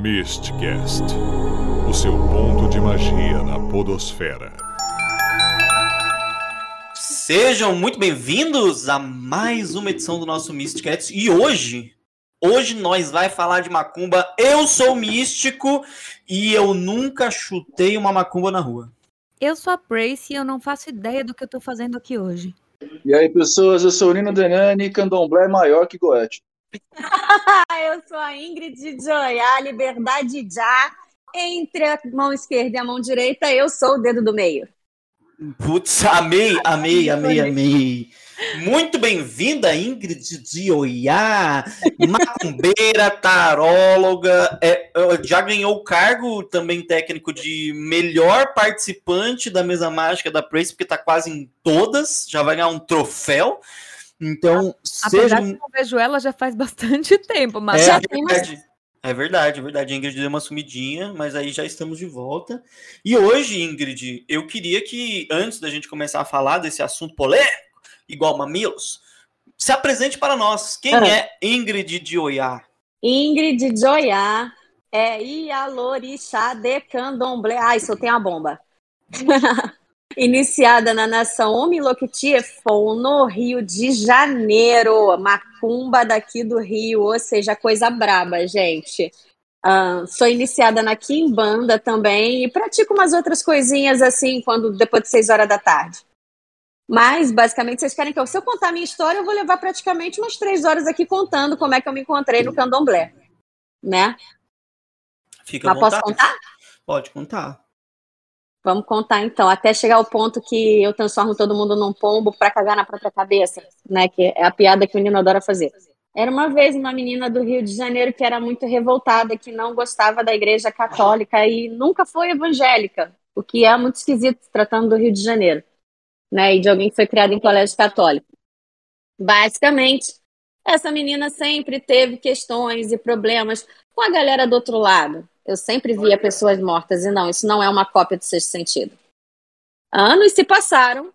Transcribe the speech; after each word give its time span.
Mistcast 0.00 1.02
o 1.88 1.92
seu 1.92 2.12
ponto 2.12 2.68
de 2.70 2.80
magia 2.80 3.42
na 3.42 3.58
Podosfera. 3.68 4.52
Sejam 6.94 7.74
muito 7.74 7.98
bem-vindos 7.98 8.88
a 8.88 9.00
mais 9.00 9.74
uma 9.74 9.90
edição 9.90 10.20
do 10.20 10.24
nosso 10.24 10.54
Mistcast 10.54 11.12
e 11.12 11.28
hoje. 11.28 11.96
Hoje 12.40 12.76
nós 12.76 13.10
vai 13.10 13.28
falar 13.28 13.62
de 13.62 13.70
macumba. 13.70 14.24
Eu 14.38 14.68
sou 14.68 14.94
místico 14.94 15.84
e 16.28 16.54
eu 16.54 16.74
nunca 16.74 17.28
chutei 17.28 17.96
uma 17.96 18.12
macumba 18.12 18.52
na 18.52 18.60
rua. 18.60 18.92
Eu 19.40 19.56
sou 19.56 19.72
a 19.72 19.80
Brace 19.88 20.32
e 20.32 20.36
eu 20.36 20.44
não 20.44 20.60
faço 20.60 20.90
ideia 20.90 21.24
do 21.24 21.34
que 21.34 21.42
eu 21.42 21.48
tô 21.48 21.58
fazendo 21.58 21.98
aqui 21.98 22.16
hoje. 22.16 22.54
E 23.04 23.12
aí, 23.12 23.28
pessoas, 23.28 23.82
eu 23.82 23.90
sou 23.90 24.12
o 24.12 24.14
Nino 24.14 24.32
Denani 24.32 24.84
e 24.84 24.90
candomblé 24.90 25.48
maior 25.48 25.88
que 25.88 25.98
Goethe. 25.98 26.40
eu 27.92 28.02
sou 28.06 28.18
a 28.18 28.36
Ingrid 28.36 28.74
de 28.74 29.04
Joiá, 29.04 29.60
Liberdade 29.60 30.46
Já. 30.50 30.92
Entre 31.34 31.84
a 31.84 31.98
mão 32.12 32.32
esquerda 32.32 32.76
e 32.76 32.80
a 32.80 32.84
mão 32.84 33.00
direita, 33.00 33.52
eu 33.52 33.68
sou 33.68 33.96
o 33.96 33.98
dedo 33.98 34.24
do 34.24 34.32
meio. 34.32 34.66
Putz, 35.58 36.04
amei, 36.04 36.58
amei, 36.64 37.10
amei, 37.10 37.40
amei. 37.40 38.10
Muito 38.60 38.98
bem-vinda, 38.98 39.74
Ingrid 39.74 40.42
de 40.42 40.72
Oiá, 40.72 41.64
macumbeira, 42.08 43.10
taróloga, 43.10 44.58
é, 44.62 44.90
já 45.22 45.40
ganhou 45.40 45.74
o 45.74 45.84
cargo 45.84 46.42
também 46.44 46.80
técnico 46.80 47.32
de 47.32 47.72
melhor 47.74 48.54
participante 48.54 49.50
da 49.50 49.62
mesa 49.62 49.90
mágica 49.90 50.30
da 50.30 50.42
Prace, 50.42 50.72
porque 50.72 50.84
está 50.84 50.96
quase 50.96 51.30
em 51.30 51.50
todas, 51.62 52.26
já 52.28 52.42
vai 52.42 52.56
ganhar 52.56 52.68
um 52.68 52.78
troféu. 52.78 53.60
Então, 54.20 54.74
Apesar 55.02 55.10
seja... 55.10 55.36
que 55.36 55.42
eu 55.42 55.58
não 55.58 55.68
vejo 55.72 55.98
ela 55.98 56.18
já 56.18 56.32
faz 56.32 56.54
bastante 56.56 57.16
tempo, 57.18 57.60
mas 57.60 57.82
é, 57.82 57.84
já 57.86 58.00
tem 58.00 58.22
mais... 58.22 58.68
É 59.00 59.14
verdade, 59.14 59.60
é 59.60 59.62
verdade. 59.62 59.94
A 59.94 59.96
Ingrid 59.96 60.16
deu 60.16 60.28
uma 60.28 60.40
sumidinha, 60.40 61.14
mas 61.14 61.36
aí 61.36 61.52
já 61.52 61.64
estamos 61.64 61.98
de 61.98 62.06
volta. 62.06 62.62
E 63.04 63.16
hoje, 63.16 63.62
Ingrid, 63.62 64.24
eu 64.28 64.46
queria 64.46 64.82
que, 64.82 65.28
antes 65.30 65.60
da 65.60 65.70
gente 65.70 65.88
começar 65.88 66.20
a 66.20 66.24
falar 66.24 66.58
desse 66.58 66.82
assunto 66.82 67.14
polêmico, 67.14 67.52
igual 68.08 68.36
mamilos, 68.36 69.00
se 69.56 69.70
apresente 69.70 70.18
para 70.18 70.36
nós. 70.36 70.76
Quem 70.76 70.94
ah. 70.94 71.06
é 71.06 71.30
Ingrid 71.40 72.00
de 72.00 72.18
Oiá? 72.18 72.62
Ingrid 73.02 73.72
de 73.72 73.86
Oiá 73.86 74.52
é 74.90 75.22
Ialorixá 75.22 76.54
de 76.54 76.80
Candomblé. 76.80 77.56
Ai, 77.56 77.80
soltei 77.80 78.08
a 78.08 78.18
bomba. 78.18 78.60
Iniciada 80.16 80.94
na 80.94 81.06
nação 81.06 81.52
Omiloctifon, 81.52 82.94
no 82.96 83.26
Rio 83.26 83.62
de 83.62 83.92
Janeiro. 83.92 85.16
Macumba 85.18 86.04
daqui 86.04 86.42
do 86.42 86.58
Rio, 86.58 87.02
ou 87.02 87.18
seja, 87.18 87.54
coisa 87.54 87.90
braba, 87.90 88.46
gente. 88.46 89.12
Uh, 89.64 90.06
sou 90.06 90.26
iniciada 90.26 90.82
na 90.82 90.94
Kimbanda 90.94 91.78
também 91.78 92.44
e 92.44 92.50
pratico 92.50 92.94
umas 92.94 93.12
outras 93.12 93.42
coisinhas 93.42 94.00
assim, 94.00 94.40
quando 94.40 94.70
depois 94.70 95.02
de 95.02 95.08
seis 95.10 95.28
horas 95.28 95.48
da 95.48 95.58
tarde. 95.58 96.00
Mas, 96.88 97.30
basicamente, 97.30 97.80
vocês 97.80 97.92
querem 97.92 98.14
que 98.14 98.18
eu, 98.18 98.26
se 98.26 98.38
eu 98.38 98.42
contar 98.42 98.68
a 98.68 98.72
minha 98.72 98.84
história, 98.84 99.18
eu 99.18 99.24
vou 99.24 99.34
levar 99.34 99.58
praticamente 99.58 100.20
umas 100.20 100.36
três 100.38 100.64
horas 100.64 100.86
aqui 100.86 101.04
contando 101.04 101.56
como 101.56 101.74
é 101.74 101.80
que 101.82 101.88
eu 101.88 101.92
me 101.92 102.00
encontrei 102.00 102.42
no 102.42 102.54
candomblé, 102.54 103.12
né? 103.82 104.16
Fica 105.44 105.68
Mas 105.68 105.78
posso 105.78 106.00
contar? 106.00 106.34
Pode 106.86 107.10
contar. 107.10 107.67
Vamos 108.68 108.84
contar 108.84 109.22
então, 109.22 109.48
até 109.48 109.72
chegar 109.72 109.96
ao 109.96 110.04
ponto 110.04 110.42
que 110.42 110.82
eu 110.82 110.92
transformo 110.92 111.34
todo 111.34 111.54
mundo 111.54 111.74
num 111.74 111.90
pombo 111.90 112.30
para 112.36 112.50
cagar 112.50 112.76
na 112.76 112.84
própria 112.84 113.10
cabeça, 113.10 113.66
né? 113.88 114.08
Que 114.08 114.24
é 114.36 114.44
a 114.44 114.50
piada 114.50 114.86
que 114.86 114.94
o 114.94 114.98
menino 114.98 115.16
adora 115.16 115.40
fazer. 115.40 115.72
Era 116.14 116.30
uma 116.30 116.50
vez 116.50 116.76
uma 116.76 116.92
menina 116.92 117.30
do 117.30 117.42
Rio 117.42 117.62
de 117.62 117.74
Janeiro 117.74 118.12
que 118.12 118.22
era 118.22 118.38
muito 118.38 118.66
revoltada, 118.66 119.38
que 119.38 119.50
não 119.50 119.74
gostava 119.74 120.22
da 120.22 120.34
igreja 120.34 120.70
católica 120.70 121.46
e 121.46 121.70
nunca 121.70 122.04
foi 122.04 122.32
evangélica, 122.32 123.16
o 123.34 123.42
que 123.42 123.64
é 123.64 123.74
muito 123.78 123.94
esquisito 123.94 124.38
tratando 124.52 124.90
do 124.90 124.96
Rio 124.96 125.14
de 125.14 125.22
Janeiro, 125.22 125.64
né? 126.30 126.54
E 126.54 126.60
de 126.60 126.68
alguém 126.68 126.90
que 126.90 126.96
foi 126.96 127.06
criado 127.06 127.32
em 127.32 127.40
colégio 127.40 127.74
católico. 127.74 128.26
Basicamente, 129.18 130.12
essa 130.62 130.92
menina 130.92 131.30
sempre 131.30 131.80
teve 131.80 132.18
questões 132.18 132.92
e 132.92 132.98
problemas 132.98 133.66
com 133.94 134.02
a 134.02 134.10
galera 134.10 134.46
do 134.46 134.52
outro 134.56 134.76
lado, 134.76 135.26
eu 135.48 135.56
sempre 135.56 135.96
via 135.96 136.18
pessoas 136.18 136.60
mortas 136.60 137.06
e 137.06 137.10
não, 137.10 137.30
isso 137.30 137.46
não 137.46 137.62
é 137.62 137.68
uma 137.70 137.86
cópia 137.86 138.18
do 138.18 138.22
sexto 138.22 138.50
sentido. 138.50 138.96
Anos 139.90 140.32
se 140.32 140.44
passaram 140.44 141.10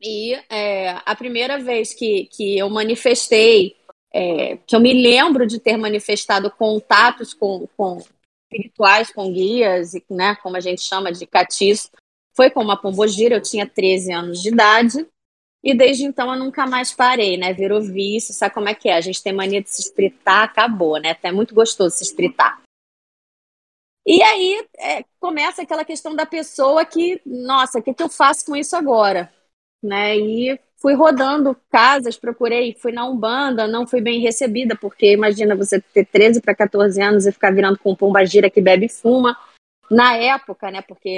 e 0.00 0.34
é, 0.48 0.90
a 1.04 1.16
primeira 1.16 1.58
vez 1.58 1.92
que, 1.92 2.26
que 2.26 2.56
eu 2.56 2.70
manifestei, 2.70 3.74
é, 4.14 4.58
que 4.58 4.76
eu 4.76 4.80
me 4.80 4.92
lembro 4.92 5.44
de 5.44 5.58
ter 5.58 5.76
manifestado 5.76 6.48
contatos 6.52 7.34
com, 7.34 7.66
com 7.76 8.00
espirituais, 8.44 9.10
com 9.10 9.32
guias, 9.32 9.94
e, 9.94 10.04
né, 10.08 10.36
como 10.36 10.56
a 10.56 10.60
gente 10.60 10.82
chama 10.82 11.10
de 11.10 11.26
catiço, 11.26 11.90
foi 12.32 12.48
com 12.48 12.62
uma 12.62 12.80
pombogira, 12.80 13.34
eu 13.34 13.42
tinha 13.42 13.66
13 13.66 14.12
anos 14.12 14.40
de 14.40 14.50
idade, 14.50 15.04
e 15.64 15.74
desde 15.74 16.04
então 16.04 16.32
eu 16.32 16.38
nunca 16.38 16.64
mais 16.64 16.92
parei, 16.92 17.36
né? 17.36 17.52
Virou 17.52 17.82
vício, 17.82 18.32
sabe 18.32 18.54
como 18.54 18.68
é 18.68 18.74
que 18.74 18.88
é? 18.88 18.94
A 18.94 19.00
gente 19.00 19.20
tem 19.20 19.32
mania 19.32 19.60
de 19.60 19.68
se 19.68 19.80
espritar, 19.80 20.44
acabou, 20.44 20.96
né? 20.98 21.16
É 21.20 21.32
muito 21.32 21.56
gostoso 21.56 21.96
se 21.96 22.04
espritar. 22.04 22.62
E 24.06 24.22
aí 24.22 24.64
é, 24.78 25.04
começa 25.18 25.62
aquela 25.62 25.84
questão 25.84 26.14
da 26.14 26.24
pessoa 26.24 26.84
que, 26.84 27.20
nossa, 27.26 27.80
o 27.80 27.82
que, 27.82 27.92
que 27.92 28.02
eu 28.02 28.08
faço 28.08 28.46
com 28.46 28.54
isso 28.54 28.76
agora? 28.76 29.32
Né? 29.82 30.16
E 30.16 30.60
fui 30.76 30.94
rodando 30.94 31.56
casas, 31.68 32.16
procurei, 32.16 32.72
fui 32.74 32.92
na 32.92 33.04
Umbanda, 33.04 33.66
não 33.66 33.84
fui 33.84 34.00
bem 34.00 34.20
recebida, 34.20 34.76
porque 34.76 35.12
imagina 35.12 35.56
você 35.56 35.80
ter 35.80 36.06
13 36.06 36.40
para 36.40 36.54
14 36.54 37.02
anos 37.02 37.26
e 37.26 37.32
ficar 37.32 37.52
virando 37.52 37.78
com 37.80 37.96
pomba 37.96 38.24
gira 38.24 38.48
que 38.48 38.60
bebe 38.60 38.86
e 38.86 38.88
fuma. 38.88 39.36
Na 39.90 40.16
época, 40.16 40.70
né, 40.70 40.82
porque 40.82 41.08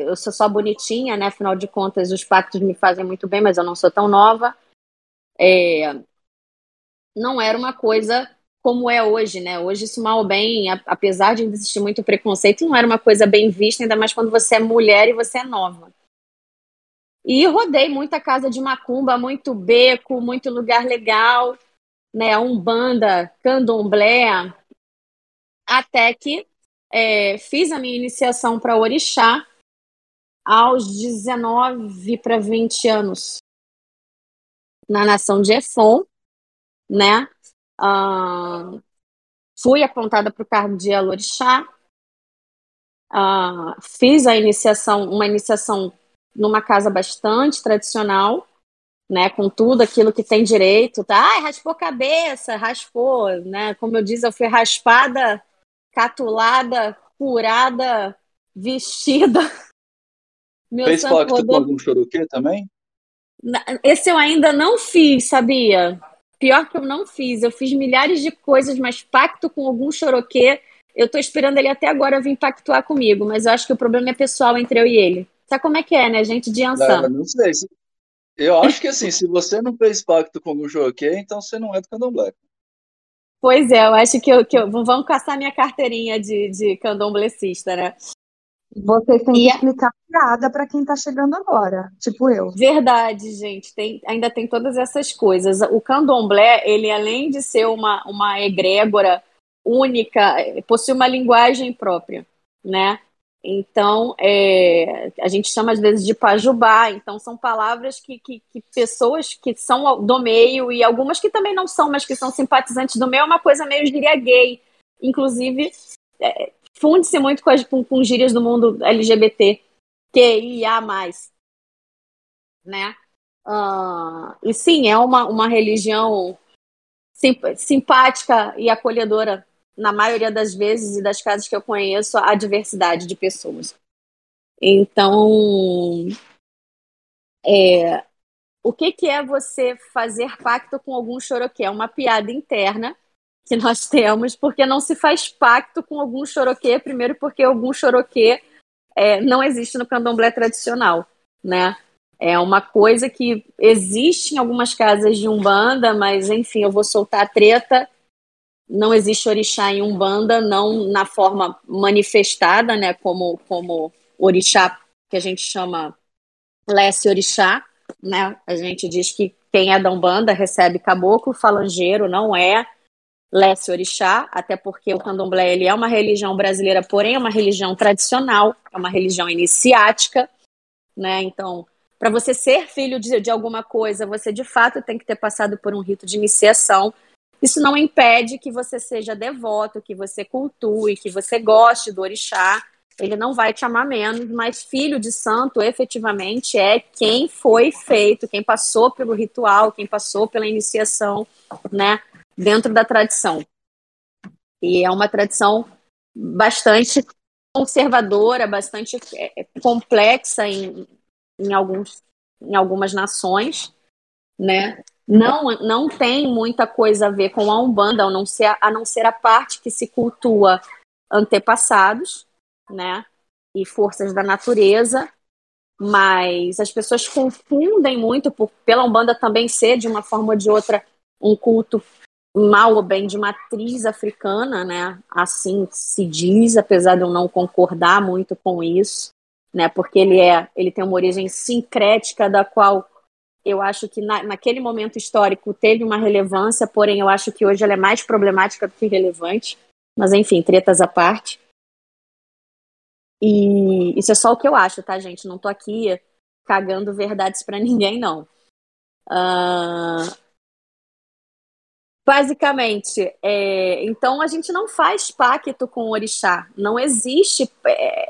eu 0.00 0.16
sou 0.16 0.32
só 0.32 0.48
bonitinha, 0.48 1.16
né, 1.16 1.26
afinal 1.26 1.54
de 1.54 1.68
contas 1.68 2.10
os 2.10 2.24
pactos 2.24 2.60
me 2.60 2.74
fazem 2.74 3.04
muito 3.04 3.28
bem, 3.28 3.40
mas 3.40 3.58
eu 3.58 3.64
não 3.64 3.76
sou 3.76 3.90
tão 3.90 4.08
nova. 4.08 4.56
É, 5.38 5.94
não 7.14 7.40
era 7.40 7.56
uma 7.56 7.72
coisa 7.72 8.28
como 8.64 8.88
é 8.88 9.02
hoje, 9.02 9.40
né? 9.40 9.58
Hoje 9.58 9.84
isso 9.84 10.02
mal 10.02 10.20
ou 10.20 10.26
bem, 10.26 10.70
apesar 10.86 11.34
de 11.34 11.42
existir 11.42 11.80
muito 11.80 12.02
preconceito, 12.02 12.66
não 12.66 12.74
era 12.74 12.86
uma 12.86 12.98
coisa 12.98 13.26
bem 13.26 13.50
vista, 13.50 13.84
ainda 13.84 13.94
mais 13.94 14.14
quando 14.14 14.30
você 14.30 14.54
é 14.54 14.58
mulher 14.58 15.06
e 15.06 15.12
você 15.12 15.40
é 15.40 15.44
nova. 15.44 15.92
E 17.22 17.46
rodei 17.46 17.90
muita 17.90 18.18
casa 18.18 18.48
de 18.48 18.62
macumba, 18.62 19.18
muito 19.18 19.54
beco, 19.54 20.18
muito 20.18 20.48
lugar 20.48 20.86
legal, 20.86 21.58
né? 22.12 22.38
Umbanda, 22.38 23.28
candomblé, 23.42 24.24
até 25.66 26.14
que 26.14 26.46
é, 26.90 27.36
fiz 27.36 27.70
a 27.70 27.78
minha 27.78 27.96
iniciação 27.96 28.58
para 28.58 28.78
orixá 28.78 29.46
aos 30.42 30.86
19 30.86 32.16
para 32.16 32.40
20 32.40 32.88
anos 32.88 33.38
na 34.88 35.04
nação 35.04 35.42
de 35.42 35.52
Efon, 35.52 36.04
né? 36.88 37.28
Uh, 37.80 38.82
fui 39.58 39.82
apontada 39.82 40.30
para 40.30 40.42
o 40.42 40.46
cargo 40.46 40.76
de 40.76 40.92
Alorixá. 40.92 41.66
Uh, 43.12 43.80
fiz 43.80 44.26
a 44.26 44.36
iniciação, 44.36 45.08
uma 45.10 45.26
iniciação 45.26 45.92
numa 46.34 46.60
casa 46.60 46.90
bastante 46.90 47.62
tradicional, 47.62 48.46
né, 49.08 49.30
com 49.30 49.48
tudo 49.48 49.82
aquilo 49.82 50.12
que 50.12 50.24
tem 50.24 50.42
direito, 50.42 51.04
tá? 51.04 51.16
Ai, 51.16 51.42
raspou 51.42 51.74
cabeça, 51.74 52.56
raspou, 52.56 53.28
né? 53.42 53.74
Como 53.74 53.96
eu 53.96 54.02
disse, 54.02 54.26
eu 54.26 54.32
fui 54.32 54.46
raspada, 54.46 55.42
catulada, 55.92 56.96
curada, 57.16 58.18
vestida. 58.54 59.40
Meu 60.70 60.86
Fez 60.86 61.02
pacto 61.02 61.34
rodou... 61.34 61.46
com 61.46 61.54
algum 61.54 61.78
choruquê 61.78 62.26
também? 62.26 62.68
Esse 63.82 64.10
eu 64.10 64.16
ainda 64.16 64.52
não 64.52 64.78
fiz, 64.78 65.28
sabia? 65.28 66.00
Pior 66.44 66.68
que 66.68 66.76
eu 66.76 66.82
não 66.82 67.06
fiz. 67.06 67.42
Eu 67.42 67.50
fiz 67.50 67.72
milhares 67.72 68.20
de 68.20 68.30
coisas, 68.30 68.78
mas 68.78 69.02
pacto 69.02 69.48
com 69.48 69.66
algum 69.66 69.90
choroquê. 69.90 70.60
Eu 70.94 71.08
tô 71.08 71.16
esperando 71.16 71.56
ele 71.56 71.68
até 71.68 71.88
agora 71.88 72.20
vir 72.20 72.36
pactuar 72.36 72.82
comigo, 72.84 73.24
mas 73.24 73.46
eu 73.46 73.52
acho 73.52 73.66
que 73.66 73.72
o 73.72 73.78
problema 73.78 74.10
é 74.10 74.12
pessoal 74.14 74.58
entre 74.58 74.78
eu 74.78 74.86
e 74.86 74.94
ele. 74.94 75.26
Sabe 75.46 75.62
como 75.62 75.78
é 75.78 75.82
que 75.82 75.94
é, 75.94 76.10
né? 76.10 76.22
Gente 76.22 76.52
de 76.52 76.62
Ansan. 76.62 77.00
Não, 77.00 77.08
não 77.08 77.24
sei. 77.24 77.50
Eu 78.36 78.58
acho 78.58 78.78
que 78.78 78.88
assim, 78.88 79.10
se 79.10 79.26
você 79.26 79.62
não 79.62 79.74
fez 79.74 80.04
pacto 80.04 80.38
com 80.38 80.50
algum 80.50 80.68
choroquê, 80.68 81.16
então 81.16 81.40
você 81.40 81.58
não 81.58 81.74
é 81.74 81.80
do 81.80 81.88
candomblé. 81.88 82.34
Pois 83.40 83.70
é, 83.70 83.86
eu 83.86 83.94
acho 83.94 84.20
que, 84.20 84.30
eu, 84.30 84.44
que 84.44 84.58
eu, 84.58 84.70
vamos 84.70 85.06
caçar 85.06 85.38
minha 85.38 85.50
carteirinha 85.50 86.20
de, 86.20 86.50
de 86.50 86.76
candomblecista, 86.76 87.74
né? 87.74 87.96
Vocês 88.76 89.22
têm 89.22 89.34
que 89.34 89.48
explicar 89.48 89.90
piada 90.08 90.50
para 90.50 90.66
quem 90.66 90.80
está 90.80 90.96
chegando 90.96 91.34
agora, 91.34 91.90
tipo 92.00 92.30
eu. 92.30 92.50
Verdade, 92.50 93.32
gente. 93.32 93.74
Tem, 93.74 94.00
ainda 94.06 94.30
tem 94.30 94.46
todas 94.46 94.76
essas 94.76 95.12
coisas. 95.12 95.60
O 95.70 95.80
candomblé, 95.80 96.62
ele 96.68 96.90
além 96.90 97.30
de 97.30 97.42
ser 97.42 97.66
uma, 97.66 98.02
uma 98.06 98.40
egrégora 98.40 99.22
única, 99.64 100.36
possui 100.66 100.94
uma 100.94 101.06
linguagem 101.06 101.72
própria, 101.72 102.26
né? 102.64 102.98
Então, 103.46 104.14
é, 104.18 105.12
a 105.20 105.28
gente 105.28 105.50
chama 105.50 105.72
às 105.72 105.78
vezes 105.78 106.06
de 106.06 106.14
pajubá. 106.14 106.90
Então, 106.90 107.18
são 107.18 107.36
palavras 107.36 108.00
que, 108.00 108.18
que, 108.18 108.42
que, 108.50 108.62
pessoas 108.74 109.34
que 109.34 109.54
são 109.54 110.02
do 110.04 110.18
meio 110.18 110.72
e 110.72 110.82
algumas 110.82 111.20
que 111.20 111.28
também 111.28 111.54
não 111.54 111.66
são, 111.66 111.90
mas 111.90 112.06
que 112.06 112.16
são 112.16 112.30
simpatizantes 112.30 112.96
do 112.96 113.06
meio, 113.06 113.20
é 113.20 113.24
uma 113.24 113.38
coisa 113.38 113.66
meio, 113.66 113.82
eu 113.82 113.92
diria, 113.92 114.16
gay. 114.16 114.62
Inclusive, 115.02 115.70
é, 116.18 116.52
funde-se 116.78 117.18
muito 117.18 117.42
com, 117.42 117.50
as, 117.50 117.64
com, 117.64 117.84
com 117.84 118.04
gírias 118.04 118.32
do 118.32 118.40
mundo 118.40 118.82
LGBT, 118.84 119.62
QIA+, 120.12 120.80
né? 122.64 122.96
Uh, 123.46 124.34
e 124.42 124.54
sim, 124.54 124.88
é 124.88 124.96
uma, 124.96 125.26
uma 125.26 125.48
religião 125.48 126.38
simpática 127.56 128.54
e 128.58 128.70
acolhedora 128.70 129.46
na 129.76 129.92
maioria 129.92 130.30
das 130.30 130.54
vezes 130.54 130.96
e 130.96 131.02
das 131.02 131.20
casas 131.20 131.48
que 131.48 131.54
eu 131.54 131.62
conheço 131.62 132.16
a 132.18 132.34
diversidade 132.34 133.06
de 133.06 133.16
pessoas. 133.16 133.74
Então, 134.60 136.08
é, 137.44 138.04
o 138.62 138.72
que, 138.72 138.92
que 138.92 139.06
é 139.08 139.22
você 139.22 139.76
fazer 139.92 140.36
pacto 140.38 140.78
com 140.78 140.94
algum 140.94 141.20
choroquê? 141.20 141.64
É 141.64 141.70
uma 141.70 141.88
piada 141.88 142.32
interna 142.32 142.96
que 143.46 143.56
nós 143.56 143.88
temos, 143.88 144.34
porque 144.34 144.64
não 144.64 144.80
se 144.80 144.94
faz 144.94 145.28
pacto 145.28 145.82
com 145.82 146.00
algum 146.00 146.24
choroquê, 146.24 146.78
primeiro 146.78 147.14
porque 147.14 147.42
algum 147.42 147.72
choroquê 147.72 148.42
é, 148.96 149.20
não 149.20 149.42
existe 149.42 149.76
no 149.76 149.86
candomblé 149.86 150.30
tradicional, 150.30 151.06
né? 151.42 151.76
É 152.18 152.38
uma 152.38 152.60
coisa 152.60 153.10
que 153.10 153.44
existe 153.58 154.34
em 154.34 154.38
algumas 154.38 154.72
casas 154.72 155.18
de 155.18 155.28
Umbanda, 155.28 155.92
mas 155.92 156.30
enfim, 156.30 156.62
eu 156.62 156.70
vou 156.70 156.84
soltar 156.84 157.22
a 157.22 157.28
treta. 157.28 157.88
Não 158.68 158.94
existe 158.94 159.28
orixá 159.28 159.72
em 159.72 159.82
Umbanda, 159.82 160.40
não 160.40 160.88
na 160.88 161.04
forma 161.04 161.58
manifestada, 161.66 162.76
né? 162.76 162.94
Como, 162.94 163.38
como 163.46 163.92
orixá 164.18 164.80
que 165.10 165.16
a 165.16 165.20
gente 165.20 165.42
chama 165.42 165.94
Lesse 166.68 167.08
Orixá, 167.08 167.62
né? 168.02 168.38
A 168.46 168.56
gente 168.56 168.88
diz 168.88 169.12
que 169.12 169.34
quem 169.52 169.74
é 169.74 169.78
da 169.78 169.90
Umbanda 169.90 170.32
recebe 170.32 170.78
caboclo, 170.78 171.34
falangeiro, 171.34 172.08
não 172.08 172.34
é 172.34 172.66
Lesse 173.34 173.72
Orixá, 173.72 174.28
até 174.30 174.56
porque 174.56 174.94
o 174.94 174.98
candomblé 175.00 175.52
ele 175.52 175.66
é 175.66 175.74
uma 175.74 175.88
religião 175.88 176.36
brasileira, 176.36 176.84
porém 176.84 177.16
é 177.16 177.18
uma 177.18 177.30
religião 177.30 177.74
tradicional, 177.74 178.54
é 178.72 178.78
uma 178.78 178.88
religião 178.88 179.28
iniciática, 179.28 180.30
né? 180.96 181.20
Então, 181.20 181.66
para 181.98 182.10
você 182.10 182.32
ser 182.32 182.68
filho 182.68 183.00
de, 183.00 183.20
de 183.20 183.32
alguma 183.32 183.64
coisa, 183.64 184.06
você 184.06 184.32
de 184.32 184.44
fato 184.44 184.80
tem 184.80 184.96
que 184.96 185.04
ter 185.04 185.16
passado 185.16 185.58
por 185.58 185.74
um 185.74 185.80
rito 185.80 186.06
de 186.06 186.16
iniciação. 186.16 186.94
Isso 187.42 187.60
não 187.60 187.76
impede 187.76 188.38
que 188.38 188.52
você 188.52 188.78
seja 188.78 189.16
devoto, 189.16 189.82
que 189.82 189.96
você 189.96 190.24
cultue, 190.24 190.96
que 190.96 191.10
você 191.10 191.40
goste 191.40 191.90
do 191.90 192.02
orixá. 192.02 192.62
Ele 193.00 193.16
não 193.16 193.34
vai 193.34 193.52
te 193.52 193.64
amar 193.64 193.84
menos, 193.84 194.30
mas 194.30 194.62
filho 194.62 195.00
de 195.00 195.10
santo, 195.10 195.60
efetivamente, 195.60 196.56
é 196.56 196.78
quem 196.78 197.26
foi 197.26 197.72
feito, 197.72 198.28
quem 198.28 198.44
passou 198.44 198.92
pelo 198.92 199.12
ritual, 199.12 199.72
quem 199.72 199.88
passou 199.88 200.28
pela 200.28 200.46
iniciação, 200.46 201.26
né? 201.72 202.00
Dentro 202.36 202.72
da 202.72 202.84
tradição. 202.84 203.44
E 204.62 204.84
é 204.84 204.90
uma 204.90 205.08
tradição 205.08 205.66
bastante 206.14 207.04
conservadora, 207.54 208.46
bastante 208.46 208.98
é, 209.16 209.46
complexa 209.60 210.46
em, 210.46 210.86
em, 211.38 211.52
alguns, 211.52 212.02
em 212.40 212.54
algumas 212.54 212.92
nações, 212.92 213.74
né? 214.38 214.82
Não, 215.06 215.44
não 215.60 215.88
tem 215.88 216.26
muita 216.26 216.66
coisa 216.66 217.08
a 217.08 217.10
ver 217.10 217.30
com 217.30 217.50
a 217.50 217.60
Umbanda, 217.60 218.04
a 218.04 218.10
não 218.10 218.24
ser, 218.24 218.56
a, 218.60 218.70
não 218.70 218.84
ser 218.84 219.04
a 219.04 219.12
parte 219.12 219.60
que 219.60 219.70
se 219.70 219.86
cultua 219.86 220.60
antepassados, 221.12 222.26
né? 222.70 223.04
E 223.54 223.66
forças 223.66 224.14
da 224.14 224.22
natureza, 224.22 225.08
mas 225.78 226.58
as 226.58 226.72
pessoas 226.72 227.06
confundem 227.06 227.98
muito 227.98 228.30
por, 228.30 228.50
pela 228.64 228.84
Umbanda 228.84 229.14
também 229.14 229.46
ser, 229.46 229.76
de 229.76 229.86
uma 229.86 230.02
forma 230.02 230.32
ou 230.32 230.38
de 230.38 230.50
outra, 230.50 230.84
um 231.20 231.36
culto 231.36 231.82
mal 232.36 232.74
ou 232.74 232.82
bem 232.82 233.06
de 233.06 233.16
matriz 233.16 233.86
africana, 233.86 234.64
né? 234.64 234.98
Assim 235.08 235.68
se 235.70 236.04
diz, 236.04 236.56
apesar 236.56 236.96
de 236.96 237.02
eu 237.02 237.10
não 237.10 237.28
concordar 237.28 238.02
muito 238.02 238.34
com 238.34 238.62
isso, 238.62 239.10
né? 239.52 239.68
Porque 239.68 239.98
ele 240.00 240.18
é, 240.18 240.48
ele 240.56 240.72
tem 240.72 240.82
uma 240.82 240.94
origem 240.94 241.28
sincrética 241.28 242.28
da 242.28 242.44
qual 242.44 242.88
eu 243.44 243.62
acho 243.62 243.88
que 243.88 244.00
na, 244.00 244.22
naquele 244.22 244.58
momento 244.58 244.96
histórico 244.96 245.54
teve 245.54 245.84
uma 245.84 245.98
relevância, 245.98 246.66
porém 246.66 246.98
eu 246.98 247.08
acho 247.08 247.30
que 247.30 247.46
hoje 247.46 247.62
ela 247.62 247.74
é 247.74 247.76
mais 247.76 248.02
problemática 248.02 248.66
do 248.66 248.74
que 248.74 248.86
relevante. 248.86 249.56
Mas 249.96 250.12
enfim, 250.12 250.42
tretas 250.42 250.80
à 250.80 250.88
parte. 250.88 251.38
E 253.22 253.96
isso 253.98 254.10
é 254.10 254.14
só 254.14 254.32
o 254.32 254.36
que 254.36 254.48
eu 254.48 254.56
acho, 254.56 254.82
tá, 254.82 254.98
gente? 254.98 255.28
Não 255.28 255.38
tô 255.38 255.46
aqui 255.46 256.00
cagando 256.44 256.92
verdades 256.92 257.42
para 257.42 257.58
ninguém, 257.58 257.98
não. 257.98 258.26
Uh, 259.08 260.23
Basicamente, 262.06 263.00
é, 263.22 263.82
então 263.84 264.20
a 264.20 264.26
gente 264.26 264.52
não 264.52 264.68
faz 264.68 265.10
pacto 265.10 265.66
com 265.66 265.84
o 265.84 265.90
orixá. 265.92 266.50
Não 266.54 266.78
existe 266.78 267.50
é, 267.66 268.08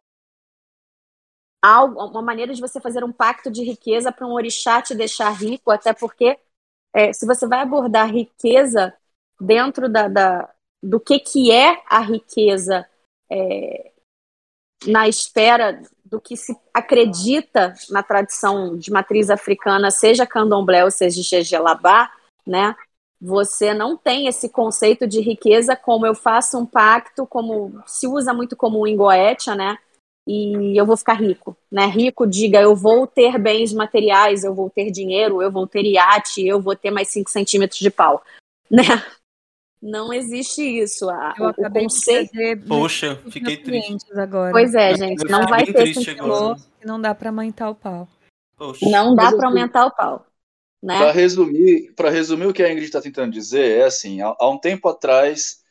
algo, 1.63 2.05
uma 2.05 2.21
maneira 2.21 2.53
de 2.53 2.61
você 2.61 2.81
fazer 2.81 3.05
um 3.05 3.13
pacto 3.13 3.51
de 3.51 3.63
riqueza 3.63 4.11
para 4.11 4.27
um 4.27 4.33
orixá 4.33 4.83
te 4.83 4.95
deixar 4.95 5.31
rico, 5.31 5.71
até 5.71 5.93
porque 5.93 6.37
é, 6.93 7.13
se 7.13 7.25
você 7.25 7.47
vai 7.47 7.61
abordar 7.61 8.13
riqueza 8.13 8.93
dentro 9.41 9.89
da, 9.89 10.09
da, 10.09 10.53
do 10.83 10.99
que, 10.99 11.21
que 11.21 11.53
é 11.53 11.81
a 11.87 12.01
riqueza 12.01 12.89
é, 13.31 13.93
na 14.87 15.09
espera 15.09 15.81
do 16.05 16.21
que 16.21 16.37
se 16.37 16.57
acredita 16.73 17.75
na 17.91 18.03
tradição 18.03 18.77
de 18.77 18.91
matriz 18.91 19.31
africana, 19.31 19.91
seja 19.91 20.27
candomblé 20.27 20.85
ou 20.85 20.91
seja 20.91 21.23
Jejelabá, 21.23 22.13
né? 22.47 22.77
Você 23.21 23.73
não 23.73 23.97
tem 23.97 24.27
esse 24.27 24.49
conceito 24.49 25.07
de 25.07 25.21
riqueza 25.21 25.75
como 25.75 26.07
eu 26.07 26.15
faço 26.15 26.59
um 26.59 26.67
pacto, 26.67 27.27
como 27.27 27.83
se 27.87 28.07
usa 28.07 28.35
muito 28.35 28.57
como 28.57 28.81
o 28.81 28.87
Ingoetia, 28.87 29.55
né? 29.55 29.79
E 30.27 30.79
eu 30.79 30.87
vou 30.87 30.97
ficar 30.97 31.15
rico, 31.15 31.57
né? 31.71 31.87
Rico, 31.87 32.27
diga, 32.27 32.61
eu 32.61 32.75
vou 32.75 33.07
ter 33.07 33.39
bens 33.39 33.73
materiais, 33.73 34.43
eu 34.43 34.55
vou 34.55 34.71
ter 34.71 34.91
dinheiro, 34.91 35.43
eu 35.43 35.51
vou 35.51 35.67
ter 35.67 35.83
iate, 35.85 36.47
eu 36.47 36.61
vou 36.61 36.75
ter 36.75 36.91
mais 36.91 37.09
5 37.09 37.31
centímetros 37.31 37.79
de 37.79 37.91
pau, 37.91 38.23
né? 38.71 38.85
Não 39.85 40.11
existe 40.15 40.63
isso. 40.63 41.11
Eu 41.39 41.49
o 41.51 41.71
conceito. 41.71 42.33
Poxa, 42.67 43.21
fiquei 43.31 43.59
triste. 43.59 44.19
Agora. 44.19 44.51
Pois 44.51 44.75
é, 44.75 44.95
gente, 44.97 45.29
não 45.29 45.47
vai 45.47 45.67
ter. 45.67 45.93
Que 45.93 46.87
não 46.87 46.99
dá 46.99 47.15
para 47.15 47.29
aumentar 47.29 47.69
o 47.69 47.75
pau. 47.75 48.09
Poxa. 48.57 48.89
Não 48.89 49.15
dá 49.15 49.31
para 49.31 49.47
aumentar 49.47 49.85
o 49.85 49.91
pau. 49.91 50.27
Né? 50.85 50.99
Para 50.99 51.13
resumir, 51.13 51.95
para 51.95 52.11
resumir 52.11 52.45
o 52.45 52.53
que 52.53 52.63
a 52.63 52.71
Ingrid 52.71 52.85
está 52.85 53.01
tentando 53.01 53.33
dizer, 53.33 53.79
é 53.79 53.85
assim: 53.85 54.21
há, 54.21 54.37
há, 54.39 54.51
um 54.51 54.59
tempo 54.59 54.87
atrás, 54.87 55.63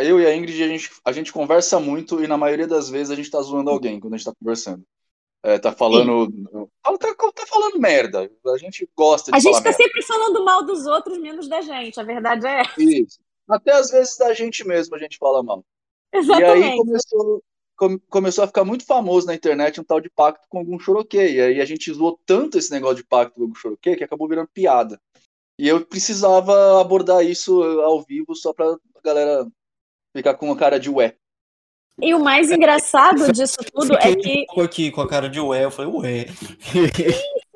eu 0.00 0.20
e 0.20 0.26
a 0.26 0.34
Ingrid, 0.34 0.60
a 0.64 0.66
gente, 0.66 0.90
a 1.04 1.12
gente 1.12 1.32
conversa 1.32 1.78
muito 1.78 2.20
e 2.20 2.26
na 2.26 2.36
maioria 2.36 2.66
das 2.66 2.90
vezes 2.90 3.12
a 3.12 3.14
gente 3.14 3.26
está 3.26 3.40
zoando 3.40 3.70
alguém 3.70 4.00
quando 4.00 4.14
a 4.14 4.16
gente 4.16 4.26
está 4.26 4.36
conversando. 4.36 4.82
É, 5.44 5.60
tá 5.60 5.70
falando. 5.70 6.28
Tá, 6.82 7.14
tá, 7.32 7.46
falando 7.46 7.78
merda. 7.78 8.28
A 8.48 8.58
gente 8.58 8.90
gosta 8.96 9.30
de 9.30 9.36
A 9.36 9.40
gente 9.40 9.58
está 9.58 9.72
sempre 9.72 10.02
falando 10.02 10.44
mal 10.44 10.64
dos 10.64 10.84
outros, 10.86 11.18
menos 11.18 11.48
da 11.48 11.60
gente. 11.60 12.00
A 12.00 12.02
verdade 12.02 12.44
é 12.44 12.62
essa. 12.62 12.82
Isso. 12.82 13.20
Até 13.48 13.74
às 13.74 13.92
vezes 13.92 14.16
da 14.16 14.34
gente 14.34 14.66
mesmo 14.66 14.96
a 14.96 14.98
gente 14.98 15.16
fala 15.18 15.40
mal. 15.40 15.64
Exatamente. 16.12 16.66
E 16.66 16.70
aí 16.72 16.76
começou, 16.78 17.44
começou 18.08 18.44
a 18.44 18.46
ficar 18.46 18.64
muito 18.64 18.84
famoso 18.84 19.26
na 19.26 19.34
internet 19.34 19.80
um 19.80 19.84
tal 19.84 20.00
de 20.00 20.10
pacto 20.10 20.46
com 20.48 20.58
algum 20.58 20.78
choroquê. 20.78 21.32
E 21.32 21.40
aí 21.40 21.60
a 21.60 21.64
gente 21.64 21.92
zoou 21.92 22.18
tanto 22.26 22.58
esse 22.58 22.70
negócio 22.70 22.96
de 22.96 23.04
pacto 23.04 23.34
com 23.34 23.42
algum 23.42 23.54
choroquê 23.54 23.96
que 23.96 24.04
acabou 24.04 24.28
virando 24.28 24.48
piada. 24.48 25.00
E 25.58 25.66
eu 25.66 25.84
precisava 25.84 26.80
abordar 26.80 27.24
isso 27.24 27.62
ao 27.80 28.02
vivo 28.02 28.34
só 28.34 28.52
pra 28.52 28.76
galera 29.02 29.46
ficar 30.16 30.34
com 30.34 30.50
a 30.52 30.56
cara 30.56 30.78
de 30.78 30.90
ué. 30.90 31.14
E 32.00 32.14
o 32.14 32.22
mais 32.22 32.50
engraçado 32.50 33.30
disso 33.32 33.58
tudo 33.72 33.96
é 33.96 34.14
que. 34.14 34.46
Um 34.56 34.62
aqui 34.62 34.90
com 34.90 35.00
a 35.00 35.08
cara 35.08 35.28
de 35.28 35.40
ué, 35.40 35.64
eu 35.64 35.70
falei, 35.70 35.92
ué. 35.92 36.26
Sim, 36.60 36.88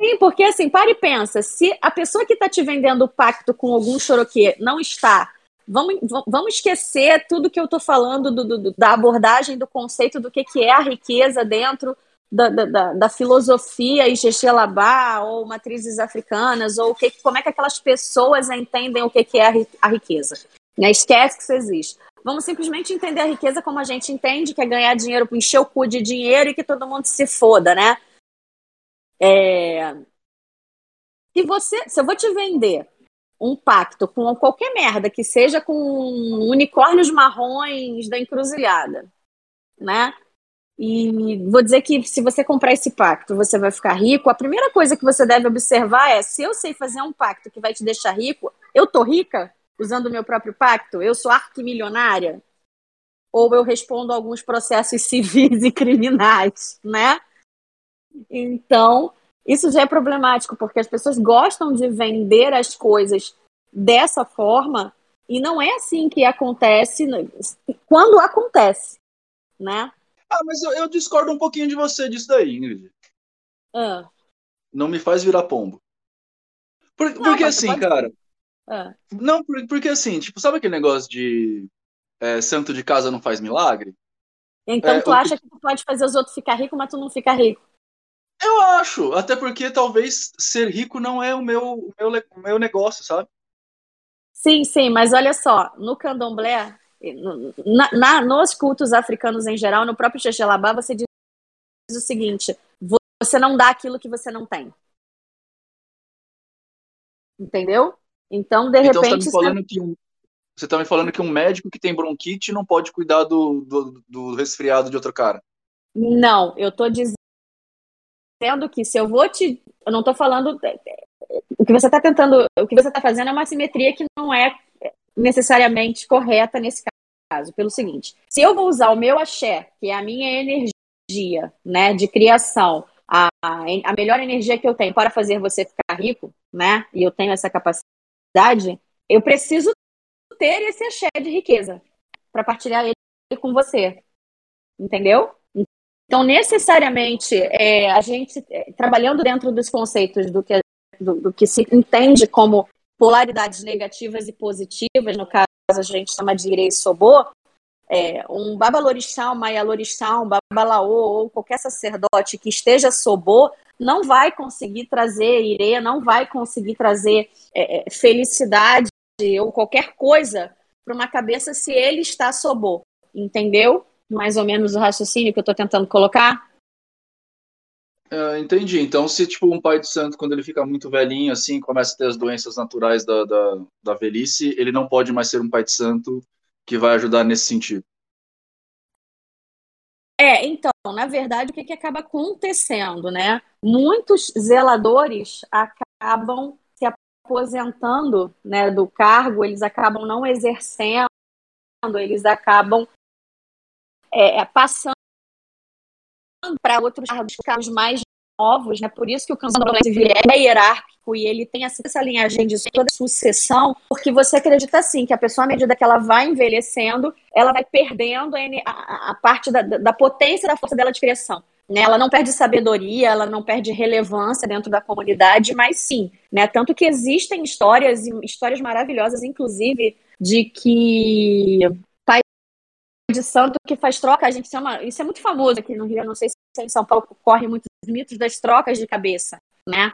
sim, 0.00 0.16
porque 0.18 0.42
assim, 0.42 0.68
para 0.68 0.90
e 0.90 0.94
pensa: 0.94 1.42
se 1.42 1.72
a 1.80 1.90
pessoa 1.90 2.26
que 2.26 2.32
está 2.32 2.48
te 2.48 2.62
vendendo 2.62 3.04
o 3.04 3.08
pacto 3.08 3.54
com 3.54 3.72
algum 3.72 3.98
choroquê 3.98 4.56
não 4.58 4.80
está 4.80 5.30
Vamos, 5.66 5.96
vamos 6.26 6.54
esquecer 6.54 7.26
tudo 7.28 7.50
que 7.50 7.60
eu 7.60 7.64
estou 7.64 7.80
falando 7.80 8.30
do, 8.30 8.44
do, 8.44 8.74
da 8.76 8.92
abordagem 8.92 9.56
do 9.56 9.66
conceito 9.66 10.20
do 10.20 10.30
que, 10.30 10.44
que 10.44 10.62
é 10.62 10.70
a 10.70 10.80
riqueza 10.80 11.44
dentro 11.44 11.96
da, 12.30 12.48
da, 12.48 12.92
da 12.94 13.08
filosofia 13.10 14.08
Ixexelabá 14.08 15.20
ou 15.20 15.44
matrizes 15.44 15.98
africanas, 15.98 16.78
ou 16.78 16.94
que, 16.94 17.10
como 17.22 17.36
é 17.36 17.42
que 17.42 17.50
aquelas 17.50 17.78
pessoas 17.78 18.48
entendem 18.48 19.02
o 19.02 19.10
que, 19.10 19.22
que 19.22 19.38
é 19.38 19.66
a 19.80 19.88
riqueza. 19.88 20.36
Né? 20.76 20.90
Esquece 20.90 21.36
que 21.36 21.42
isso 21.42 21.52
existe. 21.52 21.98
Vamos 22.24 22.44
simplesmente 22.44 22.92
entender 22.92 23.20
a 23.20 23.26
riqueza 23.26 23.60
como 23.60 23.78
a 23.78 23.84
gente 23.84 24.10
entende, 24.12 24.54
que 24.54 24.62
é 24.62 24.66
ganhar 24.66 24.94
dinheiro, 24.94 25.28
encher 25.32 25.58
o 25.58 25.66
cu 25.66 25.86
de 25.86 26.00
dinheiro 26.00 26.50
e 26.50 26.54
que 26.54 26.64
todo 26.64 26.86
mundo 26.86 27.04
se 27.04 27.26
foda, 27.26 27.74
né? 27.74 27.96
É... 29.20 29.94
Se, 31.36 31.42
você, 31.44 31.88
se 31.88 32.00
eu 32.00 32.04
vou 32.04 32.16
te 32.16 32.32
vender 32.32 32.88
um 33.42 33.56
pacto 33.56 34.06
com 34.08 34.34
qualquer 34.36 34.72
merda, 34.74 35.10
que 35.10 35.24
seja 35.24 35.60
com 35.60 35.74
unicórnios 35.74 37.10
marrons 37.10 38.08
da 38.08 38.18
encruzilhada, 38.18 39.12
né? 39.78 40.14
E 40.78 41.38
vou 41.50 41.62
dizer 41.62 41.82
que 41.82 42.02
se 42.04 42.22
você 42.22 42.44
comprar 42.44 42.72
esse 42.72 42.92
pacto, 42.92 43.36
você 43.36 43.58
vai 43.58 43.70
ficar 43.70 43.94
rico. 43.94 44.30
A 44.30 44.34
primeira 44.34 44.70
coisa 44.70 44.96
que 44.96 45.04
você 45.04 45.26
deve 45.26 45.48
observar 45.48 46.10
é: 46.10 46.22
se 46.22 46.42
eu 46.42 46.54
sei 46.54 46.74
fazer 46.74 47.02
um 47.02 47.12
pacto 47.12 47.50
que 47.50 47.60
vai 47.60 47.74
te 47.74 47.84
deixar 47.84 48.12
rico, 48.12 48.52
eu 48.74 48.86
tô 48.86 49.02
rica 49.02 49.52
usando 49.78 50.06
o 50.06 50.10
meu 50.10 50.24
próprio 50.24 50.54
pacto? 50.54 51.02
Eu 51.02 51.14
sou 51.14 51.30
arquimilionária? 51.30 52.42
ou 53.32 53.52
eu 53.54 53.62
respondo 53.62 54.12
alguns 54.12 54.42
processos 54.42 55.02
civis 55.08 55.64
e 55.64 55.72
criminais, 55.72 56.78
né? 56.84 57.18
Então, 58.30 59.12
isso 59.46 59.70
já 59.70 59.82
é 59.82 59.86
problemático, 59.86 60.56
porque 60.56 60.80
as 60.80 60.86
pessoas 60.86 61.18
gostam 61.18 61.72
de 61.72 61.88
vender 61.88 62.52
as 62.52 62.74
coisas 62.76 63.36
dessa 63.72 64.24
forma 64.24 64.94
e 65.28 65.40
não 65.40 65.60
é 65.60 65.74
assim 65.76 66.08
que 66.08 66.24
acontece 66.24 67.06
quando 67.86 68.18
acontece, 68.18 68.98
né? 69.58 69.92
Ah, 70.30 70.40
mas 70.44 70.62
eu, 70.62 70.72
eu 70.72 70.88
discordo 70.88 71.32
um 71.32 71.38
pouquinho 71.38 71.68
de 71.68 71.74
você 71.74 72.08
disso 72.08 72.28
daí, 72.28 72.56
Ingrid. 72.56 72.90
Ah. 73.74 74.08
Não 74.72 74.88
me 74.88 74.98
faz 74.98 75.22
virar 75.22 75.42
pombo. 75.44 75.80
Por, 76.96 77.10
Não, 77.14 77.22
porque 77.22 77.44
assim, 77.44 77.66
pode- 77.68 77.80
cara. 77.80 78.12
Ah. 78.68 78.94
Não, 79.10 79.44
por- 79.44 79.66
porque 79.66 79.88
assim, 79.88 80.20
tipo, 80.20 80.40
sabe 80.40 80.58
aquele 80.58 80.74
negócio 80.74 81.08
de 81.10 81.66
é, 82.20 82.40
santo 82.40 82.72
de 82.72 82.84
casa 82.84 83.10
não 83.10 83.20
faz 83.20 83.40
milagre? 83.40 83.94
Então 84.66 84.94
É, 84.94 85.00
tu 85.00 85.10
acha 85.12 85.36
que 85.36 85.48
tu 85.48 85.58
pode 85.60 85.82
fazer 85.82 86.04
os 86.04 86.14
outros 86.14 86.34
ficar 86.34 86.54
ricos, 86.54 86.78
mas 86.78 86.90
tu 86.90 86.96
não 86.96 87.10
fica 87.10 87.32
rico. 87.32 87.60
Eu 88.42 88.60
acho, 88.60 89.12
até 89.14 89.34
porque 89.36 89.70
talvez 89.70 90.32
ser 90.38 90.68
rico 90.68 91.00
não 91.00 91.22
é 91.22 91.34
o 91.34 91.42
meu, 91.42 91.62
o 91.74 91.94
meu, 91.98 92.22
o 92.36 92.40
meu 92.40 92.58
negócio, 92.58 93.02
sabe? 93.04 93.28
Sim, 94.32 94.64
sim, 94.64 94.90
mas 94.90 95.12
olha 95.12 95.32
só, 95.32 95.72
no 95.78 95.96
candomblé, 95.96 96.74
na, 97.64 97.90
na- 97.92 98.20
nos 98.22 98.54
cultos 98.54 98.92
africanos 98.92 99.46
em 99.46 99.56
geral, 99.56 99.84
no 99.86 99.94
próprio 99.96 100.20
Xexelabá, 100.20 100.72
você 100.72 100.94
diz 100.94 101.06
o 101.92 102.00
seguinte: 102.00 102.56
você 103.22 103.38
não 103.38 103.56
dá 103.56 103.70
aquilo 103.70 103.98
que 103.98 104.08
você 104.08 104.30
não 104.30 104.46
tem. 104.46 104.72
Entendeu? 107.38 107.94
Então, 108.30 108.70
de 108.70 108.80
Então 108.80 109.02
você 109.02 109.08
tá 109.08 109.16
repente, 109.16 109.24
me 109.24 109.30
falando 109.30 109.64
que 109.64 109.80
um, 109.80 109.94
você 110.56 110.68
tá 110.68 110.78
me 110.78 110.84
falando 110.86 111.12
que 111.12 111.22
um 111.22 111.30
médico 111.30 111.70
que 111.70 111.78
tem 111.80 111.94
bronquite 111.94 112.52
não 112.52 112.64
pode 112.64 112.92
cuidar 112.92 113.24
do, 113.24 113.62
do, 113.62 114.04
do 114.08 114.34
resfriado 114.36 114.90
de 114.90 114.96
outro 114.96 115.12
cara. 115.12 115.42
Não, 115.94 116.54
eu 116.58 116.70
tô 116.72 116.88
dizendo 116.88 117.16
que 118.68 118.84
se 118.84 118.98
eu 118.98 119.08
vou 119.08 119.28
te. 119.28 119.62
Eu 119.86 119.92
não 119.92 120.02
tô 120.02 120.14
falando. 120.14 120.58
O 121.58 121.64
que 121.64 121.72
você 121.72 121.86
está 121.86 122.00
tentando. 122.00 122.46
O 122.58 122.66
que 122.66 122.74
você 122.74 122.88
está 122.88 123.00
fazendo 123.00 123.28
é 123.28 123.32
uma 123.32 123.46
simetria 123.46 123.94
que 123.94 124.04
não 124.16 124.32
é 124.32 124.54
necessariamente 125.16 126.06
correta 126.06 126.58
nesse 126.58 126.82
caso. 127.30 127.52
Pelo 127.52 127.70
seguinte: 127.70 128.14
se 128.28 128.42
eu 128.42 128.54
vou 128.54 128.68
usar 128.68 128.90
o 128.90 128.96
meu 128.96 129.18
axé, 129.18 129.70
que 129.80 129.88
é 129.88 129.94
a 129.94 130.02
minha 130.02 130.40
energia 130.40 131.52
né, 131.64 131.94
de 131.94 132.08
criação, 132.08 132.84
a, 133.08 133.28
a 133.42 133.92
melhor 133.96 134.20
energia 134.20 134.58
que 134.58 134.66
eu 134.66 134.74
tenho 134.74 134.94
para 134.94 135.10
fazer 135.10 135.38
você 135.38 135.64
ficar 135.64 136.00
rico, 136.00 136.34
né? 136.52 136.86
E 136.92 137.02
eu 137.02 137.10
tenho 137.10 137.32
essa 137.32 137.50
capacidade, 137.50 138.80
eu 139.08 139.20
preciso 139.20 139.70
ter 140.38 140.62
esse 140.62 140.84
axé 140.84 141.08
de 141.20 141.30
riqueza 141.30 141.80
para 142.32 142.44
partilhar 142.44 142.84
ele 142.84 143.40
com 143.40 143.52
você. 143.52 144.02
Entendeu? 144.78 145.30
Então, 146.12 146.22
necessariamente, 146.22 147.34
é, 147.34 147.90
a 147.90 148.02
gente, 148.02 148.44
é, 148.50 148.70
trabalhando 148.72 149.22
dentro 149.22 149.50
dos 149.50 149.70
conceitos 149.70 150.30
do 150.30 150.42
que, 150.42 150.60
do, 151.00 151.14
do, 151.14 151.32
que 151.32 151.46
se 151.46 151.66
entende 151.72 152.26
como 152.26 152.68
polaridades 152.98 153.64
negativas 153.64 154.28
e 154.28 154.32
positivas, 154.34 155.16
no 155.16 155.26
caso 155.26 155.46
a 155.70 155.80
gente 155.80 156.14
chama 156.14 156.36
de 156.36 156.52
Irei 156.52 156.70
Sobô, 156.70 157.24
é, 157.88 158.26
um 158.28 158.58
babalorixá, 158.58 159.32
um 159.32 159.36
maialorixá, 159.36 160.20
um 160.20 160.28
babalaô 160.28 161.22
ou 161.22 161.30
qualquer 161.30 161.56
sacerdote 161.56 162.36
que 162.36 162.50
esteja 162.50 162.90
sobô 162.90 163.50
não 163.80 164.02
vai 164.02 164.30
conseguir 164.30 164.84
trazer 164.88 165.40
irê, 165.40 165.80
não 165.80 166.04
vai 166.04 166.28
conseguir 166.28 166.74
trazer 166.74 167.30
é, 167.54 167.88
felicidade 167.90 168.88
ou 169.40 169.50
qualquer 169.50 169.94
coisa 169.94 170.54
para 170.84 170.94
uma 170.94 171.08
cabeça 171.08 171.54
se 171.54 171.72
ele 171.72 172.02
está 172.02 172.34
sobô, 172.34 172.82
entendeu? 173.14 173.86
Mais 174.12 174.36
ou 174.36 174.44
menos 174.44 174.74
o 174.74 174.78
raciocínio 174.78 175.32
que 175.32 175.38
eu 175.38 175.42
estou 175.42 175.54
tentando 175.54 175.86
colocar? 175.86 176.50
Uh, 178.12 178.36
entendi. 178.36 178.78
Então, 178.78 179.08
se 179.08 179.26
tipo 179.26 179.46
um 179.46 179.60
pai 179.60 179.80
de 179.80 179.88
santo, 179.88 180.18
quando 180.18 180.32
ele 180.32 180.42
fica 180.42 180.66
muito 180.66 180.90
velhinho, 180.90 181.32
assim, 181.32 181.58
começa 181.58 181.94
a 181.94 181.96
ter 181.96 182.06
as 182.06 182.16
doenças 182.16 182.56
naturais 182.56 183.06
da, 183.06 183.24
da, 183.24 183.64
da 183.82 183.94
velhice, 183.94 184.54
ele 184.58 184.70
não 184.70 184.86
pode 184.86 185.10
mais 185.12 185.28
ser 185.28 185.40
um 185.40 185.48
pai 185.48 185.64
de 185.64 185.72
santo 185.72 186.22
que 186.66 186.76
vai 186.76 186.94
ajudar 186.94 187.24
nesse 187.24 187.46
sentido. 187.46 187.82
É, 190.20 190.46
então, 190.46 190.70
na 190.94 191.06
verdade, 191.06 191.50
o 191.50 191.54
que, 191.54 191.64
que 191.64 191.72
acaba 191.72 192.00
acontecendo, 192.00 193.10
né? 193.10 193.40
Muitos 193.64 194.32
zeladores 194.38 195.40
acabam 195.50 196.58
se 196.74 196.84
aposentando 196.84 198.32
né, 198.44 198.70
do 198.70 198.86
cargo, 198.86 199.44
eles 199.44 199.62
acabam 199.62 200.06
não 200.06 200.24
exercendo, 200.24 201.08
eles 201.98 202.24
acabam 202.24 202.86
é, 204.12 204.44
passando 204.44 204.94
para 206.60 206.80
outros 206.80 207.08
cargos 207.44 207.68
mais 207.68 208.02
novos, 208.38 208.80
né? 208.80 208.88
Por 208.88 209.08
isso 209.08 209.26
que 209.26 209.32
o 209.32 209.36
candomblé 209.36 209.80
é 210.32 210.38
hierárquico 210.38 211.14
e 211.14 211.26
ele 211.26 211.46
tem 211.46 211.64
essa 211.64 212.02
linhagem 212.02 212.46
de 212.46 212.56
toda 212.72 212.88
sucessão, 212.90 213.76
porque 213.88 214.10
você 214.10 214.36
acredita 214.36 214.78
assim 214.78 215.06
que 215.06 215.12
a 215.12 215.18
pessoa, 215.18 215.44
à 215.44 215.48
medida 215.48 215.76
que 215.76 215.84
ela 215.84 215.98
vai 215.98 216.28
envelhecendo, 216.28 217.14
ela 217.34 217.52
vai 217.52 217.64
perdendo 217.64 218.34
a, 218.36 219.10
a 219.10 219.14
parte 219.14 219.50
da, 219.50 219.62
da 219.62 219.92
potência 219.92 220.48
da 220.48 220.56
força 220.56 220.74
dela 220.74 220.90
de 220.90 221.00
criação. 221.00 221.42
Né? 221.68 221.82
Ela 221.82 221.96
não 221.96 222.10
perde 222.10 222.32
sabedoria, 222.32 223.10
ela 223.10 223.26
não 223.26 223.42
perde 223.42 223.70
relevância 223.72 224.48
dentro 224.48 224.70
da 224.70 224.80
comunidade, 224.80 225.54
mas 225.54 225.78
sim, 225.78 226.10
né? 226.30 226.46
Tanto 226.46 226.74
que 226.74 226.84
existem 226.84 227.42
histórias, 227.42 228.04
histórias 228.22 228.60
maravilhosas, 228.60 229.22
inclusive, 229.22 229.96
de 230.20 230.44
que 230.44 231.60
de 233.12 233.22
santo 233.22 233.58
que 233.66 233.76
faz 233.76 234.00
troca, 234.00 234.26
a 234.26 234.30
gente 234.30 234.48
chama, 234.48 234.82
isso 234.82 235.00
é 235.00 235.04
muito 235.04 235.20
famoso 235.20 235.60
aqui 235.60 235.74
no 235.76 235.86
Rio, 235.86 236.04
não 236.04 236.14
sei 236.14 236.28
se 236.28 236.36
em 236.62 236.68
São 236.68 236.84
Paulo 236.84 237.06
corre 237.22 237.46
muitos 237.46 237.68
mitos 237.86 238.18
das 238.18 238.40
trocas 238.40 238.78
de 238.78 238.86
cabeça, 238.86 239.38
né? 239.68 239.92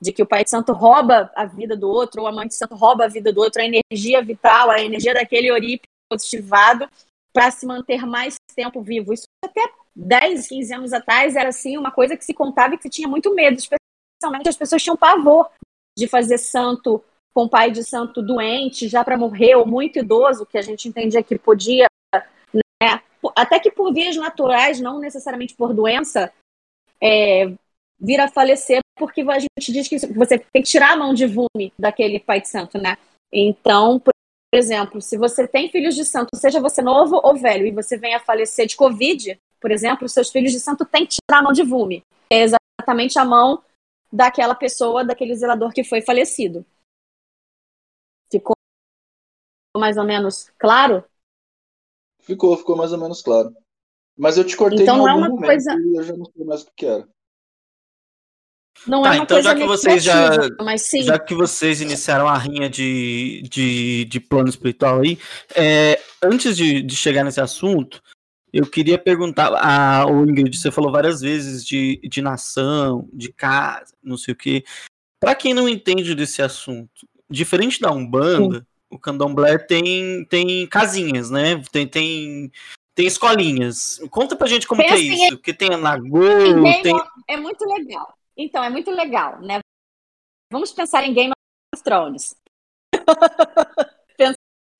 De 0.00 0.12
que 0.12 0.22
o 0.22 0.26
pai 0.26 0.44
de 0.44 0.50
santo 0.50 0.72
rouba 0.72 1.30
a 1.34 1.44
vida 1.44 1.76
do 1.76 1.88
outro, 1.88 2.22
ou 2.22 2.28
a 2.28 2.32
mãe 2.32 2.48
de 2.48 2.54
santo 2.54 2.74
rouba 2.74 3.04
a 3.04 3.08
vida 3.08 3.32
do 3.32 3.40
outro, 3.40 3.62
a 3.62 3.64
energia 3.64 4.22
vital, 4.22 4.70
a 4.70 4.80
energia 4.80 5.14
daquele 5.14 5.50
oripe 5.50 5.86
positivado 6.10 6.88
para 7.32 7.50
se 7.50 7.66
manter 7.66 8.06
mais 8.06 8.34
tempo 8.54 8.82
vivo. 8.82 9.12
Isso 9.12 9.24
até 9.44 9.60
10, 9.94 10.48
15 10.48 10.74
anos 10.74 10.92
atrás 10.92 11.36
era 11.36 11.48
assim 11.48 11.76
uma 11.76 11.90
coisa 11.90 12.16
que 12.16 12.24
se 12.24 12.34
contava 12.34 12.74
e 12.74 12.76
que 12.76 12.84
se 12.84 12.90
tinha 12.90 13.08
muito 13.08 13.34
medo, 13.34 13.58
especialmente 13.58 14.48
as 14.48 14.56
pessoas 14.56 14.82
tinham 14.82 14.96
pavor 14.96 15.48
de 15.96 16.06
fazer 16.06 16.38
santo 16.38 17.02
com 17.34 17.48
pai 17.48 17.70
de 17.70 17.84
santo 17.84 18.22
doente, 18.22 18.88
já 18.88 19.04
para 19.04 19.18
morrer, 19.18 19.56
ou 19.56 19.66
muito 19.66 19.98
idoso, 19.98 20.46
que 20.46 20.56
a 20.56 20.62
gente 20.62 20.88
entendia 20.88 21.22
que 21.22 21.38
podia 21.38 21.86
né? 22.82 23.02
Até 23.34 23.58
que 23.58 23.70
por 23.70 23.92
vias 23.92 24.16
naturais, 24.16 24.80
não 24.80 24.98
necessariamente 24.98 25.54
por 25.54 25.74
doença, 25.74 26.32
é, 27.00 27.46
a 27.46 28.28
falecer, 28.28 28.80
porque 28.96 29.22
a 29.22 29.38
gente 29.38 29.72
diz 29.72 29.88
que 29.88 29.98
você 30.12 30.38
tem 30.38 30.62
que 30.62 30.68
tirar 30.68 30.92
a 30.92 30.96
mão 30.96 31.14
de 31.14 31.26
vume 31.26 31.72
daquele 31.78 32.20
pai 32.20 32.40
de 32.40 32.48
santo, 32.48 32.78
né? 32.78 32.96
Então, 33.32 33.98
por 33.98 34.12
exemplo, 34.52 35.00
se 35.00 35.16
você 35.16 35.46
tem 35.46 35.70
filhos 35.70 35.94
de 35.94 36.04
santo, 36.04 36.30
seja 36.36 36.60
você 36.60 36.80
novo 36.82 37.20
ou 37.22 37.36
velho, 37.36 37.66
e 37.66 37.72
você 37.72 37.96
vem 37.96 38.14
a 38.14 38.20
falecer 38.20 38.66
de 38.66 38.76
Covid, 38.76 39.38
por 39.60 39.70
exemplo, 39.70 40.08
seus 40.08 40.30
filhos 40.30 40.52
de 40.52 40.60
santo 40.60 40.84
têm 40.84 41.06
que 41.06 41.16
tirar 41.16 41.40
a 41.40 41.42
mão 41.42 41.52
de 41.52 41.62
vume. 41.62 42.02
É 42.30 42.42
exatamente 42.42 43.18
a 43.18 43.24
mão 43.24 43.62
daquela 44.12 44.54
pessoa, 44.54 45.04
daquele 45.04 45.34
zelador 45.34 45.72
que 45.72 45.84
foi 45.84 46.00
falecido. 46.00 46.64
Ficou 48.30 48.54
mais 49.76 49.96
ou 49.96 50.04
menos 50.04 50.50
claro? 50.58 51.04
Ficou, 52.26 52.56
ficou 52.56 52.76
mais 52.76 52.92
ou 52.92 52.98
menos 52.98 53.22
claro. 53.22 53.54
Mas 54.18 54.36
eu 54.36 54.44
te 54.44 54.56
cortei 54.56 54.82
então, 54.82 54.96
em 54.96 54.98
não 54.98 55.08
algum 55.08 55.24
é 55.24 55.28
uma 55.28 55.34
momento 55.34 55.46
coisa... 55.46 55.72
e 55.74 55.96
eu 55.96 56.02
já 56.02 56.16
não 56.16 56.24
sei 56.24 56.44
mais 56.44 56.62
o 56.62 56.70
que 56.76 56.86
era. 56.86 57.08
Não 58.86 59.02
tá, 59.02 59.08
é 59.08 59.12
uma 59.12 59.24
então 59.24 59.36
coisa 59.36 59.48
já 59.48 59.54
que 59.54 59.66
vocês 59.66 60.04
já, 60.04 60.30
mas 60.62 60.82
sim. 60.82 61.02
já 61.02 61.18
que 61.18 61.34
vocês 61.34 61.80
iniciaram 61.80 62.28
a 62.28 62.36
rinha 62.36 62.68
de, 62.68 63.42
de, 63.42 64.04
de 64.04 64.20
plano 64.20 64.48
espiritual 64.48 65.00
aí, 65.00 65.18
é, 65.54 66.00
antes 66.22 66.56
de, 66.56 66.82
de 66.82 66.96
chegar 66.96 67.24
nesse 67.24 67.40
assunto, 67.40 68.02
eu 68.52 68.66
queria 68.66 68.98
perguntar, 68.98 69.52
a, 69.54 70.04
a 70.04 70.10
Ingrid, 70.10 70.56
você 70.56 70.70
falou 70.70 70.92
várias 70.92 71.20
vezes 71.20 71.64
de, 71.64 72.00
de 72.02 72.20
nação, 72.20 73.08
de 73.12 73.32
casa, 73.32 73.94
não 74.02 74.16
sei 74.16 74.32
o 74.32 74.36
quê. 74.36 74.64
Para 75.20 75.34
quem 75.34 75.54
não 75.54 75.68
entende 75.68 76.14
desse 76.14 76.42
assunto, 76.42 77.08
diferente 77.30 77.80
da 77.80 77.90
Umbanda, 77.90 78.58
sim. 78.58 78.66
O 78.90 78.98
Candomblé 78.98 79.58
tem, 79.58 80.24
tem 80.26 80.66
casinhas, 80.66 81.30
né? 81.30 81.62
Tem, 81.70 81.86
tem, 81.86 82.52
tem 82.94 83.06
escolinhas. 83.06 84.00
Conta 84.10 84.36
pra 84.36 84.46
gente 84.46 84.66
como 84.66 84.82
que 84.82 84.88
é 84.88 84.92
assim, 84.92 85.12
isso. 85.12 85.36
Porque 85.36 85.52
tem 85.52 85.72
a 85.72 85.76
Nagô, 85.76 86.28
tem... 86.82 86.94
É 87.28 87.36
muito 87.36 87.64
legal. 87.64 88.16
Então, 88.36 88.62
é 88.62 88.70
muito 88.70 88.90
legal, 88.90 89.40
né? 89.40 89.60
Vamos 90.52 90.72
pensar 90.72 91.04
em 91.04 91.14
Game 91.14 91.32
of 91.74 91.82
Thrones. 91.82 92.36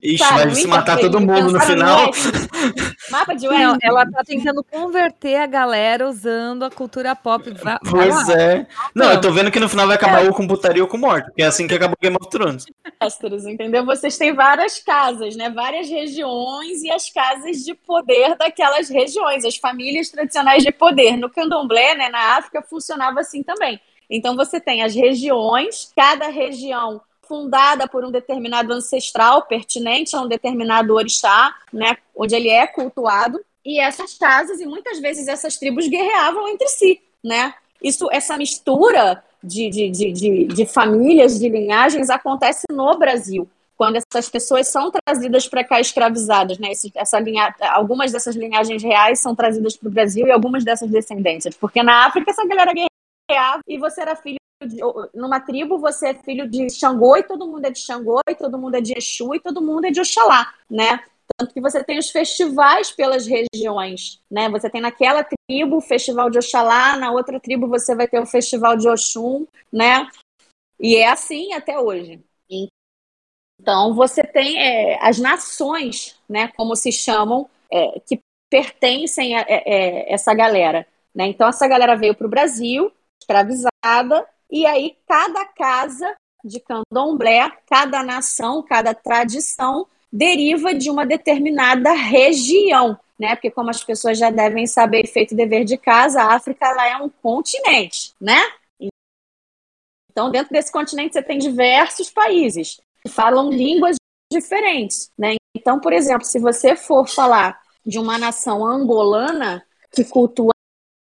Ixi, 0.01 0.23
vai 0.23 0.53
se 0.53 0.67
matar 0.67 0.99
todo 0.99 1.19
mundo 1.19 1.51
no 1.51 1.59
final. 1.59 2.11
Mapa 3.09 3.33
de 3.35 3.47
Não, 3.47 3.77
ela 3.81 4.09
tá 4.09 4.23
tentando 4.23 4.63
converter 4.63 5.35
a 5.37 5.45
galera 5.45 6.07
usando 6.07 6.63
a 6.63 6.69
cultura 6.71 7.15
pop. 7.15 7.49
Vai, 7.51 7.77
vai 7.83 8.09
Pois 8.09 8.27
lá. 8.27 8.33
é. 8.41 8.67
Não, 8.93 9.11
eu 9.11 9.21
tô 9.21 9.31
vendo 9.31 9.51
que 9.51 9.59
no 9.59 9.69
final 9.69 9.87
vai 9.87 9.95
acabar 9.95 10.25
ou 10.25 10.33
com 10.33 10.47
putaria 10.47 10.81
ou 10.83 10.87
com 10.89 10.97
morte, 10.97 11.25
porque 11.25 11.41
é 11.41 11.45
assim 11.45 11.67
que 11.67 11.73
acabou 11.73 11.95
Game 12.01 12.15
of 12.19 12.29
Thrones. 12.29 12.65
Astros, 12.99 13.45
entendeu? 13.45 13.85
Vocês 13.85 14.17
têm 14.17 14.33
várias 14.33 14.79
casas, 14.79 15.35
né? 15.35 15.49
Várias 15.49 15.89
regiões 15.89 16.83
e 16.83 16.91
as 16.91 17.09
casas 17.09 17.63
de 17.63 17.73
poder 17.73 18.35
daquelas 18.37 18.89
regiões, 18.89 19.45
as 19.45 19.57
famílias 19.57 20.09
tradicionais 20.09 20.63
de 20.63 20.71
poder. 20.71 21.17
No 21.17 21.29
candomblé, 21.29 21.95
né, 21.95 22.09
na 22.09 22.37
África, 22.37 22.61
funcionava 22.61 23.19
assim 23.21 23.43
também. 23.43 23.79
Então 24.09 24.35
você 24.35 24.59
tem 24.59 24.83
as 24.83 24.95
regiões, 24.95 25.91
cada 25.95 26.27
região 26.29 27.01
fundada 27.27 27.87
por 27.87 28.05
um 28.05 28.11
determinado 28.11 28.73
ancestral 28.73 29.43
pertinente 29.43 30.15
a 30.15 30.21
um 30.21 30.27
determinado 30.27 30.93
orixá, 30.93 31.55
né, 31.71 31.97
onde 32.15 32.35
ele 32.35 32.49
é 32.49 32.65
cultuado, 32.67 33.39
e 33.65 33.79
essas 33.79 34.17
casas 34.17 34.61
e 34.61 34.65
muitas 34.65 34.99
vezes 34.99 35.27
essas 35.27 35.57
tribos 35.57 35.87
guerreavam 35.87 36.47
entre 36.47 36.67
si, 36.69 37.01
né? 37.23 37.53
Isso, 37.83 38.07
essa 38.11 38.37
mistura 38.37 39.21
de, 39.43 39.69
de, 39.69 39.89
de, 39.89 40.11
de, 40.11 40.45
de 40.45 40.65
famílias, 40.65 41.37
de 41.37 41.49
linhagens 41.49 42.09
acontece 42.09 42.65
no 42.71 42.97
Brasil 42.97 43.47
quando 43.77 43.97
essas 43.97 44.27
pessoas 44.27 44.67
são 44.67 44.91
trazidas 44.91 45.47
para 45.47 45.63
cá 45.63 45.79
escravizadas, 45.79 46.57
né? 46.57 46.71
Esse, 46.71 46.91
essa 46.95 47.19
linha, 47.19 47.53
algumas 47.61 48.11
dessas 48.11 48.35
linhagens 48.35 48.81
reais 48.81 49.19
são 49.19 49.35
trazidas 49.35 49.77
para 49.77 49.87
o 49.87 49.91
Brasil 49.91 50.25
e 50.25 50.31
algumas 50.31 50.63
dessas 50.63 50.89
descendências, 50.89 51.55
porque 51.55 51.83
na 51.83 52.07
África 52.07 52.31
essa 52.31 52.45
galera 52.47 52.73
guerreava 52.73 53.61
e 53.67 53.77
você 53.77 54.01
era 54.01 54.15
filho 54.15 54.37
de, 54.65 54.79
numa 55.13 55.39
tribo 55.39 55.77
você 55.77 56.09
é 56.09 56.13
filho 56.13 56.49
de 56.49 56.69
Xangô 56.69 57.15
e 57.17 57.23
todo 57.23 57.47
mundo 57.47 57.65
é 57.65 57.69
de 57.69 57.79
Xangô 57.79 58.21
e 58.27 58.35
todo 58.35 58.57
mundo 58.57 58.75
é 58.75 58.81
de 58.81 58.97
Exu 58.97 59.35
e 59.35 59.39
todo 59.39 59.61
mundo 59.61 59.85
é 59.85 59.91
de 59.91 59.99
Oxalá, 59.99 60.53
né? 60.69 61.03
Tanto 61.37 61.53
que 61.53 61.61
você 61.61 61.83
tem 61.83 61.99
os 61.99 62.09
festivais 62.09 62.91
pelas 62.91 63.27
regiões, 63.27 64.21
né? 64.31 64.49
Você 64.49 64.69
tem 64.69 64.81
naquela 64.81 65.23
tribo 65.23 65.77
o 65.77 65.81
festival 65.81 66.29
de 66.29 66.37
Oxalá, 66.37 66.97
na 66.97 67.11
outra 67.11 67.39
tribo 67.39 67.67
você 67.67 67.93
vai 67.95 68.07
ter 68.07 68.19
o 68.19 68.25
festival 68.25 68.75
de 68.77 68.87
Oxum, 68.87 69.45
né? 69.71 70.07
E 70.79 70.95
é 70.95 71.09
assim 71.09 71.53
até 71.53 71.77
hoje. 71.79 72.23
Então, 73.59 73.93
você 73.93 74.23
tem 74.23 74.59
é, 74.59 75.03
as 75.03 75.17
nações, 75.17 76.17
né, 76.29 76.47
como 76.49 76.75
se 76.75 76.91
chamam, 76.91 77.49
é, 77.71 77.99
que 78.01 78.19
pertencem 78.49 79.35
a, 79.35 79.41
é, 79.47 80.13
essa 80.13 80.33
galera. 80.33 80.87
Né? 81.13 81.27
Então, 81.27 81.47
essa 81.47 81.67
galera 81.67 81.95
veio 81.95 82.15
para 82.15 82.27
o 82.27 82.29
Brasil, 82.29 82.91
escravizada, 83.19 84.27
e 84.51 84.65
aí 84.65 84.95
cada 85.07 85.45
casa 85.45 86.15
de 86.43 86.59
candomblé, 86.59 87.51
cada 87.69 88.03
nação, 88.03 88.63
cada 88.63 88.93
tradição 88.93 89.87
deriva 90.11 90.73
de 90.73 90.89
uma 90.89 91.05
determinada 91.05 91.91
região, 91.91 92.97
né? 93.19 93.35
Porque 93.35 93.51
como 93.51 93.69
as 93.69 93.83
pessoas 93.83 94.17
já 94.17 94.29
devem 94.29 94.65
saber, 94.65 95.07
feito 95.07 95.35
dever 95.35 95.65
de 95.65 95.77
casa, 95.77 96.21
a 96.21 96.35
África 96.35 96.65
ela 96.65 96.87
é 96.87 96.97
um 96.97 97.09
continente, 97.09 98.13
né? 98.19 98.39
Então, 100.09 100.31
dentro 100.31 100.51
desse 100.51 100.71
continente 100.71 101.13
você 101.13 101.21
tem 101.21 101.37
diversos 101.37 102.09
países 102.09 102.79
que 103.03 103.09
falam 103.09 103.51
línguas 103.51 103.97
diferentes, 104.31 105.11
né? 105.17 105.35
Então, 105.55 105.79
por 105.79 105.93
exemplo, 105.93 106.25
se 106.25 106.39
você 106.39 106.75
for 106.75 107.07
falar 107.07 107.61
de 107.85 107.99
uma 107.99 108.17
nação 108.17 108.65
angolana 108.65 109.65
que 109.91 110.03
cultua 110.03 110.51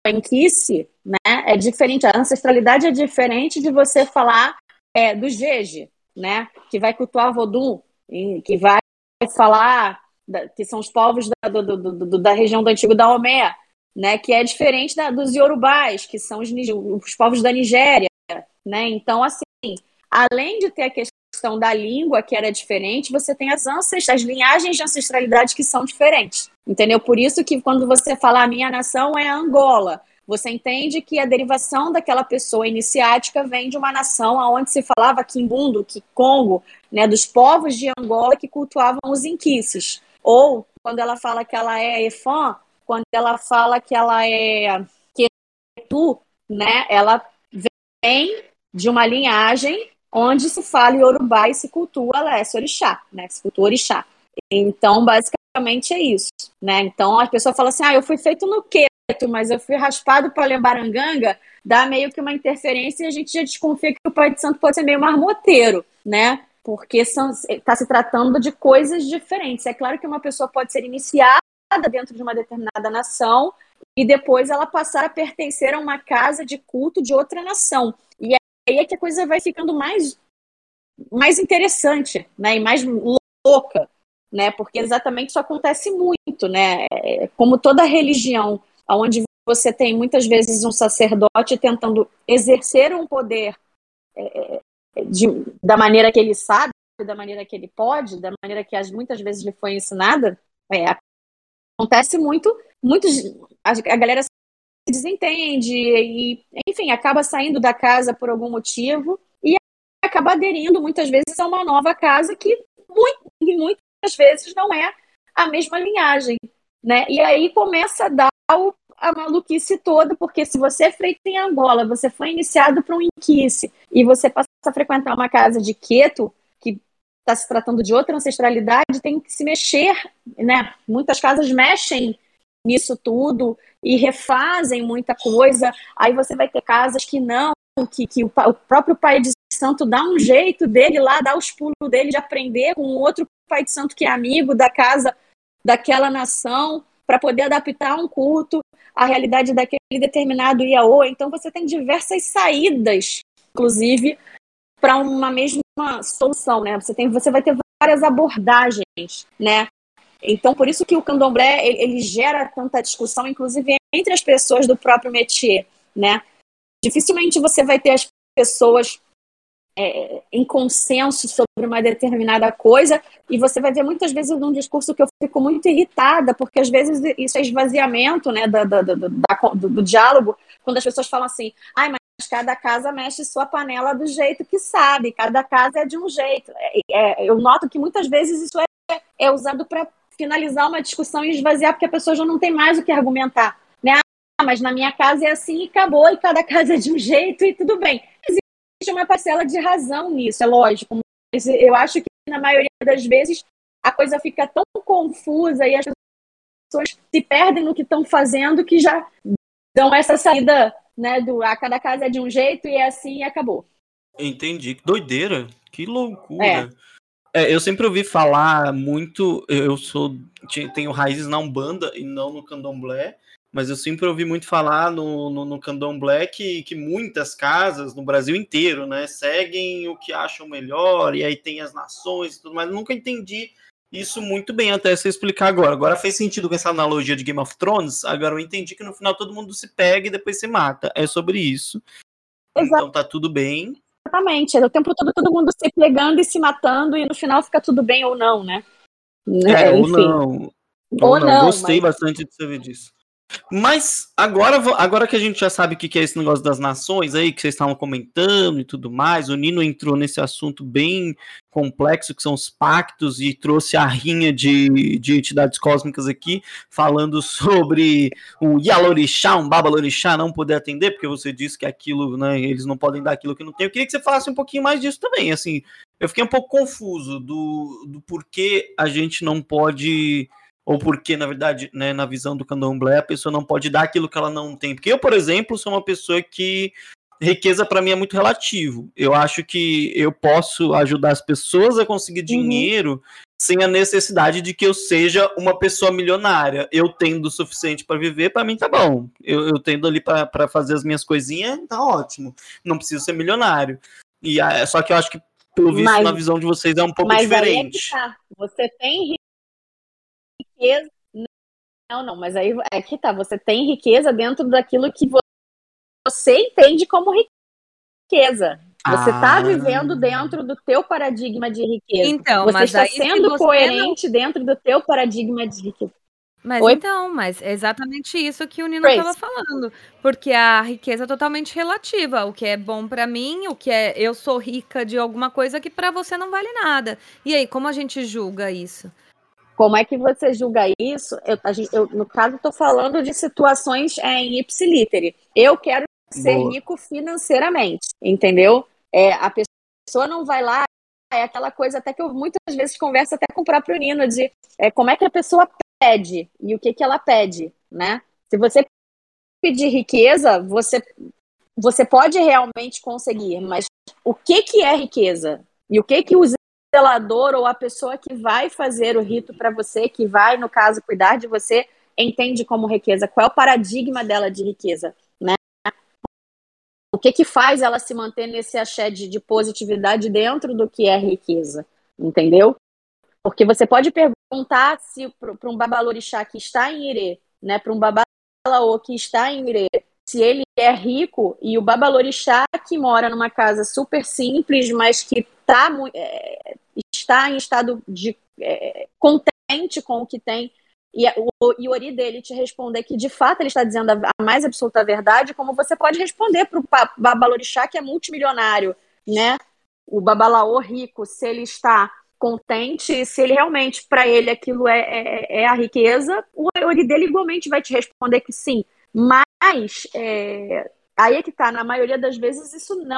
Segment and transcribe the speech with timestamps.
[0.05, 1.17] Enquice, né?
[1.47, 4.57] É diferente, a ancestralidade é diferente de você falar
[4.93, 6.49] é, do Jeje, né?
[6.69, 7.81] Que vai cultuar Vodum,
[8.43, 8.79] que vai
[9.33, 13.55] falar da, que são os povos da, do, do, do, da região do antigo Daomé,
[13.95, 14.17] né?
[14.17, 18.09] Que é diferente da, dos Yorubais, que são os, os povos da Nigéria,
[18.65, 18.89] né?
[18.89, 19.75] Então, assim,
[20.11, 24.21] além de ter a questão da língua que era diferente, você tem as, ancest as
[24.21, 26.99] linhagens de ancestralidade que são diferentes, entendeu?
[26.99, 31.25] Por isso que quando você fala a minha nação é Angola, você entende que a
[31.25, 36.61] derivação daquela pessoa iniciática vem de uma nação onde se falava quimbundo, Congo,
[36.91, 40.01] né, dos povos de Angola que cultuavam os inquices.
[40.21, 44.85] Ou quando ela fala que ela é Efã, quando ela fala que ela é
[45.15, 47.25] Ketu, né, ela
[48.03, 53.41] vem de uma linhagem onde se fala Yorubá e se cultua Alessio Orixá, né, se
[53.41, 54.05] cultua Orixá.
[54.51, 56.29] Então, basicamente é isso,
[56.61, 56.81] né?
[56.81, 58.86] Então, a pessoa fala assim, ah, eu fui feito no quê?
[59.29, 63.41] Mas eu fui raspado para Lembaranganga, dá meio que uma interferência e a gente já
[63.41, 66.45] desconfia que o Pai de Santo pode ser meio marmoteiro, né?
[66.61, 69.65] Porque está se tratando de coisas diferentes.
[69.65, 71.39] É claro que uma pessoa pode ser iniciada
[71.89, 73.53] dentro de uma determinada nação
[73.95, 77.93] e depois ela passar a pertencer a uma casa de culto de outra nação.
[78.19, 78.35] E
[78.67, 80.19] aí é que a coisa vai ficando mais,
[81.09, 82.57] mais interessante, né?
[82.57, 83.89] E mais louca,
[84.29, 84.51] né?
[84.51, 86.85] Porque exatamente isso acontece muito, né?
[87.37, 93.55] Como toda religião onde você tem muitas vezes um sacerdote tentando exercer um poder
[94.15, 94.61] é,
[95.05, 95.27] de,
[95.63, 96.71] da maneira que ele sabe,
[97.05, 100.39] da maneira que ele pode, da maneira que as, muitas vezes lhe foi ensinada,
[100.71, 100.85] é,
[101.79, 103.09] acontece muito, muitos,
[103.63, 104.29] a, a galera se
[104.89, 109.55] desentende e, enfim, acaba saindo da casa por algum motivo e
[110.03, 112.57] acaba aderindo muitas vezes a uma nova casa que
[112.89, 114.93] muito, muitas vezes não é
[115.35, 116.37] a mesma linhagem,
[116.83, 117.05] né?
[117.07, 121.37] E aí começa a dar o, a maluquice toda, porque se você é feito em
[121.37, 125.73] Angola, você foi iniciado para um inquice e você passa a frequentar uma casa de
[125.73, 126.81] Queto, que
[127.21, 129.95] está se tratando de outra ancestralidade, tem que se mexer,
[130.37, 130.73] né?
[130.87, 132.17] Muitas casas mexem
[132.65, 135.71] nisso tudo e refazem muita coisa.
[135.95, 137.53] Aí você vai ter casas que não,
[137.85, 141.51] que, que o, o próprio pai de santo dá um jeito dele lá, dá os
[141.51, 145.15] pulos dele de aprender com outro pai de santo que é amigo da casa
[145.63, 148.59] daquela nação para poder adaptar um culto
[148.93, 151.05] à realidade daquele determinado IAO.
[151.05, 154.19] Então, você tem diversas saídas, inclusive,
[154.81, 155.63] para uma mesma
[156.03, 156.79] solução, né?
[156.79, 159.67] Você, tem, você vai ter várias abordagens, né?
[160.21, 164.75] Então, por isso que o candomblé, ele, gera tanta discussão, inclusive entre as pessoas do
[164.75, 165.65] próprio métier,
[165.95, 166.21] né?
[166.83, 168.99] Dificilmente você vai ter as pessoas
[169.77, 174.95] é, em consenso sobre uma determinada coisa, e você vai ver muitas vezes num discurso
[174.95, 179.09] que eu fico muito irritada, porque às vezes isso é esvaziamento né, do, do, do,
[179.55, 183.93] do, do diálogo, quando as pessoas falam assim, ai, mas cada casa mexe sua panela
[183.93, 186.51] do jeito que sabe, cada casa é de um jeito.
[186.57, 189.87] É, é, eu noto que muitas vezes isso é, é usado para
[190.17, 193.59] finalizar uma discussão e esvaziar, porque a pessoa já não tem mais o que argumentar.
[193.83, 193.93] Né?
[194.39, 196.97] Ah, mas na minha casa é assim e acabou, e cada casa é de um
[196.97, 198.03] jeito e tudo bem.
[198.81, 200.99] Existe uma parcela de razão nisso, é lógico.
[201.33, 203.43] Mas eu acho que na maioria das vezes
[203.83, 205.85] a coisa fica tão confusa e as
[206.69, 209.07] pessoas se perdem no que estão fazendo que já
[209.75, 213.17] dão essa saída, né, do a cada casa é de um jeito e é assim
[213.17, 213.65] e acabou.
[214.19, 214.75] Entendi.
[214.75, 215.47] Que doideira.
[215.71, 216.45] Que loucura.
[216.45, 216.87] É.
[217.33, 219.45] É, eu sempre ouvi falar muito.
[219.47, 220.17] Eu sou
[220.73, 223.17] tenho raízes na Umbanda e não no Candomblé,
[223.57, 228.03] mas eu sempre ouvi muito falar no, no, no Candomblé que, que muitas casas no
[228.03, 232.53] Brasil inteiro, né, seguem o que acham melhor, e aí tem as nações e tudo
[232.53, 232.69] mais.
[232.69, 233.49] Eu nunca entendi
[233.91, 235.71] isso muito bem até você explicar agora.
[235.71, 238.05] Agora fez sentido com essa analogia de Game of Thrones.
[238.05, 240.91] Agora eu entendi que no final todo mundo se pega e depois se mata.
[240.93, 241.81] É sobre isso.
[242.55, 242.75] Exato.
[242.75, 243.81] Então tá tudo bem.
[244.05, 244.55] Exatamente.
[244.55, 247.59] É o tempo todo todo mundo se pegando e se matando e no final fica
[247.59, 248.63] tudo bem ou não, né?
[249.47, 250.53] É, ou não.
[250.91, 251.27] Ou, ou não.
[251.27, 251.45] não.
[251.47, 251.95] Gostei mas...
[251.95, 252.95] bastante de saber disso.
[253.51, 257.13] Mas agora, agora que a gente já sabe o que é esse negócio das nações
[257.13, 261.15] aí, que vocês estavam comentando e tudo mais, o Nino entrou nesse assunto bem
[261.49, 267.21] complexo, que são os pactos, e trouxe a rinha de, de entidades cósmicas aqui, falando
[267.21, 272.65] sobre o Yalorixá, um Babalorixá não poder atender, porque você disse que aquilo, né, eles
[272.65, 273.65] não podem dar aquilo que não tem.
[273.65, 275.61] Eu queria que você falasse um pouquinho mais disso também, assim,
[275.99, 280.29] eu fiquei um pouco confuso do, do porquê a gente não pode
[280.67, 284.09] ou porque, na verdade, né, na visão do candomblé, a pessoa não pode dar aquilo
[284.09, 284.75] que ela não tem.
[284.75, 286.73] Porque eu, por exemplo, sou uma pessoa que
[287.21, 288.91] riqueza para mim é muito relativo.
[288.93, 292.25] Eu acho que eu posso ajudar as pessoas a conseguir uhum.
[292.25, 292.99] dinheiro uhum.
[293.41, 296.67] sem a necessidade de que eu seja uma pessoa milionária.
[296.69, 299.07] Eu tendo o suficiente para viver, para mim tá bom.
[299.23, 302.35] Eu, eu tendo ali para fazer as minhas coisinhas, tá ótimo.
[302.61, 303.79] Não preciso ser milionário.
[304.21, 305.21] E só que eu acho que
[305.55, 307.89] pelo visto mas, na visão de vocês é um pouco diferente.
[307.95, 308.17] Aí é que tá.
[308.37, 309.15] Você tem
[310.57, 310.91] riqueza.
[311.89, 313.13] Não, não, mas aí é que tá.
[313.13, 315.09] Você tem riqueza dentro daquilo que
[316.05, 318.59] você entende como riqueza.
[318.85, 319.41] Você está ah.
[319.41, 322.09] vivendo dentro do teu paradigma de riqueza.
[322.09, 324.11] Então, você mas está sendo você coerente não...
[324.11, 325.93] dentro do teu paradigma de riqueza.
[326.43, 326.73] Mas Oi?
[326.73, 331.53] então, mas é exatamente isso que o Nino estava falando, porque a riqueza é totalmente
[331.53, 332.23] relativa.
[332.23, 335.59] O que é bom para mim, o que é eu sou rica de alguma coisa
[335.59, 336.97] que para você não vale nada.
[337.25, 338.89] E aí, como a gente julga isso?
[339.57, 341.19] Como é que você julga isso?
[341.25, 341.37] Eu,
[341.73, 345.15] eu no caso, estou falando de situações é, em ipsilítere.
[345.35, 346.51] Eu quero ser Boa.
[346.53, 348.67] rico financeiramente, entendeu?
[348.93, 350.63] É, a pessoa não vai lá,
[351.11, 354.31] é aquela coisa até que eu muitas vezes converso até com o próprio Nino, de
[354.59, 355.49] é, como é que a pessoa
[355.81, 358.03] pede e o que, que ela pede, né?
[358.29, 358.63] Se você
[359.41, 360.83] pedir riqueza, você,
[361.55, 363.65] você pode realmente conseguir, mas
[364.03, 365.43] o que, que é riqueza?
[365.67, 366.33] E o que, que os
[366.77, 370.81] zelador ou a pessoa que vai fazer o rito para você, que vai, no caso,
[370.81, 371.65] cuidar de você,
[371.97, 373.07] entende como riqueza?
[373.07, 374.95] Qual é o paradigma dela de riqueza?
[375.19, 375.33] Né?
[376.93, 380.87] O que, que faz ela se manter nesse axé de, de positividade dentro do que
[380.87, 381.65] é riqueza?
[381.97, 382.55] Entendeu?
[383.23, 387.79] Porque você pode perguntar se para um babalorixá que está em Irê, né, para um
[387.79, 389.67] babalaô que está em Irê,
[390.07, 395.27] se ele é rico e o babalorixá que mora numa casa super simples, mas que
[395.45, 396.57] tá, é,
[397.07, 400.51] está em estado de é, contente com o que tem,
[400.93, 401.05] e
[401.39, 405.33] o Iori dele te responder que de fato ele está dizendo a mais absoluta verdade,
[405.33, 406.63] como você pode responder para o
[406.97, 408.75] babalorixá que é multimilionário,
[409.07, 409.37] né?
[409.85, 415.41] O babalaô rico, se ele está contente, se ele realmente, para ele, aquilo é, é,
[415.41, 418.65] é, a riqueza, o Iori dele igualmente vai te responder que sim.
[418.91, 422.96] Mas é, aí é que tá, na maioria das vezes isso não,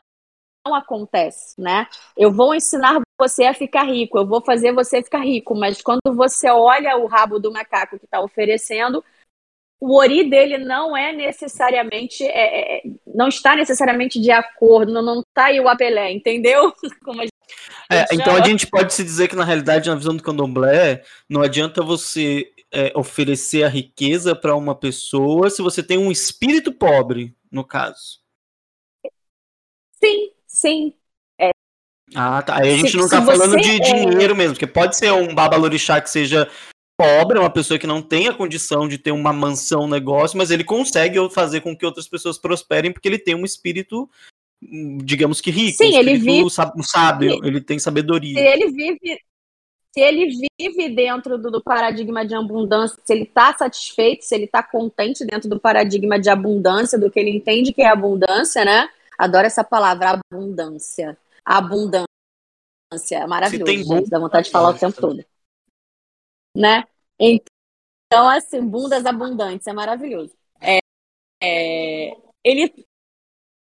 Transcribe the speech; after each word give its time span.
não 0.70 0.76
acontece, 0.76 1.60
né? 1.60 1.88
Eu 2.16 2.32
vou 2.32 2.54
ensinar 2.54 3.02
você 3.20 3.46
a 3.46 3.54
ficar 3.54 3.84
rico, 3.84 4.18
eu 4.18 4.26
vou 4.26 4.42
fazer 4.42 4.72
você 4.72 5.02
ficar 5.04 5.20
rico, 5.20 5.56
mas 5.56 5.82
quando 5.82 6.14
você 6.14 6.50
olha 6.50 6.96
o 6.98 7.08
rabo 7.08 7.40
do 7.40 7.52
macaco 7.52 7.98
que 7.98 8.06
está 8.06 8.22
oferecendo, 8.22 9.04
o 9.82 9.98
ori 9.98 10.30
dele 10.30 10.58
não 10.58 10.96
é 10.96 11.12
necessariamente, 11.12 12.24
é, 12.24 12.78
é, 12.78 12.82
não 13.08 13.28
está 13.28 13.56
necessariamente 13.56 14.20
de 14.20 14.32
acordo, 14.32 15.02
não 15.02 15.22
está 15.22 15.46
aí 15.46 15.60
o 15.60 15.68
apelé, 15.68 16.12
entendeu? 16.12 16.74
A 17.92 17.96
é, 17.96 18.06
então 18.14 18.36
a 18.36 18.46
gente 18.46 18.68
pode 18.68 18.94
se 18.94 19.04
dizer 19.04 19.28
que 19.28 19.36
na 19.36 19.44
realidade, 19.44 19.90
na 19.90 19.96
visão 19.96 20.16
do 20.16 20.22
candomblé, 20.22 21.04
não 21.28 21.42
adianta 21.42 21.82
você 21.82 22.54
é, 22.72 22.92
oferecer 22.96 23.64
a 23.64 23.68
riqueza 23.68 24.36
para 24.36 24.56
uma 24.56 24.76
pessoa 24.76 25.50
se 25.50 25.60
você 25.60 25.82
tem 25.82 25.98
um 25.98 26.12
espírito 26.12 26.72
pobre, 26.72 27.36
no 27.52 27.66
caso. 27.66 28.20
Sim, 30.02 30.32
sim. 30.60 30.94
É. 31.40 31.50
Ah, 32.16 32.42
tá. 32.42 32.58
Aí 32.58 32.74
a 32.74 32.78
gente 32.78 32.92
se, 32.92 32.98
não 32.98 33.06
está 33.06 33.24
falando 33.24 33.58
de 33.58 33.70
é... 33.70 33.80
dinheiro 33.80 34.36
mesmo, 34.36 34.54
porque 34.54 34.68
pode 34.68 34.96
ser 34.96 35.12
um 35.12 35.34
babalorixá 35.34 36.02
que 36.02 36.10
seja 36.10 36.50
pobre, 36.98 37.40
uma 37.40 37.50
pessoa 37.50 37.80
que 37.80 37.88
não 37.88 38.02
tem 38.02 38.28
a 38.28 38.34
condição 38.34 38.88
de 38.88 38.98
ter 38.98 39.12
uma 39.12 39.32
mansão, 39.32 39.84
um 39.84 39.88
negócio, 39.88 40.38
mas 40.38 40.52
ele 40.52 40.66
consegue 40.66 41.18
fazer 41.30 41.62
com 41.62 41.76
que 41.76 41.86
outras 41.86 42.10
pessoas 42.10 42.38
prosperem 42.38 42.92
porque 42.92 43.08
ele 43.08 43.18
tem 43.18 43.36
um 43.36 43.46
espírito, 43.46 44.10
digamos 45.04 45.40
que 45.40 45.50
rico, 45.50 45.78
Sim, 45.78 45.96
um 45.96 46.00
ele 46.00 46.18
vive 46.18 46.50
sábio, 46.84 47.40
ele 47.46 47.62
tem 47.62 47.80
sabedoria. 47.80 48.38
Se 48.38 48.46
ele 48.46 48.70
vive 48.72 49.20
se 49.92 50.02
ele 50.02 50.30
vive 50.60 50.90
dentro 50.90 51.38
do, 51.38 51.50
do 51.50 51.64
paradigma 51.64 52.26
de 52.26 52.36
abundância, 52.36 52.98
se 53.04 53.12
ele 53.12 53.24
está 53.24 53.56
satisfeito, 53.58 54.24
se 54.24 54.36
ele 54.36 54.46
está 54.46 54.62
contente 54.62 55.26
dentro 55.26 55.50
do 55.50 55.60
paradigma 55.60 56.20
de 56.20 56.30
abundância, 56.30 56.98
do 56.98 57.10
que 57.10 57.20
ele 57.20 57.32
entende 57.32 57.74
que 57.74 57.82
é 57.82 57.88
abundância, 57.88 58.64
né? 58.64 58.88
Adoro 59.20 59.46
essa 59.46 59.66
palavra, 59.66 60.22
abundância. 60.32 61.18
Abundância. 61.44 62.08
É 63.12 63.28
maravilhoso, 63.28 63.84
gente. 63.84 64.10
Dá 64.10 64.18
vontade 64.18 64.46
de 64.46 64.52
falar 64.52 64.70
o 64.70 64.80
tempo 64.80 64.96
todo. 65.00 65.26
Né? 66.56 66.86
Então, 67.20 68.30
assim, 68.30 68.66
bundas 68.66 69.06
abundantes, 69.06 69.68
é 69.68 69.74
maravilhoso. 69.74 70.34
É, 70.62 70.80
é, 71.44 72.18
ele 72.46 72.74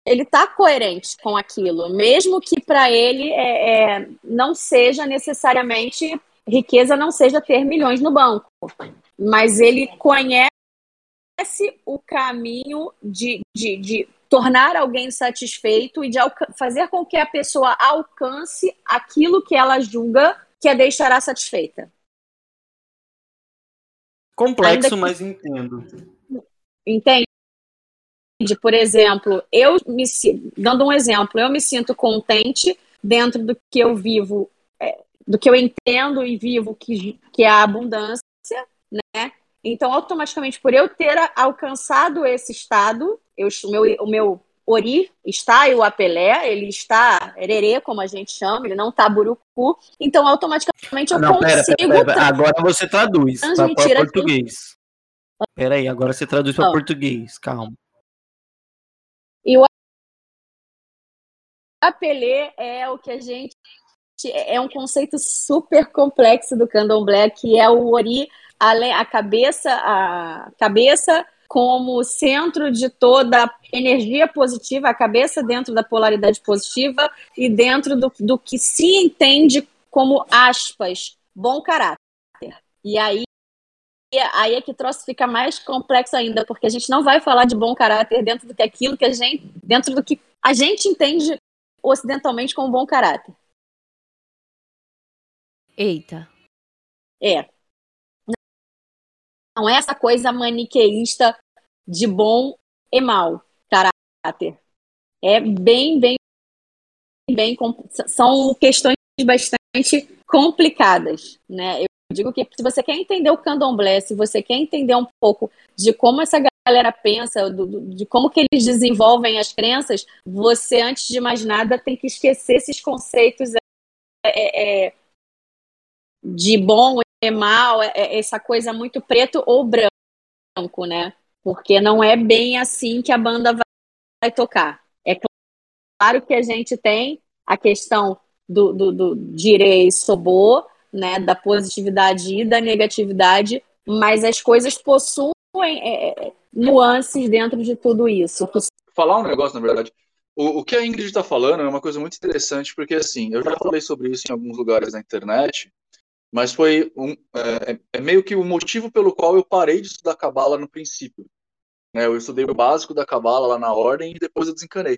ele 0.07 0.23
está 0.23 0.47
coerente 0.47 1.17
com 1.23 1.37
aquilo, 1.37 1.91
mesmo 1.91 2.41
que 2.41 2.61
para 2.61 2.91
ele 2.91 3.31
é, 3.31 3.99
é, 3.99 4.09
não 4.25 4.55
seja 4.55 5.05
necessariamente 5.05 6.19
riqueza, 6.49 6.97
não 6.97 7.11
seja 7.11 7.41
ter 7.41 7.65
milhões 7.65 8.01
no 8.01 8.11
banco, 8.11 8.51
mas 9.19 9.61
ele 9.61 9.89
conhece 9.99 10.49
o 11.85 11.99
caminho 11.99 12.93
de, 13.03 13.41
de, 13.55 13.77
de 13.77 14.09
tornar 14.31 14.77
alguém 14.77 15.11
satisfeito 15.11 16.05
e 16.05 16.09
de 16.09 16.19
fazer 16.57 16.87
com 16.89 17.05
que 17.05 17.17
a 17.17 17.27
pessoa 17.27 17.77
alcance 17.79 18.73
aquilo 18.87 19.45
que 19.45 19.57
ela 19.57 19.81
julga 19.81 20.41
que 20.61 20.69
a 20.69 20.75
deixará 20.75 21.21
satisfeita. 21.21 21.93
Complexo, 24.37 24.91
que... 24.91 24.97
mas 24.97 25.21
entendo. 25.21 25.85
Entende? 26.87 27.27
Por 28.63 28.73
exemplo, 28.73 29.43
eu 29.53 29.77
me 29.87 30.05
dando 30.57 30.87
um 30.87 30.93
exemplo, 30.93 31.41
eu 31.41 31.51
me 31.51 31.61
sinto 31.61 31.95
contente 31.95 32.79
dentro 33.03 33.45
do 33.45 33.59
que 33.69 33.81
eu 33.81 33.97
vivo, 33.97 34.49
é, 34.79 35.03
do 35.27 35.39
que 35.39 35.51
eu 35.51 35.55
entendo 35.55 36.25
e 36.25 36.37
vivo 36.37 36.75
que, 36.75 37.19
que 37.33 37.43
é 37.43 37.49
a 37.49 37.63
abundância, 37.63 38.23
né? 38.91 39.33
Então, 39.63 39.93
automaticamente, 39.93 40.61
por 40.61 40.73
eu 40.73 40.89
ter 40.89 41.19
alcançado 41.37 42.25
esse 42.25 42.53
estado, 42.53 43.21
eu, 43.41 43.49
o, 43.65 43.71
meu, 43.71 43.97
o 44.01 44.07
meu 44.07 44.41
Ori 44.67 45.11
está 45.25 45.69
e 45.69 45.75
o 45.75 45.83
Apelé, 45.83 46.53
ele 46.53 46.69
está 46.69 47.35
ererê, 47.37 47.81
como 47.81 48.01
a 48.01 48.07
gente 48.07 48.33
chama, 48.33 48.67
ele 48.67 48.75
não 48.75 48.91
está 48.91 49.09
burucu. 49.09 49.79
Então, 49.99 50.27
automaticamente, 50.29 51.13
eu 51.13 51.19
não, 51.19 51.39
consigo. 51.39 51.77
Pera, 51.77 51.89
pera, 51.89 52.05
pera. 52.05 52.23
Agora 52.27 52.63
você 52.63 52.89
traduz 52.89 53.41
para 53.41 53.75
português. 53.97 54.77
Peraí, 55.55 55.89
agora 55.89 56.13
você 56.13 56.27
traduz 56.27 56.55
para 56.55 56.71
português, 56.71 57.39
calma. 57.39 57.73
E 59.45 59.57
o 59.57 59.65
apelê 61.83 62.53
é 62.59 62.89
o 62.91 62.99
que 62.99 63.11
a 63.11 63.19
gente 63.19 63.57
é 64.29 64.61
um 64.61 64.69
conceito 64.69 65.19
super 65.19 65.91
complexo 65.91 66.55
do 66.55 66.69
candomblé, 66.69 67.31
que 67.31 67.59
é 67.59 67.71
o 67.71 67.95
ori, 67.95 68.29
a, 68.59 69.05
cabeça, 69.07 69.73
a 69.73 70.51
cabeça 70.59 71.27
como 71.51 72.05
centro 72.05 72.71
de 72.71 72.89
toda 72.89 73.53
energia 73.73 74.29
positiva, 74.29 74.89
a 74.89 74.95
cabeça 74.95 75.43
dentro 75.43 75.75
da 75.75 75.83
polaridade 75.83 76.41
positiva 76.41 77.11
e 77.37 77.49
dentro 77.49 77.99
do, 77.99 78.13
do 78.21 78.39
que 78.39 78.57
se 78.57 78.87
entende 78.87 79.69
como 79.91 80.25
aspas, 80.31 81.19
bom 81.35 81.61
caráter. 81.61 81.99
E 82.85 82.97
aí 82.97 83.25
aí 84.33 84.55
é 84.55 84.63
que 84.63 84.71
o 84.71 84.75
troço 84.75 85.05
fica 85.05 85.27
mais 85.27 85.59
complexo 85.59 86.15
ainda, 86.15 86.47
porque 86.47 86.69
a 86.69 86.71
gente 86.71 86.89
não 86.89 87.03
vai 87.03 87.21
falar 87.21 87.47
de 87.47 87.57
bom 87.57 87.75
caráter 87.75 88.23
dentro 88.23 88.47
do 88.47 88.55
que 88.55 88.63
aquilo 88.63 88.97
que 88.97 89.05
a 89.05 89.13
gente, 89.13 89.45
dentro 89.61 89.93
do 89.93 90.05
que 90.05 90.21
a 90.41 90.53
gente 90.53 90.87
entende 90.87 91.37
ocidentalmente 91.83 92.55
como 92.55 92.71
bom 92.71 92.87
caráter. 92.87 93.35
Eita. 95.77 96.29
É. 97.21 97.51
Não 99.61 99.69
é 99.69 99.77
essa 99.77 99.95
coisa 99.95 100.33
maniqueísta 100.33 101.37
de 101.87 102.07
bom 102.07 102.57
e 102.91 102.99
mal 102.99 103.45
caráter. 103.71 104.59
É 105.23 105.39
bem, 105.39 106.01
bem, 106.01 106.17
bem. 107.31 107.59
São 108.07 108.55
questões 108.55 108.95
bastante 109.23 110.09
complicadas, 110.27 111.39
né? 111.47 111.83
Eu 111.83 111.87
digo 112.11 112.33
que 112.33 112.49
se 112.57 112.63
você 112.63 112.83
quer 112.83 112.95
entender 112.95 113.31
o 113.31 113.37
candomblé, 113.37 114.01
se 114.01 114.15
você 114.15 114.43
quer 114.43 114.55
entender 114.55 114.95
um 114.95 115.07
pouco 115.21 115.51
de 115.77 115.93
como 115.93 116.23
essa 116.23 116.39
galera 116.67 116.91
pensa, 116.91 117.51
do, 117.51 117.83
de 117.95 118.07
como 118.07 118.31
que 118.31 118.47
eles 118.51 118.65
desenvolvem 118.65 119.39
as 119.39 119.53
crenças, 119.53 120.07
você, 120.25 120.81
antes 120.81 121.07
de 121.07 121.21
mais 121.21 121.45
nada, 121.45 121.79
tem 121.79 121.99
que 121.99 122.07
esquecer 122.07 122.57
esses 122.57 122.81
conceitos 122.81 123.53
é, 124.25 124.87
é, 124.87 124.95
de 126.25 126.57
bom 126.57 127.01
e 127.23 127.31
mal, 127.31 127.83
é, 127.83 127.93
é, 127.95 128.19
essa 128.19 128.41
coisa 128.41 128.73
muito 128.73 129.01
preto 129.01 129.43
ou 129.47 129.65
branco, 129.65 130.87
né? 130.87 131.13
Porque 131.43 131.81
não 131.81 132.03
é 132.03 132.17
bem 132.17 132.59
assim 132.59 133.03
que 133.03 133.13
a 133.13 133.19
banda 133.19 133.53
vai, 133.53 134.31
tocar. 134.31 134.81
É 135.05 135.19
claro 135.99 136.23
que 136.23 136.35
a 136.35 136.43
gente 136.43 136.77
tem 136.77 137.23
a 137.47 137.57
questão 137.57 138.19
do, 138.49 138.73
do, 138.73 138.93
do 138.93 139.17
direi 139.17 139.91
sobô, 139.91 140.67
né, 140.93 141.19
da 141.19 141.35
positividade 141.35 142.41
e 142.41 142.45
da 142.45 142.61
negatividade, 142.61 143.63
mas 143.87 144.25
as 144.25 144.41
coisas 144.41 144.77
possuem 144.77 145.33
é, 145.57 146.27
é 146.27 146.33
nuances 146.53 147.29
dentro 147.31 147.63
de 147.63 147.77
tudo 147.77 148.09
isso. 148.09 148.49
Falar 148.95 149.19
um 149.19 149.23
negócio, 149.23 149.59
na 149.59 149.67
verdade. 149.67 149.93
O, 150.37 150.61
o 150.61 150.65
que 150.65 150.77
a 150.77 150.85
Ingrid 150.85 151.07
está 151.07 151.23
falando 151.23 151.63
é 151.63 151.69
uma 151.69 151.81
coisa 151.81 152.01
muito 152.01 152.17
interessante, 152.17 152.75
porque 152.75 152.95
assim, 152.95 153.33
eu 153.33 153.43
já 153.43 153.57
falei 153.57 153.81
sobre 153.81 154.11
isso 154.11 154.25
em 154.29 154.33
alguns 154.33 154.57
lugares 154.57 154.93
na 154.93 155.01
internet, 155.01 155.73
mas 156.33 156.53
foi 156.53 156.93
um, 156.97 157.13
é, 157.35 157.79
é 157.93 158.01
meio 158.01 158.23
que 158.23 158.37
o 158.37 158.45
motivo 158.45 158.91
pelo 158.91 159.15
qual 159.15 159.35
eu 159.35 159.45
parei 159.45 159.81
de 159.81 159.89
estudar 159.89 160.15
Cabala 160.15 160.57
no 160.57 160.69
princípio. 160.69 161.27
Né, 161.93 162.07
eu 162.07 162.17
estudei 162.17 162.45
o 162.45 162.55
básico 162.55 162.95
da 162.95 163.05
Cabala 163.05 163.49
lá 163.49 163.59
na 163.59 163.73
ordem 163.73 164.15
e 164.15 164.19
depois 164.19 164.47
eu 164.47 164.55
desencanei. 164.55 164.97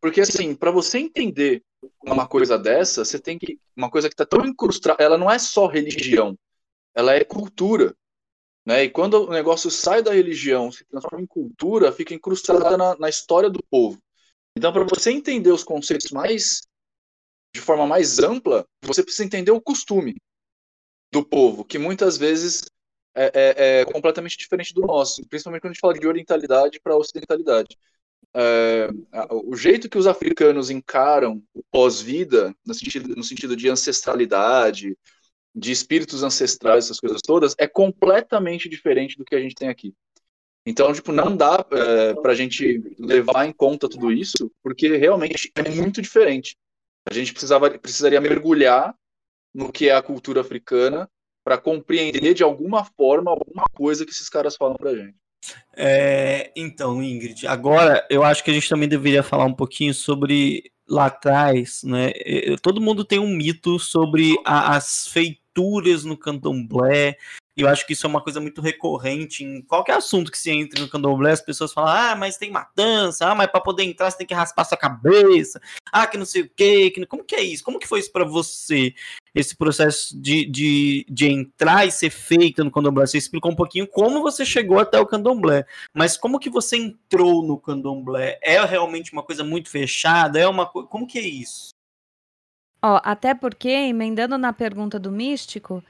Porque, 0.00 0.20
assim, 0.20 0.56
para 0.56 0.72
você 0.72 0.98
entender 0.98 1.62
uma 2.04 2.26
coisa 2.26 2.58
dessa, 2.58 3.04
você 3.04 3.18
tem 3.18 3.38
que. 3.38 3.60
Uma 3.76 3.88
coisa 3.88 4.08
que 4.08 4.14
está 4.14 4.26
tão 4.26 4.44
incrustada. 4.44 5.00
Ela 5.02 5.16
não 5.16 5.30
é 5.30 5.38
só 5.38 5.66
religião, 5.66 6.36
ela 6.94 7.14
é 7.14 7.22
cultura. 7.22 7.94
Né? 8.66 8.84
E 8.84 8.90
quando 8.90 9.28
o 9.28 9.30
negócio 9.30 9.70
sai 9.70 10.02
da 10.02 10.12
religião, 10.12 10.70
se 10.72 10.84
transforma 10.84 11.22
em 11.22 11.26
cultura, 11.26 11.92
fica 11.92 12.12
incrustada 12.12 12.76
na, 12.76 12.96
na 12.98 13.08
história 13.08 13.48
do 13.48 13.62
povo. 13.70 13.98
Então, 14.56 14.72
para 14.72 14.84
você 14.84 15.12
entender 15.12 15.52
os 15.52 15.62
conceitos 15.62 16.10
mais. 16.10 16.62
de 17.54 17.60
forma 17.60 17.86
mais 17.86 18.18
ampla, 18.18 18.66
você 18.82 19.02
precisa 19.02 19.24
entender 19.24 19.52
o 19.52 19.60
costume 19.60 20.16
do 21.12 21.22
povo, 21.24 21.64
que 21.64 21.78
muitas 21.78 22.16
vezes 22.16 22.64
é, 23.14 23.24
é, 23.34 23.80
é, 23.80 23.84
completamente 23.84 24.38
diferente 24.38 24.72
do 24.72 24.80
nosso, 24.80 25.22
principalmente 25.28 25.60
quando 25.60 25.72
a 25.72 25.74
gente 25.74 25.80
fala 25.80 25.98
de 25.98 26.06
orientalidade 26.06 26.80
para 26.82 26.96
ocidentalidade. 26.96 27.76
É, 28.34 28.88
o 29.30 29.54
jeito 29.54 29.90
que 29.90 29.98
os 29.98 30.06
africanos 30.06 30.70
encaram 30.70 31.42
o 31.52 31.62
pós-vida, 31.70 32.54
no 32.66 32.72
sentido, 32.72 33.14
no 33.14 33.22
sentido 33.22 33.54
de 33.54 33.68
ancestralidade, 33.68 34.96
de 35.54 35.70
espíritos 35.70 36.22
ancestrais, 36.22 36.86
essas 36.86 36.98
coisas 36.98 37.20
todas, 37.20 37.54
é 37.58 37.66
completamente 37.66 38.70
diferente 38.70 39.18
do 39.18 39.24
que 39.24 39.34
a 39.34 39.40
gente 39.40 39.54
tem 39.54 39.68
aqui. 39.68 39.94
Então, 40.64 40.90
tipo, 40.94 41.12
não 41.12 41.36
dá 41.36 41.66
é, 41.72 42.14
para 42.14 42.32
a 42.32 42.34
gente 42.34 42.82
levar 42.98 43.46
em 43.46 43.52
conta 43.52 43.88
tudo 43.88 44.10
isso, 44.10 44.50
porque 44.62 44.96
realmente 44.96 45.52
é 45.54 45.68
muito 45.68 46.00
diferente. 46.00 46.56
A 47.04 47.12
gente 47.12 47.32
precisava, 47.32 47.68
precisaria 47.78 48.20
mergulhar 48.20 48.94
no 49.54 49.70
que 49.70 49.88
é 49.88 49.94
a 49.94 50.02
cultura 50.02 50.40
africana 50.40 51.08
para 51.44 51.58
compreender 51.58 52.34
de 52.34 52.42
alguma 52.42 52.84
forma 52.84 53.30
alguma 53.30 53.64
coisa 53.74 54.04
que 54.04 54.12
esses 54.12 54.28
caras 54.28 54.56
falam 54.56 54.76
pra 54.76 54.94
gente. 54.94 55.16
É, 55.76 56.52
então, 56.54 57.02
Ingrid, 57.02 57.46
agora 57.46 58.06
eu 58.08 58.22
acho 58.22 58.44
que 58.44 58.50
a 58.50 58.54
gente 58.54 58.68
também 58.68 58.88
deveria 58.88 59.22
falar 59.22 59.44
um 59.44 59.54
pouquinho 59.54 59.92
sobre 59.92 60.70
lá 60.88 61.06
atrás, 61.06 61.82
né? 61.82 62.12
Todo 62.62 62.80
mundo 62.80 63.04
tem 63.04 63.18
um 63.18 63.28
mito 63.28 63.78
sobre 63.78 64.36
a, 64.44 64.76
as 64.76 65.08
feituras 65.08 66.04
no 66.04 66.16
candomblé, 66.16 67.16
e 67.56 67.62
eu 67.62 67.68
acho 67.68 67.86
que 67.86 67.92
isso 67.92 68.06
é 68.06 68.08
uma 68.08 68.22
coisa 68.22 68.40
muito 68.40 68.62
recorrente 68.62 69.44
em 69.44 69.60
qualquer 69.60 69.96
assunto 69.96 70.30
que 70.30 70.38
se 70.38 70.50
entre 70.50 70.80
no 70.80 70.88
candomblé, 70.88 71.32
as 71.32 71.40
pessoas 71.40 71.72
falam, 71.72 71.92
ah, 71.92 72.16
mas 72.16 72.38
tem 72.38 72.50
matança, 72.50 73.26
ah, 73.26 73.34
mas 73.34 73.48
para 73.48 73.60
poder 73.60 73.84
entrar 73.84 74.10
você 74.10 74.18
tem 74.18 74.26
que 74.26 74.34
raspar 74.34 74.64
sua 74.64 74.78
cabeça, 74.78 75.60
ah, 75.92 76.06
que 76.06 76.16
não 76.16 76.24
sei 76.24 76.42
o 76.42 76.50
quê, 76.54 76.90
que... 76.90 77.04
como 77.04 77.24
que 77.24 77.34
é 77.34 77.42
isso? 77.42 77.62
Como 77.62 77.78
que 77.78 77.86
foi 77.86 78.00
isso 78.00 78.10
para 78.10 78.24
você, 78.24 78.94
esse 79.34 79.56
processo 79.56 80.20
de, 80.20 80.44
de, 80.46 81.06
de 81.08 81.28
entrar 81.28 81.86
e 81.86 81.90
ser 81.90 82.10
feita 82.10 82.62
no 82.62 82.70
candomblé? 82.70 83.06
Você 83.06 83.18
explicou 83.18 83.50
um 83.50 83.56
pouquinho 83.56 83.86
como 83.86 84.22
você 84.22 84.44
chegou 84.44 84.78
até 84.78 84.98
o 84.98 85.06
candomblé, 85.06 85.66
mas 85.94 86.16
como 86.16 86.38
que 86.38 86.50
você 86.50 86.76
entrou 86.76 87.42
no 87.42 87.58
candomblé? 87.58 88.38
É 88.42 88.62
realmente 88.64 89.12
uma 89.12 89.22
coisa 89.22 89.42
muito 89.42 89.68
fechada? 89.70 90.38
É 90.38 90.46
uma 90.46 90.66
Como 90.66 91.06
que 91.06 91.18
é 91.18 91.22
isso? 91.22 91.70
Ó, 92.84 93.00
até 93.04 93.32
porque, 93.32 93.68
emendando 93.68 94.36
na 94.36 94.52
pergunta 94.52 94.98
do 94.98 95.12
místico, 95.12 95.82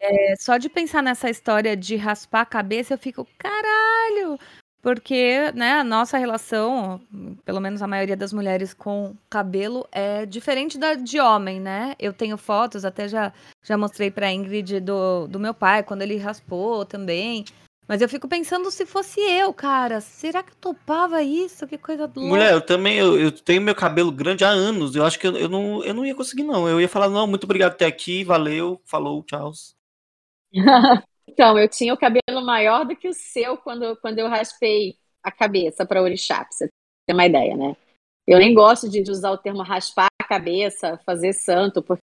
é, 0.00 0.34
só 0.36 0.58
de 0.58 0.68
pensar 0.68 1.02
nessa 1.02 1.30
história 1.30 1.76
de 1.76 1.96
raspar 1.96 2.42
a 2.42 2.46
cabeça, 2.46 2.94
eu 2.94 2.98
fico, 2.98 3.26
caralho! 3.38 4.38
Porque, 4.84 5.50
né, 5.54 5.72
a 5.72 5.82
nossa 5.82 6.18
relação, 6.18 7.00
pelo 7.42 7.58
menos 7.58 7.80
a 7.80 7.86
maioria 7.86 8.14
das 8.14 8.34
mulheres 8.34 8.74
com 8.74 9.16
cabelo, 9.30 9.88
é 9.90 10.26
diferente 10.26 10.76
da 10.76 10.92
de 10.92 11.18
homem, 11.18 11.58
né? 11.58 11.94
Eu 11.98 12.12
tenho 12.12 12.36
fotos, 12.36 12.84
até 12.84 13.08
já, 13.08 13.32
já 13.62 13.78
mostrei 13.78 14.10
pra 14.10 14.30
Ingrid 14.30 14.80
do, 14.80 15.26
do 15.26 15.40
meu 15.40 15.54
pai, 15.54 15.82
quando 15.82 16.02
ele 16.02 16.18
raspou 16.18 16.84
também. 16.84 17.46
Mas 17.88 18.02
eu 18.02 18.08
fico 18.10 18.28
pensando 18.28 18.70
se 18.70 18.84
fosse 18.84 19.20
eu, 19.20 19.54
cara. 19.54 20.02
Será 20.02 20.42
que 20.42 20.52
eu 20.52 20.56
topava 20.56 21.22
isso? 21.22 21.66
Que 21.66 21.78
coisa 21.78 22.02
louca. 22.02 22.20
Mulher, 22.20 22.52
eu 22.52 22.60
também 22.60 22.98
eu, 22.98 23.18
eu 23.18 23.32
tenho 23.32 23.62
meu 23.62 23.74
cabelo 23.74 24.12
grande 24.12 24.44
há 24.44 24.50
anos. 24.50 24.94
Eu 24.94 25.06
acho 25.06 25.18
que 25.18 25.26
eu, 25.26 25.34
eu, 25.34 25.48
não, 25.48 25.82
eu 25.82 25.94
não 25.94 26.04
ia 26.04 26.14
conseguir, 26.14 26.42
não. 26.42 26.68
Eu 26.68 26.78
ia 26.78 26.90
falar, 26.90 27.08
não, 27.08 27.26
muito 27.26 27.44
obrigado 27.44 27.72
por 27.72 27.78
ter 27.78 27.86
aqui, 27.86 28.22
valeu, 28.22 28.78
falou, 28.84 29.22
tchau. 29.22 29.50
Então, 31.26 31.58
eu 31.58 31.68
tinha 31.68 31.92
o 31.92 31.98
cabelo 31.98 32.44
maior 32.44 32.84
do 32.84 32.96
que 32.96 33.08
o 33.08 33.14
seu 33.14 33.56
quando, 33.56 33.96
quando 33.96 34.18
eu 34.18 34.28
raspei 34.28 34.96
a 35.22 35.32
cabeça 35.32 35.86
para 35.86 36.02
orixá, 36.02 36.44
pra 36.44 36.48
você 36.50 36.68
ter 37.06 37.14
uma 37.14 37.26
ideia, 37.26 37.56
né? 37.56 37.76
Eu 38.26 38.38
nem 38.38 38.54
gosto 38.54 38.88
de, 38.88 39.00
usar 39.10 39.30
o 39.30 39.38
termo 39.38 39.62
raspar 39.62 40.08
a 40.20 40.26
cabeça, 40.26 40.98
fazer 41.04 41.32
santo, 41.32 41.82
porque 41.82 42.02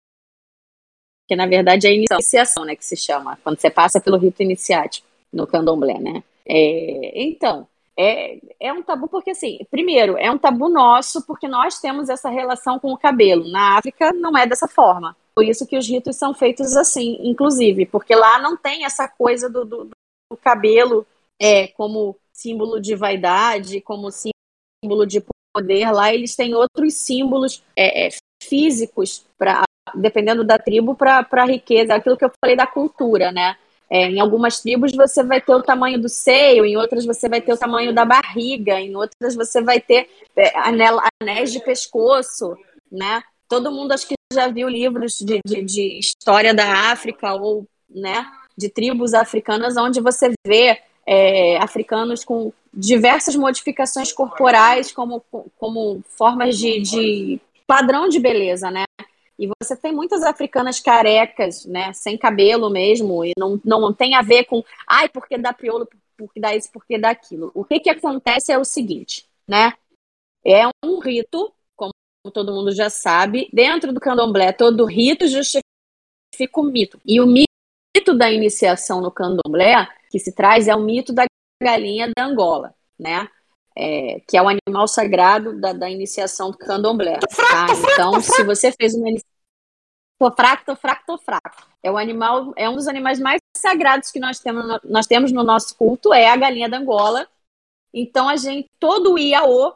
na 1.36 1.48
verdade 1.48 1.88
é 1.88 1.94
iniciação, 1.94 2.66
né, 2.66 2.76
que 2.76 2.86
se 2.86 2.96
chama, 2.96 3.40
quando 3.44 3.60
você 3.60 3.70
passa 3.70 4.02
pelo 4.02 4.18
rito 4.18 4.44
iniciático 4.44 5.08
no 5.32 5.48
candomblé, 5.48 5.98
né? 5.98 6.24
É, 6.46 7.24
então, 7.24 7.68
é, 7.98 8.40
é 8.60 8.74
um 8.74 8.84
tabu 8.84 9.08
porque, 9.08 9.32
assim, 9.32 9.60
primeiro, 9.70 10.18
é 10.18 10.30
um 10.30 10.38
tabu 10.38 10.70
nosso 10.70 11.26
porque 11.26 11.48
nós 11.48 11.80
temos 11.80 12.10
essa 12.10 12.30
relação 12.30 12.80
com 12.80 12.92
o 12.92 12.98
cabelo. 12.98 13.50
Na 13.50 13.78
África 13.78 14.12
não 14.14 14.38
é 14.38 14.46
dessa 14.46 14.68
forma. 14.68 15.16
Por 15.36 15.46
isso 15.46 15.66
que 15.66 15.78
os 15.78 15.88
ritos 15.88 16.16
são 16.16 16.34
feitos 16.34 16.76
assim, 16.76 17.18
inclusive, 17.22 17.86
porque 17.86 18.14
lá 18.16 18.40
não 18.40 18.58
tem 18.58 18.86
essa 18.86 19.08
coisa 19.08 19.50
do, 19.50 19.64
do, 19.64 19.90
do 20.30 20.38
cabelo 20.38 21.06
é, 21.42 21.68
como 21.70 22.18
símbolo 22.34 22.80
de 22.80 22.96
vaidade, 22.96 23.82
como 23.82 24.10
símbolo 24.12 25.06
de 25.06 25.24
poder. 25.54 25.92
Lá 25.92 26.14
eles 26.14 26.36
têm 26.36 26.54
outros 26.54 26.96
símbolos 26.96 27.64
é, 27.76 28.08
é 28.08 28.10
físicos, 28.44 29.26
pra, 29.38 29.64
dependendo 29.96 30.44
da 30.44 30.58
tribo, 30.58 30.96
para 30.96 31.26
a 31.32 31.46
riqueza. 31.46 31.96
Aquilo 31.96 32.18
que 32.18 32.26
eu 32.26 32.32
falei 32.44 32.56
da 32.56 32.68
cultura, 32.68 33.32
né? 33.32 33.56
É, 33.90 34.06
em 34.08 34.22
algumas 34.22 34.62
tribos 34.62 34.94
você 34.94 35.22
vai 35.22 35.42
ter 35.42 35.54
o 35.54 35.62
tamanho 35.62 36.00
do 36.00 36.08
seio, 36.08 36.66
em 36.66 36.78
outras 36.78 37.06
você 37.06 37.28
vai 37.28 37.42
ter 37.42 37.52
o 37.52 37.58
tamanho 37.58 37.94
da 37.94 38.06
barriga, 38.06 38.80
em 38.80 38.96
outras 38.96 39.36
você 39.36 39.62
vai 39.62 39.82
ter 39.82 40.10
é, 40.34 40.58
anel, 40.60 40.98
anéis 41.22 41.52
de 41.52 41.60
pescoço, 41.60 42.58
né? 42.90 43.22
Todo 43.50 43.72
mundo 43.72 43.92
acho 43.92 44.08
que 44.08 44.14
já 44.32 44.48
viu 44.48 44.68
livros 44.68 45.18
de, 45.20 45.40
de, 45.46 45.62
de, 45.62 46.00
história 46.00 46.54
da 46.54 46.92
África 46.92 47.34
ou 47.34 47.68
né, 47.90 48.26
de 48.58 48.70
tribos 48.70 49.14
africanas, 49.14 49.78
onde 49.78 50.00
você 50.00 50.32
vê 50.46 50.80
é, 51.06 51.58
africanos 51.58 52.24
com 52.24 52.54
diversas 52.74 53.36
modificações 53.36 54.14
corporais 54.14 54.92
como, 54.92 55.24
como 55.58 56.02
formas 56.08 56.58
de, 56.58 56.80
de 56.80 57.42
padrão 57.68 58.08
de 58.08 58.20
beleza, 58.20 58.72
né? 58.72 58.84
E 59.38 59.50
você 59.60 59.76
tem 59.76 59.92
muitas 59.92 60.22
africanas 60.22 60.80
carecas, 60.80 61.66
né, 61.66 61.92
sem 61.94 62.16
cabelo 62.16 62.70
mesmo, 62.70 63.26
e 63.26 63.32
não, 63.38 63.60
não 63.66 63.92
tem 63.92 64.14
a 64.14 64.22
ver 64.22 64.46
com, 64.46 64.64
ai, 64.88 65.10
porque 65.10 65.38
dá 65.38 65.52
piolo, 65.52 65.88
porque 66.16 66.40
dá 66.40 66.56
isso, 66.56 66.70
porque 66.72 67.00
dá 67.00 67.10
aquilo. 67.10 67.52
O 67.56 67.66
que 67.66 67.80
que 67.80 67.90
acontece 67.90 68.52
é 68.52 68.58
o 68.60 68.64
seguinte, 68.64 69.26
né? 69.48 69.74
É 70.46 70.68
um 70.86 71.00
rito, 71.00 71.52
todo 72.30 72.54
mundo 72.54 72.72
já 72.72 72.90
sabe, 72.90 73.50
dentro 73.52 73.92
do 73.92 74.00
candomblé, 74.00 74.52
todo 74.52 74.86
rito 74.86 75.28
justifica 75.28 75.64
o 76.58 76.64
mito. 76.64 77.00
E 77.06 77.20
o 77.20 77.26
mito 77.26 78.14
da 78.16 78.32
iniciação 78.32 79.02
no 79.02 79.12
candomblé 79.12 79.88
que 80.12 80.20
se 80.20 80.34
traz 80.34 80.68
é 80.68 80.76
o 80.76 80.82
mito 80.82 81.14
da 81.14 81.26
galinha 81.64 82.12
da 82.16 82.26
Angola, 82.26 82.76
né? 83.00 83.28
É, 83.76 84.20
que 84.28 84.36
é 84.36 84.42
o 84.42 84.50
animal 84.50 84.86
sagrado 84.88 85.60
da, 85.60 85.72
da 85.72 85.90
iniciação 85.90 86.52
do 86.52 86.58
candomblé. 86.58 87.18
Tá? 87.20 87.68
Então, 87.94 88.20
se 88.20 88.44
você 88.44 88.72
fez 88.72 88.94
uma 88.94 89.10
iniciação 89.10 89.32
tô 90.22 90.32
fraco, 90.32 90.66
tô 90.66 90.76
fraco, 90.76 91.04
tô 91.08 91.18
fraco. 91.18 91.68
É 91.82 91.90
o 91.90 91.98
animal, 91.98 92.54
é 92.56 92.70
um 92.70 92.76
dos 92.76 92.88
animais 92.88 93.20
mais 93.20 93.40
sagrados 93.58 94.12
que 94.12 94.20
nós 94.20 94.40
temos, 94.40 94.80
nós 94.84 95.08
temos 95.08 95.32
no 95.32 95.44
nosso 95.44 95.76
culto, 95.76 96.14
é 96.14 96.30
a 96.30 96.36
galinha 96.36 96.70
da 96.70 96.78
Angola. 96.78 97.28
Então 97.92 98.30
a 98.30 98.36
gente, 98.36 98.70
todo 98.80 99.14
o 99.14 99.18
Iaô 99.18 99.74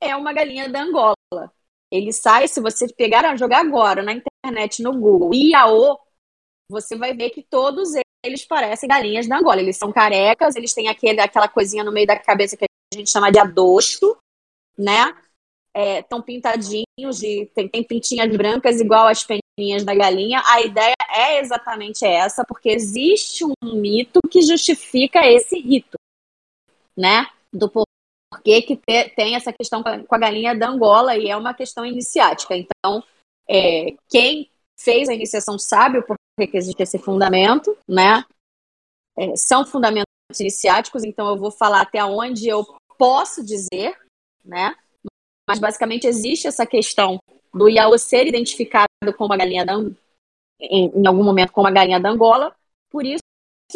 é 0.00 0.16
uma 0.16 0.32
galinha 0.32 0.68
da 0.68 0.82
Angola. 0.82 1.52
Ele 1.94 2.12
sai, 2.12 2.48
se 2.48 2.60
você 2.60 2.88
pegar, 2.92 3.36
jogar 3.36 3.60
agora 3.60 4.02
na 4.02 4.12
internet, 4.12 4.82
no 4.82 4.98
Google, 4.98 5.32
Iaô, 5.32 5.96
você 6.68 6.96
vai 6.96 7.14
ver 7.14 7.30
que 7.30 7.40
todos 7.40 7.90
eles 8.24 8.44
parecem 8.44 8.88
galinhas 8.88 9.28
da 9.28 9.38
Angola. 9.38 9.60
Eles 9.60 9.76
são 9.76 9.92
carecas, 9.92 10.56
eles 10.56 10.74
têm 10.74 10.88
aquele, 10.88 11.20
aquela 11.20 11.46
coisinha 11.46 11.84
no 11.84 11.92
meio 11.92 12.06
da 12.06 12.18
cabeça 12.18 12.56
que 12.56 12.64
a 12.64 12.96
gente 12.96 13.10
chama 13.10 13.30
de 13.30 13.38
adosto, 13.38 14.16
né? 14.76 15.14
Estão 15.72 16.18
é, 16.18 16.22
pintadinhos, 16.22 17.18
de, 17.18 17.48
tem, 17.54 17.68
tem 17.68 17.84
pintinhas 17.84 18.34
brancas 18.36 18.80
igual 18.80 19.06
as 19.06 19.24
peninhas 19.24 19.84
da 19.84 19.94
galinha. 19.94 20.42
A 20.46 20.62
ideia 20.62 20.94
é 21.10 21.38
exatamente 21.38 22.04
essa, 22.04 22.44
porque 22.44 22.70
existe 22.70 23.44
um 23.44 23.54
mito 23.62 24.18
que 24.28 24.42
justifica 24.42 25.24
esse 25.24 25.60
rito, 25.60 25.96
né? 26.96 27.28
Do 27.52 27.70
porquê 28.34 28.62
que 28.62 28.76
tem 29.14 29.36
essa 29.36 29.52
questão 29.52 29.82
com 29.82 30.14
a 30.14 30.18
galinha 30.18 30.56
da 30.56 30.68
Angola 30.68 31.16
e 31.16 31.28
é 31.28 31.36
uma 31.36 31.54
questão 31.54 31.84
iniciática. 31.84 32.56
Então, 32.56 33.02
é, 33.48 33.94
quem 34.08 34.50
fez 34.78 35.08
a 35.08 35.14
iniciação 35.14 35.58
sabe 35.58 35.98
o 35.98 36.02
porquê 36.02 36.50
que 36.50 36.56
existe 36.56 36.82
esse 36.82 36.98
fundamento, 36.98 37.76
né? 37.88 38.24
É, 39.16 39.36
são 39.36 39.64
fundamentos 39.64 40.04
iniciáticos, 40.40 41.04
então 41.04 41.28
eu 41.28 41.36
vou 41.36 41.50
falar 41.50 41.82
até 41.82 42.04
onde 42.04 42.48
eu 42.48 42.64
posso 42.98 43.44
dizer, 43.44 43.96
né? 44.44 44.74
Mas 45.48 45.58
basicamente 45.58 46.06
existe 46.06 46.48
essa 46.48 46.66
questão 46.66 47.18
do 47.52 47.68
Iaô 47.68 47.96
ser 47.98 48.26
identificado 48.26 48.88
como 49.16 49.32
a 49.32 49.36
galinha 49.36 49.64
da, 49.64 49.74
em, 50.60 50.90
em 50.94 51.06
algum 51.06 51.22
momento 51.22 51.52
como 51.52 51.68
a 51.68 51.70
galinha 51.70 52.00
da 52.00 52.10
Angola, 52.10 52.54
por 52.90 53.04
isso 53.04 53.22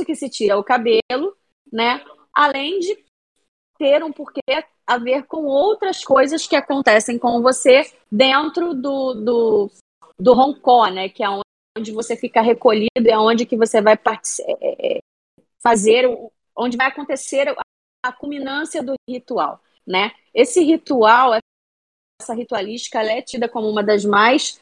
que 0.05 0.15
se 0.15 0.29
tira 0.29 0.59
o 0.59 0.65
cabelo, 0.65 1.37
né? 1.73 2.05
Além 2.33 2.81
de 2.81 3.08
ter 3.79 4.03
um 4.03 4.13
porquê 4.13 4.65
a 4.87 4.99
ver 4.99 5.25
com 5.25 5.45
outras 5.45 6.05
coisas 6.05 6.47
que 6.47 6.57
acontecem 6.57 7.19
com 7.19 7.41
você 7.41 7.83
dentro 8.11 8.75
do, 8.75 9.15
do, 9.15 9.71
do 10.19 10.35
roncó, 10.35 10.89
né? 10.89 11.09
Que 11.09 11.23
é 11.23 11.29
onde 11.79 11.93
você 11.93 12.17
fica 12.17 12.41
recolhido, 12.43 13.09
é 13.09 13.17
onde 13.19 13.47
que 13.47 13.57
você 13.57 13.81
vai 13.81 13.95
é, 13.95 14.97
é, 14.97 14.99
fazer, 15.63 16.07
onde 16.57 16.77
vai 16.77 16.89
acontecer 16.89 17.55
a 18.03 18.13
culminância 18.13 18.83
do 18.83 18.95
ritual, 19.09 19.61
né? 19.87 20.13
Esse 20.35 20.63
ritual, 20.63 21.39
essa 22.21 22.35
ritualística, 22.35 23.01
é 23.03 23.23
tida 23.23 23.49
como 23.49 23.69
uma 23.69 23.83
das 23.83 24.05
mais 24.05 24.61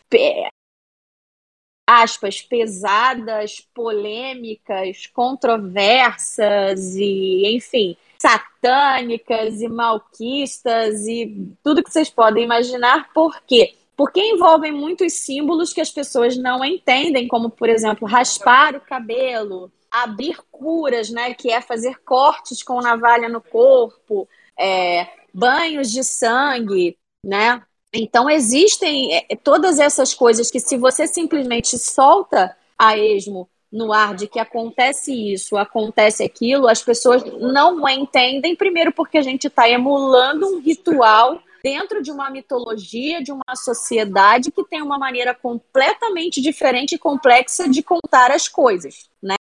aspas, 1.87 2.43
pesadas, 2.43 3.61
polêmicas, 3.73 5.07
controversas 5.07 6.97
e, 6.97 7.57
enfim, 7.57 7.97
satânicas 8.19 9.61
e 9.61 9.69
malquistas 9.69 11.07
e 11.07 11.55
tudo 11.63 11.83
que 11.83 11.93
vocês 11.93 12.11
podem 12.11 12.45
imaginar. 12.45 13.13
Por 13.13 13.41
quê? 13.47 13.75
Porque 13.97 14.21
envolvem 14.21 14.73
muitos 14.73 15.13
símbolos 15.15 15.73
que 15.73 15.81
as 15.81 15.91
pessoas 15.91 16.37
não 16.37 16.65
entendem, 16.65 17.29
como, 17.29 17.49
por 17.49 17.69
exemplo, 17.69 18.07
raspar 18.07 18.75
o 18.75 18.81
cabelo, 18.81 19.71
abrir 19.91 20.39
curas, 20.51 21.09
né, 21.09 21.33
que 21.33 21.51
é 21.51 21.61
fazer 21.61 22.01
cortes 22.05 22.63
com 22.63 22.81
navalha 22.81 23.29
no 23.29 23.41
corpo, 23.41 24.29
é, 24.59 25.09
banhos 25.33 25.91
de 25.91 26.03
sangue, 26.03 26.99
né? 27.25 27.63
Então, 27.97 28.29
existem 28.29 29.15
é, 29.15 29.27
é, 29.31 29.37
todas 29.37 29.79
essas 29.79 30.13
coisas 30.13 30.51
que, 30.51 30.61
se 30.61 30.77
você 30.77 31.07
simplesmente 31.07 31.79
solta 31.79 32.57
a 32.79 32.97
esmo 32.97 33.49
no 33.73 33.93
ar 33.93 34.15
de 34.15 34.29
que 34.29 34.39
acontece 34.39 35.13
isso, 35.13 35.57
acontece 35.57 36.23
aquilo, 36.23 36.69
as 36.69 36.83
pessoas 36.83 37.25
não 37.41 37.89
entendem, 37.89 38.55
primeiro 38.55 38.93
porque 38.93 39.19
a 39.19 39.23
gente 39.23 39.49
está 39.49 39.69
emulando 39.69 40.47
um 40.47 40.61
ritual 40.61 41.43
dentro 41.63 42.01
de 42.03 42.13
uma 42.13 42.31
mitologia, 42.31 43.23
de 43.23 43.33
uma 43.33 43.57
sociedade 43.57 44.53
que 44.53 44.65
tem 44.65 44.81
uma 44.81 44.99
maneira 44.99 45.35
completamente 45.35 46.41
diferente 46.41 46.95
e 46.95 46.99
complexa 46.99 47.69
de 47.69 47.83
contar 47.83 48.31
as 48.31 48.47
coisas, 48.47 49.11
né? 49.21 49.35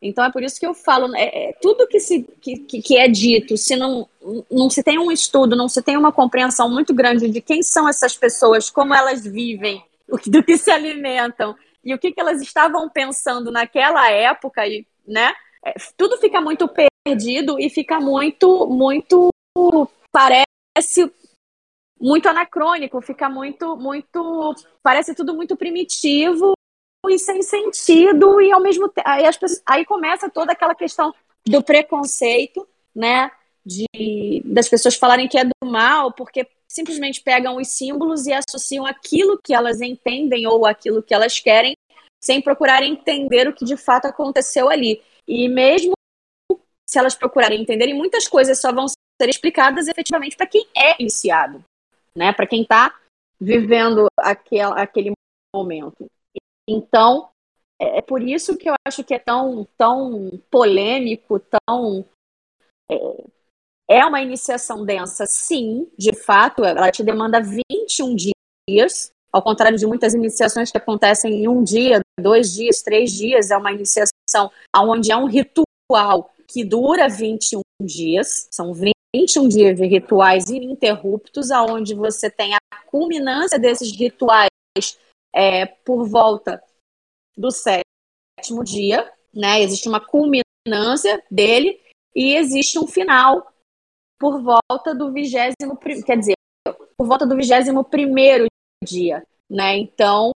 Então 0.00 0.22
é 0.24 0.30
por 0.30 0.42
isso 0.42 0.60
que 0.60 0.66
eu 0.66 0.74
falo, 0.74 1.14
é, 1.16 1.50
é, 1.50 1.52
tudo 1.62 1.86
que, 1.86 1.98
se, 1.98 2.22
que, 2.40 2.58
que 2.58 2.98
é 2.98 3.08
dito, 3.08 3.56
se 3.56 3.74
não, 3.74 4.06
não 4.50 4.70
se 4.70 4.82
tem 4.82 4.98
um 4.98 5.12
estudo, 5.12 5.56
não 5.56 5.68
se 5.68 5.82
tem 5.82 5.96
uma 5.96 6.12
compreensão 6.12 6.70
muito 6.70 6.94
grande 6.94 7.28
de 7.28 7.40
quem 7.40 7.62
são 7.62 7.88
essas 7.88 8.16
pessoas, 8.16 8.70
como 8.70 8.94
elas 8.94 9.24
vivem, 9.24 9.84
do 10.26 10.42
que 10.42 10.56
se 10.56 10.70
alimentam 10.70 11.54
e 11.84 11.92
o 11.92 11.98
que, 11.98 12.12
que 12.12 12.20
elas 12.20 12.40
estavam 12.40 12.88
pensando 12.88 13.50
naquela 13.50 14.10
época, 14.10 14.66
e, 14.66 14.86
né? 15.06 15.34
É, 15.64 15.74
tudo 15.96 16.16
fica 16.18 16.40
muito 16.40 16.68
perdido 17.06 17.58
e 17.60 17.68
fica 17.68 18.00
muito, 18.00 18.66
muito, 18.66 19.30
parece 20.10 21.12
muito 22.00 22.28
anacrônico, 22.28 23.00
fica 23.00 23.28
muito, 23.28 23.76
muito, 23.76 24.54
parece 24.82 25.14
tudo 25.14 25.34
muito 25.34 25.56
primitivo 25.56 26.54
e 27.08 27.18
sem 27.18 27.42
sentido, 27.42 28.40
e 28.40 28.50
ao 28.50 28.60
mesmo 28.60 28.88
tempo. 28.88 29.08
Aí, 29.08 29.24
aí 29.66 29.84
começa 29.84 30.30
toda 30.30 30.52
aquela 30.52 30.74
questão 30.74 31.14
do 31.46 31.62
preconceito, 31.62 32.66
né? 32.94 33.30
De, 33.66 34.42
das 34.44 34.68
pessoas 34.68 34.94
falarem 34.94 35.26
que 35.26 35.38
é 35.38 35.44
do 35.44 35.66
mal, 35.66 36.12
porque 36.12 36.46
simplesmente 36.68 37.22
pegam 37.22 37.56
os 37.56 37.68
símbolos 37.68 38.26
e 38.26 38.32
associam 38.32 38.84
aquilo 38.84 39.40
que 39.42 39.54
elas 39.54 39.80
entendem 39.80 40.46
ou 40.46 40.66
aquilo 40.66 41.02
que 41.02 41.14
elas 41.14 41.38
querem, 41.40 41.74
sem 42.22 42.42
procurar 42.42 42.82
entender 42.82 43.48
o 43.48 43.54
que 43.54 43.64
de 43.64 43.76
fato 43.76 44.06
aconteceu 44.06 44.68
ali. 44.68 45.02
E 45.26 45.48
mesmo 45.48 45.94
se 46.88 46.98
elas 46.98 47.14
procurarem 47.14 47.60
entender, 47.60 47.92
muitas 47.94 48.28
coisas 48.28 48.60
só 48.60 48.72
vão 48.72 48.86
ser 48.88 49.28
explicadas 49.28 49.88
efetivamente 49.88 50.36
para 50.36 50.46
quem 50.46 50.66
é 50.76 51.00
iniciado, 51.00 51.64
né? 52.14 52.32
Para 52.32 52.46
quem 52.46 52.62
está 52.62 52.94
vivendo 53.40 54.06
aquele, 54.18 54.62
aquele 54.62 55.12
momento. 55.54 56.06
Então, 56.68 57.28
é, 57.80 57.98
é 57.98 58.02
por 58.02 58.22
isso 58.22 58.56
que 58.56 58.68
eu 58.68 58.74
acho 58.86 59.04
que 59.04 59.14
é 59.14 59.18
tão, 59.18 59.66
tão 59.76 60.40
polêmico, 60.50 61.40
tão. 61.40 62.04
É, 62.90 63.24
é 63.88 64.04
uma 64.04 64.20
iniciação 64.20 64.84
densa, 64.84 65.26
sim, 65.26 65.88
de 65.96 66.14
fato, 66.14 66.64
ela 66.64 66.90
te 66.90 67.02
demanda 67.02 67.40
21 67.40 68.16
dias, 68.68 69.12
ao 69.32 69.42
contrário 69.42 69.78
de 69.78 69.86
muitas 69.86 70.14
iniciações 70.14 70.70
que 70.70 70.78
acontecem 70.78 71.42
em 71.42 71.48
um 71.48 71.62
dia, 71.62 72.00
dois 72.18 72.52
dias, 72.52 72.82
três 72.82 73.12
dias, 73.12 73.50
é 73.50 73.56
uma 73.56 73.72
iniciação 73.72 74.50
onde 74.76 75.12
é 75.12 75.16
um 75.16 75.26
ritual 75.26 76.32
que 76.46 76.64
dura 76.64 77.08
21 77.08 77.60
dias, 77.82 78.48
são 78.50 78.72
21 78.72 79.48
dias 79.48 79.76
de 79.76 79.86
rituais 79.86 80.48
ininterruptos, 80.48 81.50
aonde 81.50 81.94
você 81.94 82.30
tem 82.30 82.54
a 82.54 82.58
culminância 82.86 83.58
desses 83.58 83.90
rituais 83.92 84.48
é, 85.34 85.66
por 85.66 86.08
volta 86.08 86.62
do 87.36 87.50
sétimo 87.50 88.62
dia, 88.62 89.10
né? 89.32 89.60
Existe 89.60 89.88
uma 89.88 90.00
culminância 90.00 91.22
dele 91.30 91.80
e 92.14 92.36
existe 92.36 92.78
um 92.78 92.86
final 92.86 93.52
por 94.18 94.42
volta 94.42 94.94
do 94.94 95.12
vigésimo, 95.12 95.76
quer 96.04 96.18
dizer, 96.18 96.34
por 96.96 97.06
volta 97.06 97.26
do 97.26 97.36
vigésimo 97.36 97.84
primeiro 97.84 98.46
dia, 98.82 99.22
né? 99.50 99.76
Então, 99.76 100.30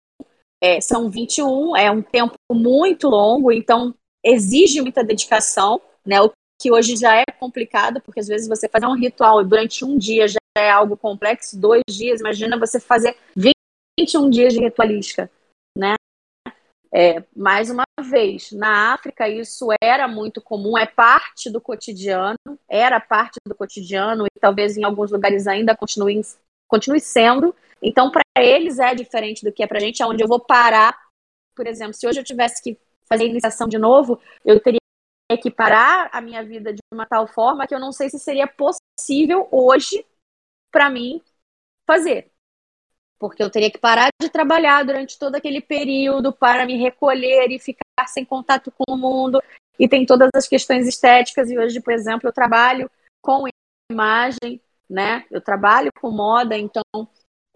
é, 0.63 0.81
são 0.81 1.11
21, 1.11 1.77
é 1.77 1.91
um 1.91 2.03
tempo 2.03 2.35
muito 2.51 3.09
longo, 3.09 3.53
então 3.53 3.95
exige 4.25 4.81
muita 4.81 5.05
dedicação, 5.05 5.81
né? 6.05 6.21
O 6.21 6.31
que 6.61 6.73
hoje 6.73 6.97
já 6.97 7.17
é 7.17 7.25
complicado, 7.39 8.01
porque 8.01 8.21
às 8.21 8.29
vezes 8.29 8.49
você 8.49 8.69
fazer 8.69 8.87
um 8.87 8.97
ritual 8.97 9.45
durante 9.45 9.85
um 9.85 9.99
dia 9.99 10.27
já 10.27 10.39
é 10.57 10.71
algo 10.71 10.97
complexo, 10.97 11.59
dois 11.59 11.83
dias, 11.89 12.21
imagina 12.21 12.59
você 12.59 12.79
fazer 12.81 13.17
21 13.99 14.31
dias 14.31 14.55
de 14.55 14.61
ritualística? 14.61 15.31
É, 16.97 17.25
mais 17.35 17.71
uma 17.71 17.83
vez, 18.09 18.53
na 18.53 18.95
África 18.95 19.29
isso 19.29 19.67
era 19.83 20.07
muito 20.07 20.41
comum, 20.41 20.79
é 20.79 20.87
parte 20.87 21.51
do 21.51 21.61
cotidiano, 21.61 22.39
era 22.69 23.01
parte 23.01 23.41
do 23.45 23.53
cotidiano 23.53 24.27
e 24.27 24.41
talvez 24.41 24.77
em 24.77 24.85
alguns 24.85 25.11
lugares 25.11 25.49
ainda 25.49 25.77
continue, 25.77 26.21
continue 26.69 27.01
sendo. 27.01 27.53
Então, 27.83 28.13
para 28.13 28.23
eles 28.39 28.79
é 28.79 28.95
diferente 28.95 29.45
do 29.45 29.51
que 29.51 29.65
é 29.65 29.67
para 29.67 29.79
a 29.79 29.81
gente, 29.81 30.05
onde 30.05 30.23
eu 30.23 30.29
vou 30.29 30.39
parar. 30.39 30.97
Por 31.57 31.67
exemplo, 31.67 31.95
se 31.95 32.07
hoje 32.07 32.21
eu 32.21 32.25
tivesse 32.25 32.63
que 32.63 32.79
fazer 33.09 33.27
iniciação 33.27 33.67
de 33.67 33.77
novo, 33.77 34.21
eu 34.45 34.61
teria 34.61 34.79
que 35.43 35.51
parar 35.51 36.11
a 36.13 36.21
minha 36.21 36.45
vida 36.45 36.73
de 36.73 36.81
uma 36.93 37.07
tal 37.07 37.27
forma 37.27 37.67
que 37.67 37.75
eu 37.75 37.81
não 37.81 37.91
sei 37.91 38.09
se 38.09 38.21
seria 38.21 38.47
possível 38.47 39.49
hoje 39.51 40.07
para 40.71 40.89
mim 40.89 41.21
fazer 41.85 42.31
porque 43.25 43.43
eu 43.43 43.49
teria 43.49 43.71
que 43.71 43.79
parar 43.79 44.11
de 44.21 44.29
trabalhar 44.29 44.85
durante 44.85 45.19
todo 45.19 45.35
aquele 45.35 45.63
período 45.63 46.31
para 46.31 46.67
me 46.67 46.77
recolher 46.77 47.51
e 47.51 47.59
ficar 47.59 48.07
sem 48.07 48.23
contato 48.23 48.71
com 48.71 48.93
o 48.93 48.99
mundo. 48.99 49.43
E 49.79 49.89
tem 49.89 50.05
todas 50.05 50.29
as 50.35 50.47
questões 50.47 50.87
estéticas. 50.87 51.51
E 51.51 51.59
hoje, 51.59 51.81
por 51.81 51.95
exemplo, 51.95 52.29
eu 52.29 52.35
trabalho 52.35 52.91
com 53.23 53.47
imagem, 53.91 54.61
né? 54.91 55.25
Eu 55.31 55.41
trabalho 55.41 55.91
com 55.99 56.11
moda, 56.11 56.55
então 56.55 56.83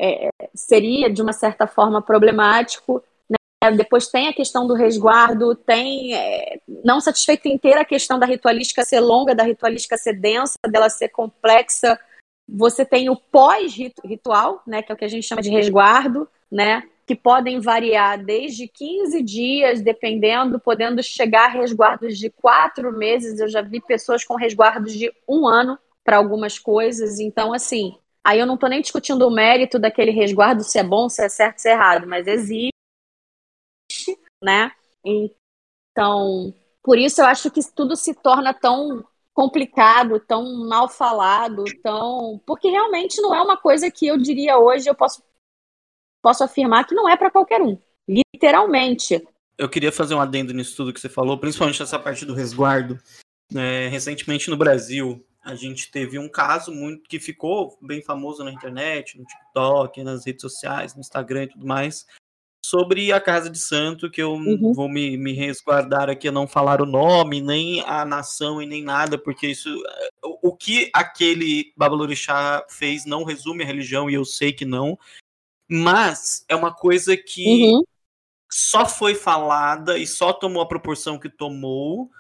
é, 0.00 0.30
seria 0.54 1.12
de 1.12 1.20
uma 1.20 1.34
certa 1.34 1.66
forma 1.66 2.00
problemático. 2.00 3.04
Né? 3.28 3.70
Depois 3.76 4.08
tem 4.08 4.26
a 4.26 4.32
questão 4.32 4.66
do 4.66 4.72
resguardo, 4.72 5.54
tem 5.54 6.14
é, 6.14 6.58
não 6.82 6.98
satisfeito 6.98 7.46
inteira 7.46 7.82
a 7.82 7.84
questão 7.84 8.18
da 8.18 8.24
ritualística 8.24 8.82
ser 8.86 9.00
longa, 9.00 9.34
da 9.34 9.44
ritualística 9.44 9.98
ser 9.98 10.14
densa, 10.14 10.56
dela 10.66 10.88
ser 10.88 11.10
complexa 11.10 12.00
você 12.48 12.84
tem 12.84 13.10
o 13.10 13.16
pós-ritual, 13.16 14.62
né, 14.66 14.82
que 14.82 14.90
é 14.90 14.94
o 14.94 14.98
que 14.98 15.04
a 15.04 15.08
gente 15.08 15.26
chama 15.26 15.42
de 15.42 15.50
resguardo, 15.50 16.26
né, 16.50 16.82
que 17.06 17.14
podem 17.14 17.60
variar 17.60 18.22
desde 18.22 18.66
15 18.66 19.22
dias, 19.22 19.82
dependendo, 19.82 20.58
podendo 20.58 21.02
chegar 21.02 21.46
a 21.46 21.48
resguardos 21.48 22.18
de 22.18 22.30
quatro 22.30 22.92
meses. 22.92 23.38
Eu 23.38 23.48
já 23.48 23.62
vi 23.62 23.80
pessoas 23.80 24.24
com 24.24 24.34
resguardos 24.34 24.92
de 24.92 25.12
um 25.26 25.46
ano 25.46 25.78
para 26.04 26.18
algumas 26.18 26.58
coisas. 26.58 27.18
Então, 27.18 27.52
assim, 27.52 27.98
aí 28.22 28.38
eu 28.38 28.46
não 28.46 28.54
estou 28.54 28.68
nem 28.68 28.82
discutindo 28.82 29.26
o 29.26 29.30
mérito 29.30 29.78
daquele 29.78 30.10
resguardo, 30.10 30.62
se 30.62 30.78
é 30.78 30.84
bom, 30.84 31.08
se 31.08 31.22
é 31.22 31.28
certo, 31.28 31.58
se 31.58 31.68
é 31.68 31.72
errado, 31.72 32.06
mas 32.06 32.26
existe, 32.26 32.72
né? 34.42 34.70
Então, 35.04 36.54
por 36.82 36.98
isso 36.98 37.20
eu 37.20 37.26
acho 37.26 37.50
que 37.50 37.60
tudo 37.74 37.96
se 37.96 38.14
torna 38.14 38.52
tão 38.52 39.04
complicado, 39.38 40.18
tão 40.18 40.66
mal 40.66 40.88
falado, 40.88 41.62
tão. 41.80 42.42
Porque 42.44 42.68
realmente 42.68 43.20
não 43.20 43.32
é 43.32 43.40
uma 43.40 43.56
coisa 43.56 43.88
que 43.88 44.04
eu 44.04 44.18
diria 44.18 44.58
hoje, 44.58 44.90
eu 44.90 44.96
posso, 44.96 45.22
posso 46.20 46.42
afirmar 46.42 46.84
que 46.84 46.92
não 46.92 47.08
é 47.08 47.16
para 47.16 47.30
qualquer 47.30 47.62
um. 47.62 47.78
Literalmente. 48.08 49.24
Eu 49.56 49.68
queria 49.68 49.92
fazer 49.92 50.16
um 50.16 50.20
adendo 50.20 50.52
nisso 50.52 50.74
tudo 50.76 50.92
que 50.92 50.98
você 51.00 51.08
falou, 51.08 51.38
principalmente 51.38 51.78
nessa 51.78 52.00
parte 52.00 52.24
do 52.24 52.34
resguardo. 52.34 52.98
É, 53.54 53.86
recentemente 53.86 54.50
no 54.50 54.56
Brasil, 54.56 55.24
a 55.44 55.54
gente 55.54 55.88
teve 55.88 56.18
um 56.18 56.28
caso 56.28 56.72
muito 56.72 57.08
que 57.08 57.20
ficou 57.20 57.78
bem 57.80 58.02
famoso 58.02 58.42
na 58.42 58.50
internet, 58.50 59.16
no 59.16 59.24
TikTok, 59.24 60.02
nas 60.02 60.26
redes 60.26 60.42
sociais, 60.42 60.96
no 60.96 61.00
Instagram 61.00 61.44
e 61.44 61.48
tudo 61.50 61.64
mais, 61.64 62.08
sobre 62.68 63.10
a 63.12 63.20
Casa 63.20 63.48
de 63.48 63.58
Santo, 63.58 64.10
que 64.10 64.20
eu 64.20 64.32
uhum. 64.32 64.72
vou 64.74 64.88
me, 64.88 65.16
me 65.16 65.32
resguardar 65.32 66.10
aqui 66.10 66.28
a 66.28 66.32
não 66.32 66.46
falar 66.46 66.82
o 66.82 66.86
nome, 66.86 67.40
nem 67.40 67.80
a 67.82 68.04
nação 68.04 68.60
e 68.60 68.66
nem 68.66 68.82
nada, 68.82 69.16
porque 69.16 69.46
isso. 69.48 69.70
O, 70.22 70.50
o 70.50 70.56
que 70.56 70.90
aquele 70.92 71.72
Babalorixá 71.76 72.64
fez 72.68 73.06
não 73.06 73.24
resume 73.24 73.62
a 73.64 73.66
religião, 73.66 74.10
e 74.10 74.14
eu 74.14 74.24
sei 74.24 74.52
que 74.52 74.66
não, 74.66 74.98
mas 75.68 76.44
é 76.48 76.54
uma 76.54 76.74
coisa 76.74 77.16
que 77.16 77.72
uhum. 77.72 77.82
só 78.50 78.86
foi 78.86 79.14
falada 79.14 79.96
e 79.96 80.06
só 80.06 80.32
tomou 80.32 80.62
a 80.62 80.68
proporção 80.68 81.18
que 81.18 81.30
tomou 81.30 82.10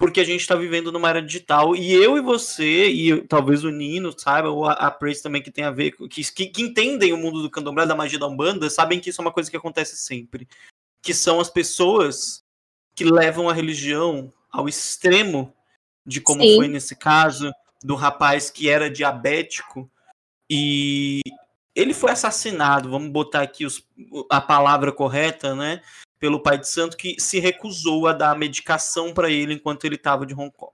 porque 0.00 0.18
a 0.18 0.24
gente 0.24 0.40
está 0.40 0.54
vivendo 0.56 0.90
numa 0.90 1.10
era 1.10 1.20
digital 1.20 1.76
e 1.76 1.92
eu 1.92 2.16
e 2.16 2.22
você 2.22 2.88
e 2.88 3.20
talvez 3.26 3.64
o 3.64 3.70
Nino, 3.70 4.18
sabe, 4.18 4.48
ou 4.48 4.64
a, 4.64 4.72
a 4.72 4.90
Praise 4.90 5.22
também 5.22 5.42
que 5.42 5.50
tem 5.50 5.62
a 5.62 5.70
ver 5.70 5.90
que, 5.90 6.24
que, 6.32 6.46
que 6.46 6.62
entendem 6.62 7.12
o 7.12 7.18
mundo 7.18 7.42
do 7.42 7.50
candomblé, 7.50 7.84
da 7.84 7.94
magia 7.94 8.18
da 8.18 8.26
umbanda, 8.26 8.70
sabem 8.70 8.98
que 8.98 9.10
isso 9.10 9.20
é 9.20 9.24
uma 9.24 9.30
coisa 9.30 9.50
que 9.50 9.58
acontece 9.58 9.98
sempre, 9.98 10.48
que 11.02 11.12
são 11.12 11.38
as 11.38 11.50
pessoas 11.50 12.42
que 12.96 13.04
levam 13.04 13.46
a 13.46 13.52
religião 13.52 14.32
ao 14.50 14.66
extremo 14.66 15.54
de 16.06 16.18
como 16.18 16.40
Sim. 16.40 16.56
foi 16.56 16.66
nesse 16.66 16.96
caso 16.96 17.52
do 17.84 17.94
rapaz 17.94 18.48
que 18.48 18.70
era 18.70 18.90
diabético 18.90 19.90
e 20.48 21.20
ele 21.74 21.92
foi 21.92 22.10
assassinado, 22.10 22.90
vamos 22.90 23.10
botar 23.10 23.42
aqui 23.42 23.66
os, 23.66 23.86
a 24.30 24.40
palavra 24.40 24.92
correta, 24.92 25.54
né? 25.54 25.82
Pelo 26.20 26.38
pai 26.38 26.58
de 26.58 26.68
santo 26.68 26.98
que 26.98 27.16
se 27.18 27.40
recusou 27.40 28.06
a 28.06 28.12
dar 28.12 28.38
medicação 28.38 29.12
para 29.12 29.30
ele 29.30 29.54
enquanto 29.54 29.86
ele 29.86 29.96
estava 29.96 30.26
de 30.26 30.34
Hong 30.34 30.52
Kong. 30.52 30.72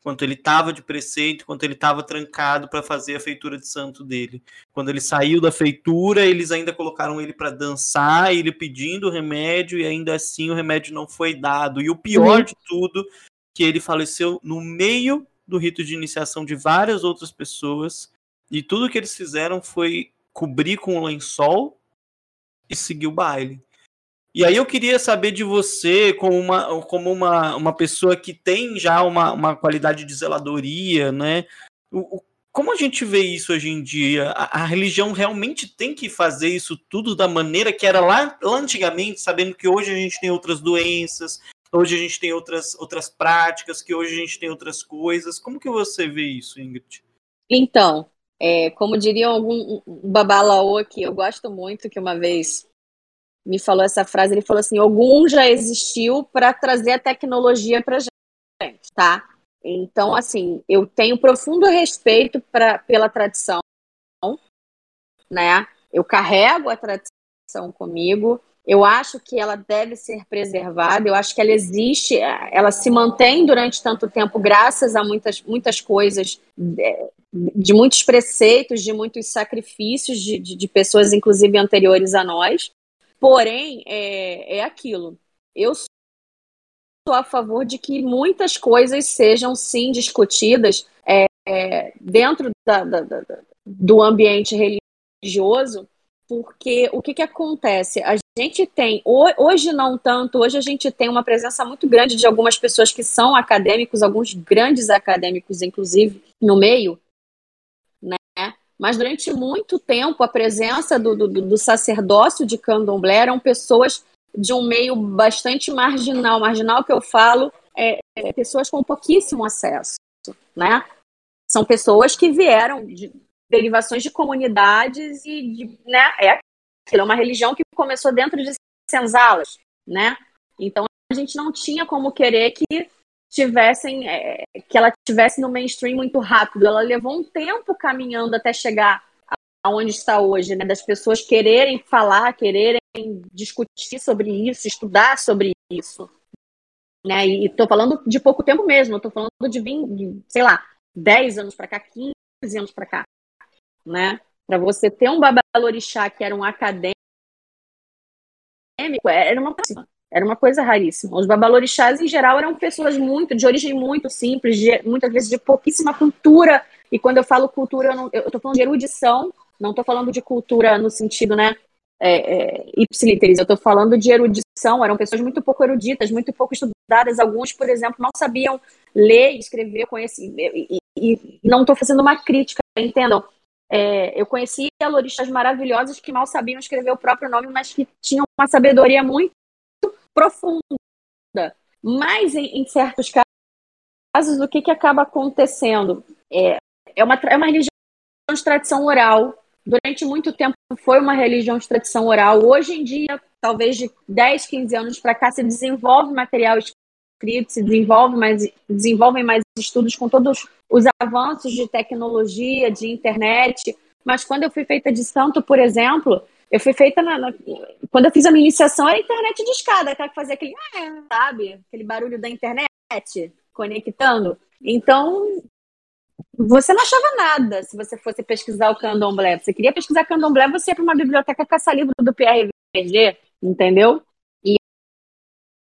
Enquanto 0.00 0.22
ele 0.22 0.32
estava 0.32 0.72
de 0.72 0.82
preceito, 0.82 1.42
enquanto 1.42 1.62
ele 1.62 1.74
estava 1.74 2.02
trancado 2.02 2.66
para 2.70 2.82
fazer 2.82 3.14
a 3.14 3.20
feitura 3.20 3.58
de 3.58 3.68
santo 3.68 4.02
dele. 4.02 4.42
Quando 4.72 4.88
ele 4.88 5.00
saiu 5.00 5.42
da 5.42 5.52
feitura, 5.52 6.24
eles 6.24 6.50
ainda 6.50 6.72
colocaram 6.72 7.20
ele 7.20 7.34
para 7.34 7.50
dançar, 7.50 8.34
ele 8.34 8.50
pedindo 8.50 9.08
o 9.08 9.10
remédio 9.10 9.78
e 9.78 9.84
ainda 9.84 10.14
assim 10.14 10.48
o 10.48 10.54
remédio 10.54 10.94
não 10.94 11.06
foi 11.06 11.34
dado. 11.34 11.82
E 11.82 11.90
o 11.90 11.96
pior 11.96 12.38
uhum. 12.38 12.44
de 12.46 12.54
tudo, 12.66 13.06
que 13.52 13.62
ele 13.62 13.78
faleceu 13.78 14.40
no 14.42 14.58
meio 14.58 15.26
do 15.46 15.58
rito 15.58 15.84
de 15.84 15.94
iniciação 15.94 16.46
de 16.46 16.54
várias 16.54 17.04
outras 17.04 17.30
pessoas, 17.30 18.10
e 18.50 18.62
tudo 18.62 18.88
que 18.88 18.96
eles 18.96 19.14
fizeram 19.14 19.60
foi 19.60 20.12
cobrir 20.32 20.78
com 20.78 20.96
o 20.96 21.04
lençol 21.04 21.78
e 22.70 22.74
seguir 22.74 23.06
o 23.06 23.12
baile. 23.12 23.62
E 24.34 24.44
aí 24.44 24.56
eu 24.56 24.64
queria 24.64 24.98
saber 24.98 25.32
de 25.32 25.42
você, 25.42 26.12
como 26.12 26.38
uma, 26.38 26.82
como 26.82 27.10
uma, 27.10 27.56
uma 27.56 27.72
pessoa 27.74 28.16
que 28.16 28.32
tem 28.32 28.78
já 28.78 29.02
uma, 29.02 29.32
uma 29.32 29.56
qualidade 29.56 30.04
de 30.04 30.14
zeladoria, 30.14 31.10
né? 31.10 31.46
O, 31.90 32.16
o, 32.16 32.22
como 32.52 32.72
a 32.72 32.76
gente 32.76 33.04
vê 33.04 33.20
isso 33.22 33.52
hoje 33.52 33.68
em 33.68 33.82
dia? 33.82 34.30
A, 34.30 34.62
a, 34.62 34.64
religião 34.64 35.10
realmente 35.10 35.68
tem 35.68 35.94
que 35.94 36.08
fazer 36.08 36.48
isso 36.48 36.76
tudo 36.76 37.16
da 37.16 37.26
maneira 37.26 37.72
que 37.72 37.84
era 37.84 38.00
lá, 38.00 38.38
lá 38.40 38.58
antigamente, 38.58 39.20
sabendo 39.20 39.54
que 39.54 39.66
hoje 39.66 39.90
a 39.90 39.96
gente 39.96 40.20
tem 40.20 40.30
outras 40.30 40.60
doenças, 40.60 41.40
hoje 41.72 41.96
a 41.96 41.98
gente 41.98 42.20
tem 42.20 42.32
outras, 42.32 42.76
outras 42.76 43.08
práticas, 43.08 43.82
que 43.82 43.94
hoje 43.94 44.14
a 44.14 44.18
gente 44.18 44.38
tem 44.38 44.48
outras 44.48 44.82
coisas. 44.82 45.40
Como 45.40 45.58
que 45.58 45.68
você 45.68 46.06
vê 46.06 46.24
isso, 46.24 46.60
Ingrid? 46.60 47.02
Então, 47.48 48.08
é, 48.38 48.70
como 48.70 48.96
diria 48.96 49.26
algum 49.26 49.82
um 49.86 50.10
babalaô 50.10 50.78
aqui, 50.78 51.02
eu 51.02 51.12
gosto 51.12 51.50
muito 51.50 51.90
que 51.90 51.98
uma 51.98 52.16
vez 52.16 52.69
me 53.46 53.58
falou 53.58 53.84
essa 53.84 54.04
frase, 54.04 54.34
ele 54.34 54.42
falou 54.42 54.60
assim: 54.60 54.78
Ogum 54.78 55.28
já 55.28 55.48
existiu 55.48 56.24
para 56.24 56.52
trazer 56.52 56.92
a 56.92 56.98
tecnologia 56.98 57.82
para 57.82 57.98
gente, 57.98 58.92
tá? 58.94 59.28
Então, 59.62 60.14
assim, 60.14 60.62
eu 60.68 60.86
tenho 60.86 61.18
profundo 61.18 61.66
respeito 61.66 62.40
pra, 62.40 62.78
pela 62.78 63.08
tradição, 63.08 63.60
né? 65.30 65.66
Eu 65.92 66.04
carrego 66.04 66.70
a 66.70 66.76
tradição 66.76 67.70
comigo. 67.72 68.40
Eu 68.66 68.84
acho 68.84 69.18
que 69.18 69.38
ela 69.38 69.56
deve 69.56 69.96
ser 69.96 70.24
preservada. 70.26 71.08
Eu 71.08 71.14
acho 71.14 71.34
que 71.34 71.40
ela 71.40 71.50
existe, 71.50 72.16
ela 72.16 72.70
se 72.70 72.90
mantém 72.90 73.44
durante 73.44 73.82
tanto 73.82 74.08
tempo 74.08 74.38
graças 74.38 74.94
a 74.94 75.02
muitas, 75.02 75.42
muitas 75.42 75.80
coisas, 75.80 76.40
de, 76.56 77.10
de 77.32 77.72
muitos 77.72 78.02
preceitos, 78.02 78.82
de 78.82 78.92
muitos 78.92 79.26
sacrifícios 79.26 80.18
de, 80.18 80.38
de, 80.38 80.56
de 80.56 80.68
pessoas, 80.68 81.12
inclusive 81.12 81.58
anteriores 81.58 82.14
a 82.14 82.22
nós. 82.22 82.70
Porém, 83.20 83.84
é, 83.86 84.56
é 84.56 84.64
aquilo. 84.64 85.18
eu 85.54 85.74
sou 85.74 87.14
a 87.14 87.22
favor 87.22 87.64
de 87.64 87.76
que 87.76 88.00
muitas 88.02 88.56
coisas 88.56 89.06
sejam 89.06 89.54
sim 89.54 89.92
discutidas 89.92 90.86
é, 91.06 91.26
é, 91.46 91.92
dentro 92.00 92.50
da, 92.66 92.82
da, 92.82 93.00
da, 93.02 93.22
do 93.66 94.02
ambiente 94.02 94.56
religioso, 95.22 95.86
porque 96.26 96.88
o 96.92 97.02
que, 97.02 97.12
que 97.12 97.22
acontece? 97.22 98.02
A 98.02 98.16
gente 98.38 98.64
tem, 98.66 99.02
hoje 99.04 99.72
não 99.72 99.98
tanto, 99.98 100.38
hoje 100.38 100.56
a 100.56 100.60
gente 100.60 100.90
tem 100.90 101.08
uma 101.08 101.24
presença 101.24 101.64
muito 101.64 101.88
grande 101.88 102.16
de 102.16 102.26
algumas 102.26 102.56
pessoas 102.56 102.92
que 102.92 103.02
são 103.02 103.34
acadêmicos, 103.34 104.02
alguns 104.02 104.32
grandes 104.32 104.88
acadêmicos, 104.88 105.60
inclusive, 105.60 106.22
no 106.40 106.56
meio? 106.56 106.98
Mas 108.80 108.96
durante 108.96 109.30
muito 109.30 109.78
tempo, 109.78 110.22
a 110.24 110.28
presença 110.28 110.98
do, 110.98 111.14
do, 111.14 111.28
do 111.28 111.58
sacerdócio 111.58 112.46
de 112.46 112.56
candomblé 112.56 113.16
eram 113.16 113.38
pessoas 113.38 114.02
de 114.34 114.54
um 114.54 114.62
meio 114.62 114.96
bastante 114.96 115.70
marginal. 115.70 116.40
Marginal 116.40 116.82
que 116.82 116.90
eu 116.90 117.02
falo 117.02 117.52
é, 117.76 117.98
é 118.16 118.32
pessoas 118.32 118.70
com 118.70 118.82
pouquíssimo 118.82 119.44
acesso, 119.44 119.96
né? 120.56 120.82
São 121.46 121.62
pessoas 121.62 122.16
que 122.16 122.30
vieram 122.30 122.86
de 122.86 123.12
derivações 123.50 124.02
de 124.02 124.10
comunidades 124.10 125.26
e, 125.26 125.42
de, 125.52 125.78
né? 125.84 126.12
É 126.18 126.38
é 126.92 127.02
uma 127.02 127.14
religião 127.14 127.54
que 127.54 127.62
começou 127.76 128.12
dentro 128.12 128.42
de 128.42 128.52
senzalas, 128.90 129.58
né? 129.86 130.16
Então 130.58 130.84
a 131.12 131.14
gente 131.14 131.36
não 131.36 131.52
tinha 131.52 131.84
como 131.86 132.12
querer 132.12 132.50
que 132.52 132.64
tivessem 133.30 134.08
é, 134.08 134.44
que 134.68 134.76
ela 134.76 134.92
tivesse 135.06 135.40
no 135.40 135.50
mainstream 135.50 135.96
muito 135.96 136.18
rápido. 136.18 136.66
Ela 136.66 136.80
levou 136.80 137.18
um 137.18 137.24
tempo 137.24 137.74
caminhando 137.74 138.34
até 138.34 138.52
chegar 138.52 139.02
aonde 139.64 139.90
está 139.90 140.20
hoje, 140.20 140.56
né? 140.56 140.64
Das 140.64 140.82
pessoas 140.82 141.22
quererem 141.22 141.78
falar, 141.78 142.32
quererem 142.34 142.80
discutir 143.32 144.00
sobre 144.00 144.30
isso, 144.48 144.66
estudar 144.66 145.18
sobre 145.18 145.52
isso. 145.70 146.10
Né? 147.06 147.26
E 147.26 147.46
estou 147.46 147.66
falando 147.68 148.02
de 148.06 148.20
pouco 148.20 148.42
tempo 148.42 148.66
mesmo, 148.66 148.96
estou 148.96 149.10
falando 149.10 149.30
de, 149.48 149.60
20, 149.60 149.94
de, 149.94 150.22
sei 150.28 150.42
lá, 150.42 150.66
10 150.94 151.38
anos 151.38 151.54
para 151.54 151.68
cá, 151.68 151.80
15 151.80 152.12
anos 152.58 152.72
para 152.72 152.86
cá. 152.86 153.04
Né? 153.86 154.20
Para 154.46 154.58
você 154.58 154.90
ter 154.90 155.08
um 155.08 155.20
babalorixá 155.20 156.10
que 156.10 156.24
era 156.24 156.34
um 156.34 156.44
acadêmico, 156.44 156.96
era 159.06 159.40
uma 159.40 159.54
coisa, 159.54 159.86
era 160.10 160.24
uma 160.24 160.36
coisa 160.36 160.62
raríssima. 160.62 161.18
Os 161.18 161.26
babalorixás, 161.26 162.00
em 162.00 162.08
geral, 162.08 162.38
eram 162.38 162.54
pessoas 162.54 162.96
muito, 162.98 163.34
de 163.34 163.46
origem 163.46 163.74
muito 163.74 164.10
simples, 164.10 164.58
de, 164.58 164.82
muitas 164.84 165.12
vezes 165.12 165.28
de 165.28 165.38
pouquíssima 165.38 165.94
cultura. 165.94 166.62
E 166.90 166.98
quando 166.98 167.18
eu 167.18 167.24
falo 167.24 167.48
cultura, 167.48 167.94
eu 168.12 168.26
estou 168.26 168.40
falando 168.40 168.56
de 168.56 168.62
erudição, 168.62 169.32
não 169.60 169.70
estou 169.70 169.84
falando 169.84 170.10
de 170.10 170.20
cultura 170.20 170.76
no 170.78 170.90
sentido, 170.90 171.36
né, 171.36 171.54
é, 172.02 172.14
é, 172.14 172.64
eu 172.76 172.86
estou 172.90 173.56
falando 173.58 173.98
de 173.98 174.10
erudição, 174.10 174.82
eram 174.82 174.96
pessoas 174.96 175.20
muito 175.20 175.42
pouco 175.42 175.62
eruditas, 175.62 176.10
muito 176.10 176.32
pouco 176.32 176.54
estudadas, 176.54 177.18
alguns, 177.20 177.52
por 177.52 177.68
exemplo, 177.68 177.96
não 177.98 178.08
sabiam 178.16 178.58
ler, 178.94 179.36
escrever, 179.36 179.86
conhecer, 179.86 180.24
e, 180.24 180.78
e, 180.96 181.12
e 181.12 181.40
não 181.44 181.60
estou 181.60 181.76
fazendo 181.76 182.00
uma 182.00 182.16
crítica, 182.16 182.62
entendam, 182.76 183.22
é, 183.70 184.18
eu 184.18 184.24
conheci 184.24 184.68
alorixas 184.82 185.28
maravilhosos 185.28 186.00
que 186.00 186.10
mal 186.10 186.26
sabiam 186.26 186.58
escrever 186.58 186.90
o 186.90 186.96
próprio 186.96 187.28
nome, 187.28 187.48
mas 187.48 187.72
que 187.72 187.86
tinham 188.00 188.24
uma 188.36 188.48
sabedoria 188.48 189.02
muito 189.02 189.32
profunda, 190.14 191.54
mas 191.82 192.34
em, 192.34 192.60
em 192.60 192.66
certos 192.66 193.10
casos, 193.10 194.40
o 194.40 194.48
que, 194.48 194.62
que 194.62 194.70
acaba 194.70 195.02
acontecendo? 195.02 196.04
É, 196.32 196.56
é, 196.94 197.04
uma, 197.04 197.14
é 197.14 197.36
uma 197.36 197.46
religião 197.46 197.70
de 198.32 198.44
tradição 198.44 198.84
oral, 198.84 199.40
durante 199.64 200.04
muito 200.04 200.32
tempo 200.32 200.54
foi 200.78 201.00
uma 201.00 201.14
religião 201.14 201.58
de 201.58 201.68
tradição 201.68 202.06
oral. 202.06 202.44
Hoje 202.44 202.74
em 202.74 202.84
dia, 202.84 203.20
talvez 203.40 203.76
de 203.76 203.90
10, 204.08 204.46
15 204.46 204.76
anos 204.76 205.00
para 205.00 205.14
cá, 205.14 205.30
se 205.30 205.42
desenvolve 205.42 206.12
material 206.12 206.58
escrito, 206.58 207.52
se 207.52 207.62
desenvolve 207.62 208.16
mais, 208.16 208.48
desenvolvem 208.68 209.24
mais 209.24 209.42
estudos 209.58 209.94
com 209.94 210.08
todos 210.08 210.48
os 210.68 210.84
avanços 210.98 211.52
de 211.52 211.68
tecnologia, 211.68 212.70
de 212.70 212.88
internet. 212.88 213.76
Mas 214.04 214.24
quando 214.24 214.44
eu 214.44 214.50
fui 214.50 214.64
feita 214.64 214.92
de 214.92 215.04
santo, 215.04 215.42
por 215.42 215.58
exemplo, 215.58 216.22
eu 216.50 216.58
fui 216.58 216.72
feita 216.72 217.00
na, 217.00 217.16
na, 217.16 217.32
quando 217.90 218.06
eu 218.06 218.10
fiz 218.10 218.26
a 218.26 218.30
minha 218.30 218.42
iniciação 218.42 218.88
era 218.88 218.98
internet 218.98 219.44
de 219.44 219.50
escada, 219.50 219.92
aquela 219.92 220.08
que 220.08 220.14
fazia 220.14 220.34
aquele, 220.34 220.54
sabe, 221.10 221.60
aquele 221.68 221.84
barulho 221.84 222.20
da 222.20 222.28
internet 222.28 222.68
conectando. 223.52 224.36
Então, 224.60 225.42
você 226.36 226.72
não 226.72 226.82
achava 226.82 227.16
nada 227.16 227.62
se 227.62 227.76
você 227.76 227.96
fosse 227.96 228.22
pesquisar 228.22 228.70
o 228.70 228.76
candomblé. 228.76 229.38
Você 229.38 229.52
queria 229.52 229.72
pesquisar 229.72 230.04
candomblé, 230.04 230.48
você 230.48 230.72
ia 230.72 230.74
para 230.74 230.82
uma 230.82 230.94
biblioteca 230.94 231.46
caçar 231.46 231.74
livro 231.74 231.92
do 231.98 232.12
PRVG, 232.12 233.16
entendeu? 233.40 234.02
E 234.44 234.56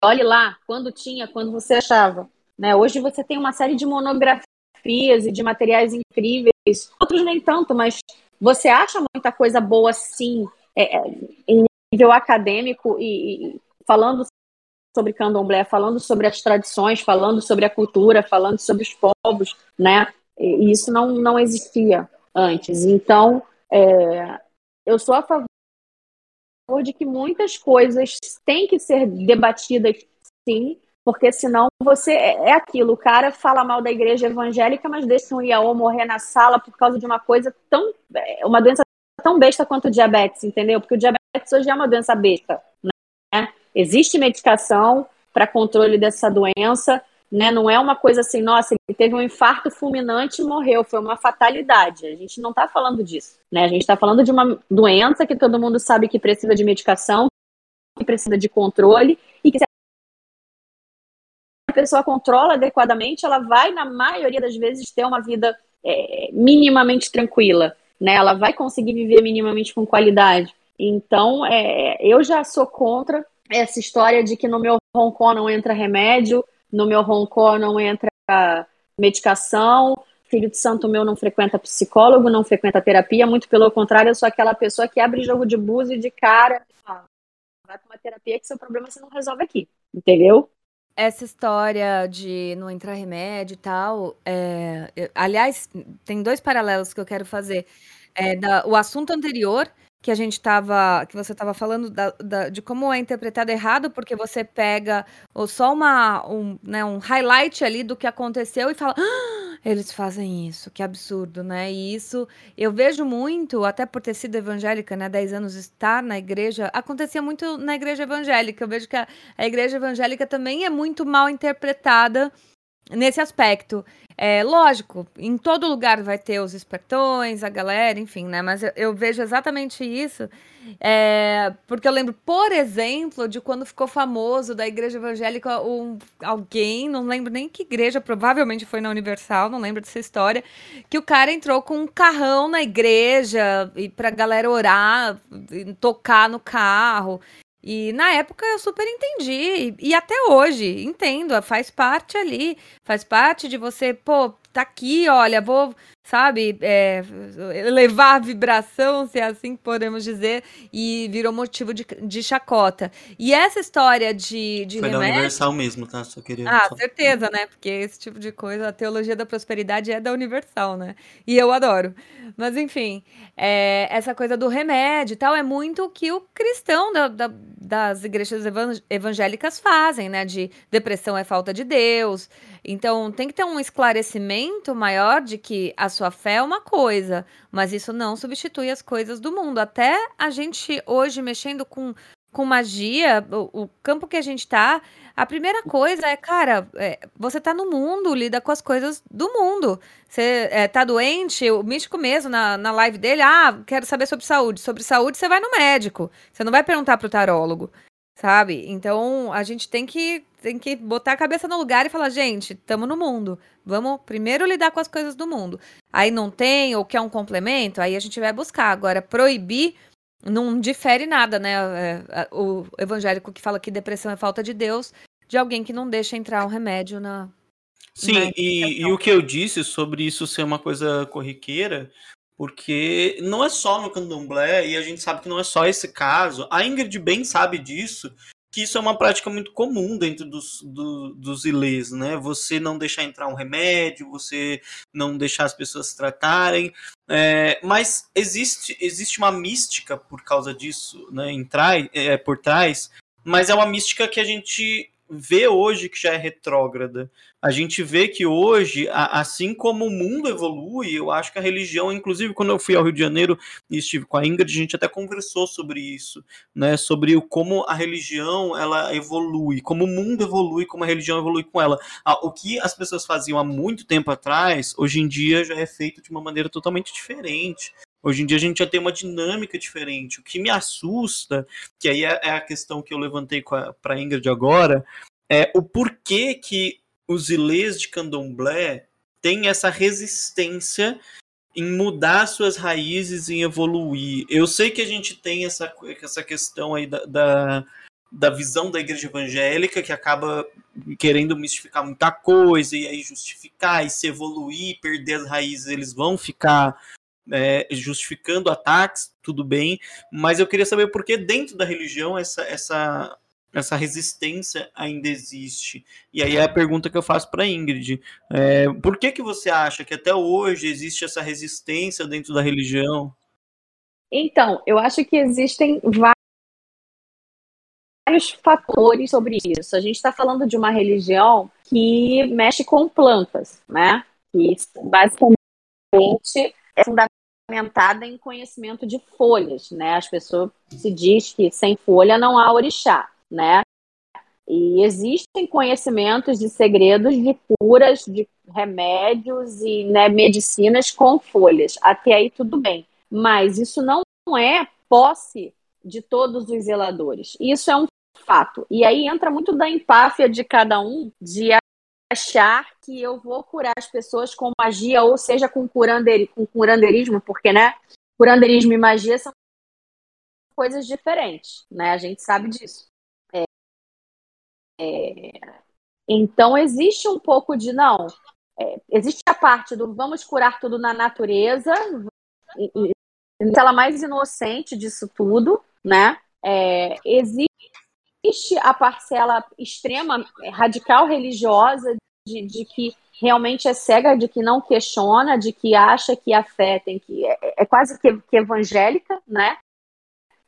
olhe 0.02 0.22
lá, 0.22 0.56
quando 0.66 0.90
tinha, 0.90 1.28
quando 1.28 1.52
você 1.52 1.74
achava. 1.74 2.30
Né? 2.58 2.74
Hoje 2.74 2.98
você 2.98 3.22
tem 3.22 3.36
uma 3.36 3.52
série 3.52 3.74
de 3.74 3.84
monografias 3.84 5.26
e 5.26 5.32
de 5.32 5.42
materiais 5.42 5.92
incríveis, 5.92 6.90
outros 6.98 7.24
nem 7.24 7.40
tanto, 7.40 7.74
mas 7.74 7.98
você 8.40 8.68
acha 8.68 9.04
muita 9.14 9.30
coisa 9.30 9.60
boa, 9.60 9.92
sim, 9.92 10.48
é, 10.76 10.96
é 10.96 11.02
em 11.46 11.64
nível 11.92 12.10
acadêmico 12.10 12.98
e, 12.98 13.54
e 13.54 13.60
falando 13.86 14.24
sobre 14.94 15.12
candomblé, 15.12 15.64
falando 15.64 15.98
sobre 15.98 16.26
as 16.26 16.40
tradições, 16.40 17.00
falando 17.00 17.40
sobre 17.40 17.64
a 17.64 17.70
cultura, 17.70 18.22
falando 18.22 18.58
sobre 18.58 18.82
os 18.82 18.94
povos, 18.94 19.56
né? 19.78 20.12
E 20.38 20.70
isso 20.70 20.92
não, 20.92 21.12
não 21.12 21.38
existia 21.38 22.08
antes. 22.34 22.84
Então, 22.84 23.42
é, 23.70 24.40
eu 24.84 24.98
sou 24.98 25.14
a 25.14 25.22
favor 25.22 25.46
de 26.82 26.92
que 26.92 27.04
muitas 27.04 27.56
coisas 27.56 28.18
têm 28.44 28.66
que 28.66 28.78
ser 28.78 29.06
debatidas, 29.06 29.96
sim, 30.48 30.78
porque 31.04 31.32
senão 31.32 31.68
você 31.82 32.12
é, 32.12 32.48
é 32.48 32.52
aquilo, 32.52 32.92
o 32.92 32.96
cara 32.96 33.32
fala 33.32 33.64
mal 33.64 33.82
da 33.82 33.90
igreja 33.90 34.26
evangélica, 34.26 34.88
mas 34.88 35.06
deixa 35.06 35.34
um 35.34 35.42
Iaô 35.42 35.74
morrer 35.74 36.04
na 36.04 36.18
sala 36.18 36.58
por 36.58 36.76
causa 36.76 36.98
de 36.98 37.06
uma 37.06 37.18
coisa 37.18 37.54
tão. 37.68 37.92
É, 38.14 38.46
uma 38.46 38.60
doença 38.60 38.82
tão 39.22 39.38
besta 39.38 39.66
quanto 39.66 39.88
o 39.88 39.90
diabetes, 39.90 40.44
entendeu? 40.44 40.80
Porque 40.80 40.94
o 40.94 40.98
diabetes 40.98 41.52
hoje 41.52 41.68
é 41.68 41.74
uma 41.74 41.88
doença 41.88 42.14
besta. 42.14 42.62
Né? 42.82 43.52
Existe 43.74 44.18
medicação 44.18 45.06
para 45.32 45.46
controle 45.46 45.98
dessa 45.98 46.30
doença, 46.30 47.02
né? 47.30 47.50
Não 47.50 47.70
é 47.70 47.78
uma 47.78 47.96
coisa 47.96 48.20
assim, 48.20 48.42
nossa, 48.42 48.74
ele 48.74 48.96
teve 48.96 49.14
um 49.14 49.22
infarto 49.22 49.70
fulminante 49.70 50.42
e 50.42 50.44
morreu, 50.44 50.84
foi 50.84 51.00
uma 51.00 51.16
fatalidade. 51.16 52.06
A 52.06 52.14
gente 52.14 52.40
não 52.40 52.50
está 52.50 52.68
falando 52.68 53.02
disso, 53.02 53.38
né? 53.50 53.64
A 53.64 53.68
gente 53.68 53.80
está 53.80 53.96
falando 53.96 54.22
de 54.22 54.30
uma 54.30 54.58
doença 54.70 55.26
que 55.26 55.34
todo 55.34 55.58
mundo 55.58 55.78
sabe 55.78 56.08
que 56.08 56.18
precisa 56.18 56.54
de 56.54 56.62
medicação, 56.62 57.28
que 57.98 58.04
precisa 58.04 58.36
de 58.36 58.48
controle 58.48 59.18
e 59.42 59.50
que 59.50 59.58
se 59.58 59.64
a 61.70 61.72
pessoa 61.72 62.04
controla 62.04 62.54
adequadamente, 62.54 63.24
ela 63.24 63.38
vai, 63.38 63.70
na 63.72 63.86
maioria 63.86 64.40
das 64.40 64.54
vezes, 64.54 64.92
ter 64.92 65.06
uma 65.06 65.22
vida 65.22 65.58
é, 65.82 66.28
minimamente 66.32 67.10
tranquila, 67.10 67.74
né? 68.02 68.16
Ela 68.16 68.34
vai 68.34 68.52
conseguir 68.52 68.92
viver 68.92 69.22
minimamente 69.22 69.72
com 69.72 69.86
qualidade. 69.86 70.52
Então, 70.76 71.46
é, 71.46 71.96
eu 72.00 72.24
já 72.24 72.42
sou 72.42 72.66
contra 72.66 73.24
essa 73.48 73.78
história 73.78 74.24
de 74.24 74.36
que 74.36 74.48
no 74.48 74.58
meu 74.58 74.78
roncó 74.94 75.32
não 75.32 75.48
entra 75.48 75.72
remédio, 75.72 76.44
no 76.70 76.84
meu 76.84 77.00
roncó 77.02 77.56
não 77.58 77.78
entra 77.78 78.10
medicação, 78.98 79.94
filho 80.24 80.50
de 80.50 80.56
santo 80.56 80.88
meu 80.88 81.04
não 81.04 81.14
frequenta 81.14 81.58
psicólogo, 81.58 82.28
não 82.28 82.42
frequenta 82.42 82.80
terapia, 82.80 83.26
muito 83.26 83.48
pelo 83.48 83.70
contrário, 83.70 84.10
eu 84.10 84.14
sou 84.14 84.26
aquela 84.26 84.54
pessoa 84.54 84.88
que 84.88 84.98
abre 84.98 85.22
jogo 85.22 85.46
de 85.46 85.56
búzio 85.56 86.00
de 86.00 86.10
cara, 86.10 86.62
ah, 86.84 87.04
vai 87.66 87.78
para 87.78 87.86
uma 87.86 87.98
terapia 87.98 88.40
que 88.40 88.46
seu 88.46 88.58
problema 88.58 88.90
você 88.90 89.00
não 89.00 89.10
resolve 89.10 89.44
aqui, 89.44 89.68
entendeu? 89.94 90.50
Essa 90.96 91.24
história 91.24 92.06
de 92.06 92.54
não 92.58 92.70
entrar 92.70 92.92
remédio 92.92 93.54
e 93.54 93.56
tal, 93.56 94.14
é, 94.26 95.10
aliás, 95.14 95.68
tem 96.04 96.22
dois 96.22 96.38
paralelos 96.40 96.92
que 96.92 97.00
eu 97.00 97.06
quero 97.06 97.24
fazer. 97.24 97.66
É, 98.14 98.36
da, 98.36 98.66
o 98.66 98.76
assunto 98.76 99.10
anterior, 99.12 99.70
que 100.02 100.10
a 100.10 100.14
gente 100.16 100.32
estava, 100.32 101.06
que 101.06 101.14
você 101.14 101.30
estava 101.30 101.54
falando 101.54 101.88
da, 101.88 102.10
da, 102.18 102.48
de 102.48 102.60
como 102.60 102.92
é 102.92 102.98
interpretado 102.98 103.52
errado, 103.52 103.88
porque 103.88 104.16
você 104.16 104.42
pega 104.42 105.06
ou 105.32 105.46
só 105.46 105.72
uma, 105.72 106.28
um, 106.28 106.58
né, 106.60 106.84
um 106.84 106.98
highlight 106.98 107.64
ali 107.64 107.84
do 107.84 107.94
que 107.94 108.06
aconteceu 108.06 108.68
e 108.68 108.74
fala, 108.74 108.96
ah, 108.98 109.58
eles 109.64 109.92
fazem 109.92 110.48
isso, 110.48 110.72
que 110.72 110.82
absurdo, 110.82 111.44
né? 111.44 111.70
E 111.72 111.94
isso 111.94 112.26
eu 112.58 112.72
vejo 112.72 113.04
muito, 113.04 113.64
até 113.64 113.86
por 113.86 114.02
ter 114.02 114.14
sido 114.14 114.34
evangélica, 114.34 114.96
né, 114.96 115.08
10 115.08 115.34
anos 115.34 115.54
estar 115.54 116.02
na 116.02 116.18
igreja, 116.18 116.66
acontecia 116.72 117.22
muito 117.22 117.56
na 117.56 117.76
igreja 117.76 118.02
evangélica. 118.02 118.64
Eu 118.64 118.68
vejo 118.68 118.88
que 118.88 118.96
a, 118.96 119.06
a 119.38 119.46
igreja 119.46 119.76
evangélica 119.76 120.26
também 120.26 120.64
é 120.64 120.70
muito 120.70 121.06
mal 121.06 121.28
interpretada 121.28 122.32
nesse 122.90 123.20
aspecto. 123.20 123.84
É 124.16 124.44
lógico, 124.44 125.06
em 125.18 125.38
todo 125.38 125.66
lugar 125.66 126.02
vai 126.02 126.18
ter 126.18 126.38
os 126.40 126.54
espertões, 126.54 127.42
a 127.42 127.48
galera, 127.48 127.98
enfim, 127.98 128.26
né? 128.26 128.42
Mas 128.42 128.62
eu, 128.62 128.72
eu 128.76 128.94
vejo 128.94 129.22
exatamente 129.22 129.84
isso, 129.84 130.28
é, 130.80 131.52
porque 131.66 131.88
eu 131.88 131.92
lembro, 131.92 132.14
por 132.24 132.52
exemplo, 132.52 133.26
de 133.26 133.40
quando 133.40 133.66
ficou 133.66 133.86
famoso 133.86 134.54
da 134.54 134.66
igreja 134.66 134.98
evangélica 134.98 135.60
um, 135.62 135.98
alguém, 136.22 136.88
não 136.88 137.04
lembro 137.04 137.32
nem 137.32 137.48
que 137.48 137.62
igreja, 137.62 138.00
provavelmente 138.00 138.66
foi 138.66 138.80
na 138.80 138.90
Universal, 138.90 139.48
não 139.48 139.58
lembro 139.58 139.80
dessa 139.80 139.98
história, 139.98 140.44
que 140.88 140.98
o 140.98 141.02
cara 141.02 141.32
entrou 141.32 141.62
com 141.62 141.78
um 141.78 141.86
carrão 141.86 142.48
na 142.48 142.62
igreja 142.62 143.72
e 143.74 143.88
pra 143.88 144.10
galera 144.10 144.48
orar, 144.48 145.20
tocar 145.80 146.28
no 146.28 146.38
carro. 146.38 147.20
E 147.62 147.92
na 147.92 148.12
época 148.12 148.44
eu 148.46 148.58
super 148.58 148.86
entendi. 148.86 149.74
E, 149.80 149.90
e 149.90 149.94
até 149.94 150.14
hoje, 150.28 150.84
entendo, 150.84 151.40
faz 151.42 151.70
parte 151.70 152.16
ali. 152.16 152.58
Faz 152.84 153.04
parte 153.04 153.48
de 153.48 153.56
você, 153.56 153.94
pô, 153.94 154.30
tá 154.52 154.62
aqui, 154.62 155.08
olha, 155.08 155.40
vou 155.40 155.74
sabe, 156.04 156.58
é, 156.60 157.02
levar 157.70 158.16
a 158.16 158.18
vibração, 158.18 159.06
se 159.06 159.18
é 159.18 159.24
assim 159.24 159.56
que 159.56 159.62
podemos 159.62 160.02
dizer, 160.02 160.42
e 160.72 161.08
virou 161.12 161.32
motivo 161.32 161.72
de, 161.72 161.86
de 162.02 162.22
chacota. 162.22 162.90
E 163.18 163.32
essa 163.32 163.60
história 163.60 164.12
de, 164.12 164.64
de 164.66 164.80
Foi 164.80 164.88
remédio... 164.88 165.08
da 165.08 165.14
Universal 165.14 165.52
mesmo, 165.52 165.86
tá? 165.86 166.02
Só 166.02 166.20
queria... 166.20 166.50
Ah, 166.50 166.68
só... 166.68 166.76
certeza, 166.76 167.30
né? 167.32 167.46
Porque 167.46 167.68
esse 167.68 168.00
tipo 168.00 168.18
de 168.18 168.32
coisa, 168.32 168.68
a 168.68 168.72
teologia 168.72 169.14
da 169.14 169.24
prosperidade 169.24 169.92
é 169.92 170.00
da 170.00 170.12
Universal, 170.12 170.76
né? 170.76 170.96
E 171.26 171.38
eu 171.38 171.52
adoro. 171.52 171.94
Mas, 172.36 172.56
enfim, 172.56 173.04
é, 173.36 173.86
essa 173.90 174.14
coisa 174.14 174.36
do 174.36 174.48
remédio 174.48 175.14
e 175.14 175.16
tal 175.16 175.36
é 175.36 175.42
muito 175.42 175.84
o 175.84 175.88
que 175.88 176.10
o 176.10 176.20
cristão 176.34 176.92
da, 176.92 177.06
da, 177.06 177.30
das 177.32 178.02
igrejas 178.02 178.42
evangélicas 178.90 179.60
fazem, 179.60 180.08
né? 180.08 180.24
De 180.24 180.50
depressão 180.70 181.16
é 181.16 181.22
falta 181.22 181.54
de 181.54 181.62
Deus. 181.62 182.28
Então, 182.64 183.10
tem 183.10 183.28
que 183.28 183.34
ter 183.34 183.44
um 183.44 183.58
esclarecimento 183.58 184.74
maior 184.74 185.20
de 185.20 185.38
que 185.38 185.72
a 185.76 185.88
sua 185.92 186.10
fé 186.10 186.34
é 186.34 186.42
uma 186.42 186.60
coisa, 186.60 187.24
mas 187.50 187.72
isso 187.72 187.92
não 187.92 188.16
substitui 188.16 188.70
as 188.70 188.82
coisas 188.82 189.20
do 189.20 189.30
mundo. 189.30 189.58
Até 189.58 189.96
a 190.18 190.30
gente 190.30 190.82
hoje 190.84 191.22
mexendo 191.22 191.64
com, 191.64 191.94
com 192.32 192.44
magia, 192.44 193.24
o, 193.30 193.62
o 193.62 193.68
campo 193.80 194.08
que 194.08 194.16
a 194.16 194.20
gente 194.22 194.48
tá, 194.48 194.82
a 195.16 195.24
primeira 195.24 195.62
coisa 195.62 196.06
é, 196.08 196.16
cara, 196.16 196.68
é, 196.74 196.98
você 197.16 197.40
tá 197.40 197.54
no 197.54 197.70
mundo, 197.70 198.14
lida 198.14 198.40
com 198.40 198.50
as 198.50 198.60
coisas 198.60 199.02
do 199.10 199.32
mundo. 199.32 199.78
Você 200.08 200.48
é, 200.50 200.66
tá 200.66 200.82
doente, 200.84 201.48
o 201.50 201.62
místico 201.62 201.96
mesmo, 201.98 202.30
na, 202.30 202.56
na 202.58 202.72
live 202.72 202.98
dele, 202.98 203.22
ah, 203.22 203.62
quero 203.66 203.86
saber 203.86 204.06
sobre 204.06 204.24
saúde. 204.24 204.60
Sobre 204.60 204.82
saúde, 204.82 205.18
você 205.18 205.28
vai 205.28 205.38
no 205.38 205.50
médico. 205.52 206.10
Você 206.32 206.42
não 206.42 206.50
vai 206.50 206.64
perguntar 206.64 206.96
pro 206.96 207.08
tarólogo. 207.08 207.70
Sabe? 208.14 208.64
Então 208.68 209.32
a 209.32 209.42
gente 209.42 209.68
tem 209.68 209.86
que, 209.86 210.24
tem 210.40 210.58
que 210.58 210.76
botar 210.76 211.12
a 211.12 211.16
cabeça 211.16 211.48
no 211.48 211.56
lugar 211.56 211.86
e 211.86 211.90
falar, 211.90 212.10
gente, 212.10 212.52
estamos 212.52 212.88
no 212.88 212.96
mundo. 212.96 213.38
Vamos 213.64 214.00
primeiro 214.04 214.46
lidar 214.46 214.70
com 214.70 214.80
as 214.80 214.88
coisas 214.88 215.14
do 215.14 215.26
mundo. 215.26 215.58
Aí 215.92 216.10
não 216.10 216.30
tem 216.30 216.76
ou 216.76 216.84
quer 216.84 217.00
um 217.00 217.08
complemento, 217.08 217.80
aí 217.80 217.96
a 217.96 218.00
gente 218.00 218.20
vai 218.20 218.32
buscar. 218.32 218.70
Agora, 218.70 219.00
proibir 219.00 219.74
não 220.24 220.60
difere 220.60 221.06
nada, 221.06 221.38
né? 221.38 221.52
É, 222.10 222.28
o 222.30 222.64
evangélico 222.78 223.32
que 223.32 223.42
fala 223.42 223.58
que 223.58 223.70
depressão 223.70 224.10
é 224.10 224.16
falta 224.16 224.42
de 224.42 224.54
Deus, 224.54 224.92
de 225.26 225.36
alguém 225.36 225.64
que 225.64 225.72
não 225.72 225.88
deixa 225.88 226.16
entrar 226.16 226.44
um 226.44 226.48
remédio 226.48 227.00
na. 227.00 227.28
Sim, 227.94 228.12
na 228.12 228.32
e, 228.36 228.80
e 228.80 228.84
o 228.86 228.96
que 228.96 229.10
eu 229.10 229.20
disse 229.20 229.64
sobre 229.64 230.04
isso 230.04 230.26
ser 230.26 230.42
uma 230.42 230.58
coisa 230.58 231.06
corriqueira 231.06 231.90
porque 232.42 233.20
não 233.22 233.44
é 233.44 233.48
só 233.48 233.80
no 233.80 233.88
candomblé, 233.88 234.66
e 234.66 234.76
a 234.76 234.82
gente 234.82 235.00
sabe 235.00 235.22
que 235.22 235.28
não 235.28 235.38
é 235.38 235.44
só 235.44 235.64
esse 235.64 235.86
caso. 235.86 236.48
A 236.50 236.64
Ingrid 236.64 236.98
bem 236.98 237.22
sabe 237.22 237.56
disso, 237.56 238.12
que 238.50 238.62
isso 238.62 238.76
é 238.76 238.80
uma 238.80 238.98
prática 238.98 239.30
muito 239.30 239.52
comum 239.52 239.96
dentro 239.96 240.28
dos, 240.28 240.60
do, 240.60 241.14
dos 241.14 241.44
ilês, 241.44 241.92
né? 241.92 242.16
Você 242.16 242.58
não 242.58 242.76
deixar 242.76 243.04
entrar 243.04 243.28
um 243.28 243.36
remédio, 243.36 244.10
você 244.10 244.60
não 244.92 245.16
deixar 245.16 245.44
as 245.44 245.54
pessoas 245.54 245.94
tratarem. 245.94 246.74
É, 247.08 247.60
mas 247.62 248.10
existe, 248.12 248.76
existe 248.80 249.18
uma 249.18 249.30
mística 249.30 249.96
por 249.96 250.24
causa 250.24 250.52
disso, 250.52 251.08
né? 251.12 251.30
Entrar, 251.30 251.76
é, 251.94 252.16
por 252.16 252.38
trás, 252.38 252.90
mas 253.24 253.50
é 253.50 253.54
uma 253.54 253.66
mística 253.66 254.08
que 254.08 254.18
a 254.18 254.24
gente 254.24 254.90
vê 255.14 255.46
hoje 255.46 255.90
que 255.90 256.00
já 256.00 256.14
é 256.14 256.16
retrógrada. 256.16 257.10
A 257.40 257.50
gente 257.50 257.82
vê 257.82 258.08
que 258.08 258.24
hoje, 258.24 258.88
assim 258.90 259.52
como 259.52 259.84
o 259.84 259.90
mundo 259.90 260.28
evolui, 260.28 260.92
eu 260.94 261.10
acho 261.10 261.30
que 261.30 261.38
a 261.38 261.42
religião, 261.42 261.92
inclusive 261.92 262.32
quando 262.32 262.48
eu 262.48 262.58
fui 262.58 262.74
ao 262.74 262.82
Rio 262.82 262.92
de 262.92 263.00
Janeiro 263.00 263.38
e 263.68 263.76
estive 263.76 264.06
com 264.06 264.16
a 264.16 264.26
Ingrid, 264.26 264.50
a 264.50 264.56
gente 264.56 264.76
até 264.76 264.88
conversou 264.88 265.46
sobre 265.46 265.80
isso, 265.80 266.24
né? 266.54 266.76
Sobre 266.78 267.14
o 267.14 267.20
como 267.20 267.64
a 267.68 267.74
religião 267.74 268.56
ela 268.56 268.94
evolui, 268.94 269.60
como 269.60 269.84
o 269.84 269.88
mundo 269.88 270.22
evolui, 270.24 270.64
como 270.64 270.84
a 270.84 270.86
religião 270.86 271.18
evolui 271.18 271.44
com 271.44 271.60
ela. 271.60 271.78
O 272.22 272.30
que 272.32 272.58
as 272.60 272.74
pessoas 272.74 273.04
faziam 273.04 273.38
há 273.38 273.44
muito 273.44 273.86
tempo 273.86 274.10
atrás, 274.10 274.74
hoje 274.78 275.00
em 275.00 275.08
dia 275.08 275.44
já 275.44 275.54
é 275.54 275.66
feito 275.66 276.00
de 276.00 276.10
uma 276.10 276.22
maneira 276.22 276.48
totalmente 276.48 276.92
diferente. 276.92 277.74
Hoje 278.02 278.22
em 278.22 278.26
dia 278.26 278.36
a 278.36 278.40
gente 278.40 278.58
já 278.58 278.66
tem 278.66 278.80
uma 278.80 278.92
dinâmica 278.92 279.58
diferente. 279.58 280.18
O 280.18 280.22
que 280.22 280.40
me 280.40 280.50
assusta, 280.50 281.46
que 281.78 281.88
aí 281.88 282.04
é, 282.04 282.20
é 282.22 282.30
a 282.30 282.40
questão 282.40 282.82
que 282.82 282.92
eu 282.92 282.98
levantei 282.98 283.42
para 283.42 283.94
a 283.94 284.00
Ingrid 284.00 284.28
agora, 284.28 284.84
é 285.30 285.50
o 285.54 285.62
porquê 285.62 286.34
que 286.34 286.80
os 287.06 287.30
ilês 287.30 287.80
de 287.80 287.88
candomblé 287.88 288.86
têm 289.20 289.46
essa 289.46 289.70
resistência 289.70 290.98
em 291.54 291.76
mudar 291.76 292.26
suas 292.26 292.56
raízes, 292.56 293.28
em 293.28 293.42
evoluir. 293.42 294.26
Eu 294.28 294.46
sei 294.46 294.70
que 294.70 294.82
a 294.82 294.86
gente 294.86 295.14
tem 295.16 295.44
essa, 295.44 295.72
essa 296.02 296.24
questão 296.24 296.74
aí 296.74 296.86
da, 296.86 297.04
da, 297.04 297.64
da 298.10 298.30
visão 298.30 298.70
da 298.70 298.80
igreja 298.80 299.06
evangélica 299.06 299.82
que 299.82 299.92
acaba 299.92 300.46
querendo 300.98 301.36
mistificar 301.36 301.84
muita 301.84 302.10
coisa 302.10 302.76
e 302.76 302.86
aí 302.86 303.02
justificar 303.02 303.86
e 303.86 303.90
se 303.90 304.06
evoluir, 304.06 304.80
perder 304.80 305.14
as 305.14 305.28
raízes, 305.28 305.66
eles 305.66 305.92
vão 305.92 306.16
ficar 306.16 306.80
é, 307.30 307.66
justificando 307.70 308.50
ataques, 308.50 309.14
tudo 309.22 309.44
bem, 309.44 309.78
mas 310.12 310.40
eu 310.40 310.46
queria 310.46 310.66
saber 310.66 310.88
por 310.88 311.04
que 311.04 311.16
dentro 311.16 311.56
da 311.56 311.64
religião 311.64 312.18
essa, 312.18 312.42
essa, 312.42 313.18
essa 313.52 313.76
resistência 313.76 314.70
ainda 314.74 315.08
existe. 315.08 315.84
E 316.12 316.22
aí 316.22 316.36
é 316.36 316.42
a 316.42 316.48
pergunta 316.48 316.90
que 316.90 316.96
eu 316.96 317.02
faço 317.02 317.30
para 317.30 317.46
Ingrid. 317.46 318.00
É, 318.30 318.72
por 318.74 318.96
que, 318.98 319.12
que 319.12 319.22
você 319.22 319.50
acha 319.50 319.84
que 319.84 319.94
até 319.94 320.14
hoje 320.14 320.66
existe 320.66 321.04
essa 321.04 321.20
resistência 321.20 322.06
dentro 322.06 322.34
da 322.34 322.42
religião? 322.42 323.14
Então, 324.10 324.62
eu 324.66 324.78
acho 324.78 325.04
que 325.04 325.16
existem 325.16 325.80
vários 328.06 328.30
fatores 328.44 329.10
sobre 329.10 329.38
isso. 329.42 329.74
A 329.74 329.80
gente 329.80 329.96
está 329.96 330.12
falando 330.12 330.46
de 330.46 330.56
uma 330.56 330.70
religião 330.70 331.50
que 331.64 332.24
mexe 332.26 332.62
com 332.62 332.88
plantas, 332.88 333.62
né? 333.66 334.04
Que 334.30 334.54
basicamente 334.82 335.34
é 336.76 336.84
fundamentada 336.84 338.06
em 338.06 338.16
conhecimento 338.16 338.86
de 338.86 338.98
folhas, 339.16 339.70
né? 339.70 339.94
As 339.94 340.08
pessoas 340.08 340.50
se 340.70 340.90
diz 340.90 341.32
que 341.32 341.50
sem 341.50 341.76
folha 341.76 342.18
não 342.18 342.38
há 342.38 342.52
orixá, 342.52 343.10
né? 343.30 343.62
E 344.48 344.84
existem 344.84 345.46
conhecimentos 345.46 346.38
de 346.38 346.48
segredos 346.48 347.14
de 347.14 347.38
curas, 347.58 348.04
de 348.04 348.28
remédios 348.54 349.60
e 349.62 349.84
né, 349.84 350.08
medicinas 350.08 350.90
com 350.90 351.18
folhas. 351.18 351.78
Até 351.80 352.14
aí 352.14 352.30
tudo 352.30 352.60
bem. 352.60 352.86
Mas 353.10 353.58
isso 353.58 353.80
não 353.82 354.02
é 354.36 354.66
posse 354.88 355.54
de 355.84 356.02
todos 356.02 356.48
os 356.48 356.64
zeladores. 356.64 357.36
Isso 357.40 357.70
é 357.70 357.76
um 357.76 357.86
fato. 358.26 358.66
E 358.70 358.84
aí 358.84 359.06
entra 359.06 359.30
muito 359.30 359.52
da 359.52 359.68
empáfia 359.68 360.28
de 360.28 360.44
cada 360.44 360.80
um 360.80 361.10
de 361.20 361.52
achar 362.12 362.66
que 362.80 363.00
eu 363.00 363.18
vou 363.18 363.42
curar 363.42 363.72
as 363.76 363.86
pessoas 363.86 364.34
com 364.34 364.52
magia, 364.58 365.02
ou 365.02 365.18
seja, 365.18 365.48
com, 365.48 365.66
curanderi, 365.68 366.26
com 366.28 366.46
curanderismo, 366.46 367.20
porque, 367.20 367.52
né, 367.52 367.74
curanderismo 368.18 368.72
e 368.72 368.78
magia 368.78 369.18
são 369.18 369.32
coisas 370.54 370.86
diferentes, 370.86 371.66
né? 371.70 371.90
A 371.92 371.98
gente 371.98 372.22
sabe 372.22 372.48
disso. 372.48 372.86
É, 373.32 373.44
é, 374.80 375.32
então, 376.08 376.56
existe 376.56 377.08
um 377.08 377.18
pouco 377.18 377.56
de, 377.56 377.72
não, 377.72 378.06
é, 378.60 378.80
existe 378.90 379.22
a 379.26 379.34
parte 379.34 379.74
do 379.74 379.94
vamos 379.94 380.24
curar 380.24 380.60
tudo 380.60 380.78
na 380.78 380.92
natureza, 380.92 381.72
e, 382.56 382.70
e, 382.76 382.92
ela 383.56 383.72
mais 383.72 384.02
inocente 384.02 384.76
disso 384.76 385.08
tudo, 385.08 385.60
né? 385.84 386.18
É, 386.44 386.96
existe 387.04 387.52
existe 388.24 388.56
a 388.58 388.72
parcela 388.72 389.44
extrema, 389.58 390.24
radical 390.52 391.06
religiosa, 391.06 391.96
de, 392.26 392.46
de, 392.46 392.64
que 392.64 392.94
realmente 393.20 393.68
é 393.68 393.74
cega, 393.74 394.16
de 394.16 394.28
que 394.28 394.42
não 394.42 394.60
questiona, 394.60 395.36
de 395.38 395.52
que 395.52 395.74
acha 395.74 396.16
que 396.16 396.32
a 396.32 396.42
fé 396.42 396.78
tem 396.78 396.98
que. 396.98 397.26
É, 397.26 397.62
é 397.62 397.66
quase 397.66 397.98
que, 398.00 398.20
que, 398.22 398.36
evangélica, 398.36 399.20
né? 399.26 399.58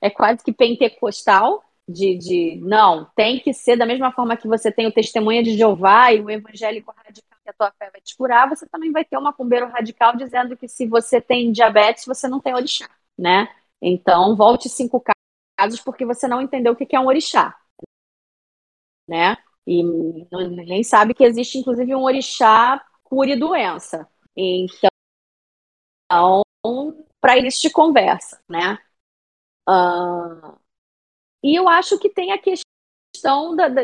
É 0.01 0.11
quase 0.11 0.43
que 0.45 0.53
pentecostal, 0.53 1.65
de, 1.89 2.17
de 2.17 2.61
não, 2.63 3.07
tem 3.17 3.41
que 3.41 3.53
ser 3.53 3.77
da 3.77 3.87
mesma 3.87 4.13
forma 4.13 4.37
que 4.37 4.49
você 4.49 4.71
tem 4.71 4.87
o 4.87 4.93
testemunho 4.93 5.43
de 5.43 5.57
Jeová 5.57 6.13
e 6.13 6.21
o 6.21 6.31
evangélico 6.31 6.93
radical 6.97 7.39
que 7.43 7.51
a 7.51 7.53
tua 7.53 7.73
fé 7.79 7.91
vai 7.91 8.01
te 8.01 8.17
curar, 8.17 8.49
você 8.49 8.67
também 8.67 8.91
vai 8.91 9.05
ter 9.05 9.19
uma 9.19 9.33
cumbeiro 9.33 9.69
radical 9.69 10.17
dizendo 10.17 10.57
que 10.57 10.67
se 10.67 10.87
você 10.87 11.21
tem 11.21 11.53
diabetes, 11.53 12.07
você 12.07 12.27
não 12.27 12.41
tem 12.41 12.55
orixá, 12.55 12.89
né? 13.19 13.55
Então, 13.83 14.35
volte 14.35 14.67
cinco 14.69 15.03
casos 15.59 15.81
porque 15.81 16.07
você 16.07 16.27
não 16.27 16.41
entendeu 16.41 16.73
o 16.73 16.77
que 16.77 16.97
é 16.97 17.01
um 17.01 17.07
orixá 17.07 17.55
né? 19.07 19.37
E 19.67 19.83
ninguém 19.83 20.85
sabe 20.85 21.15
que 21.15 21.25
existe, 21.25 21.59
inclusive, 21.59 21.95
um 21.95 22.03
orixá 22.03 22.85
cure 23.03 23.37
doença. 23.37 24.07
Então, 24.37 24.91
para 27.21 27.39
isso 27.39 27.63
de 27.63 27.71
conversa, 27.71 28.41
né? 28.49 28.79
Uh, 29.69 30.59
e 31.43 31.59
eu 31.59 31.69
acho 31.69 31.99
que 31.99 32.11
tem 32.11 32.33
a 32.33 32.39
questão 32.39 33.57
da, 33.57 33.69
da, 33.69 33.83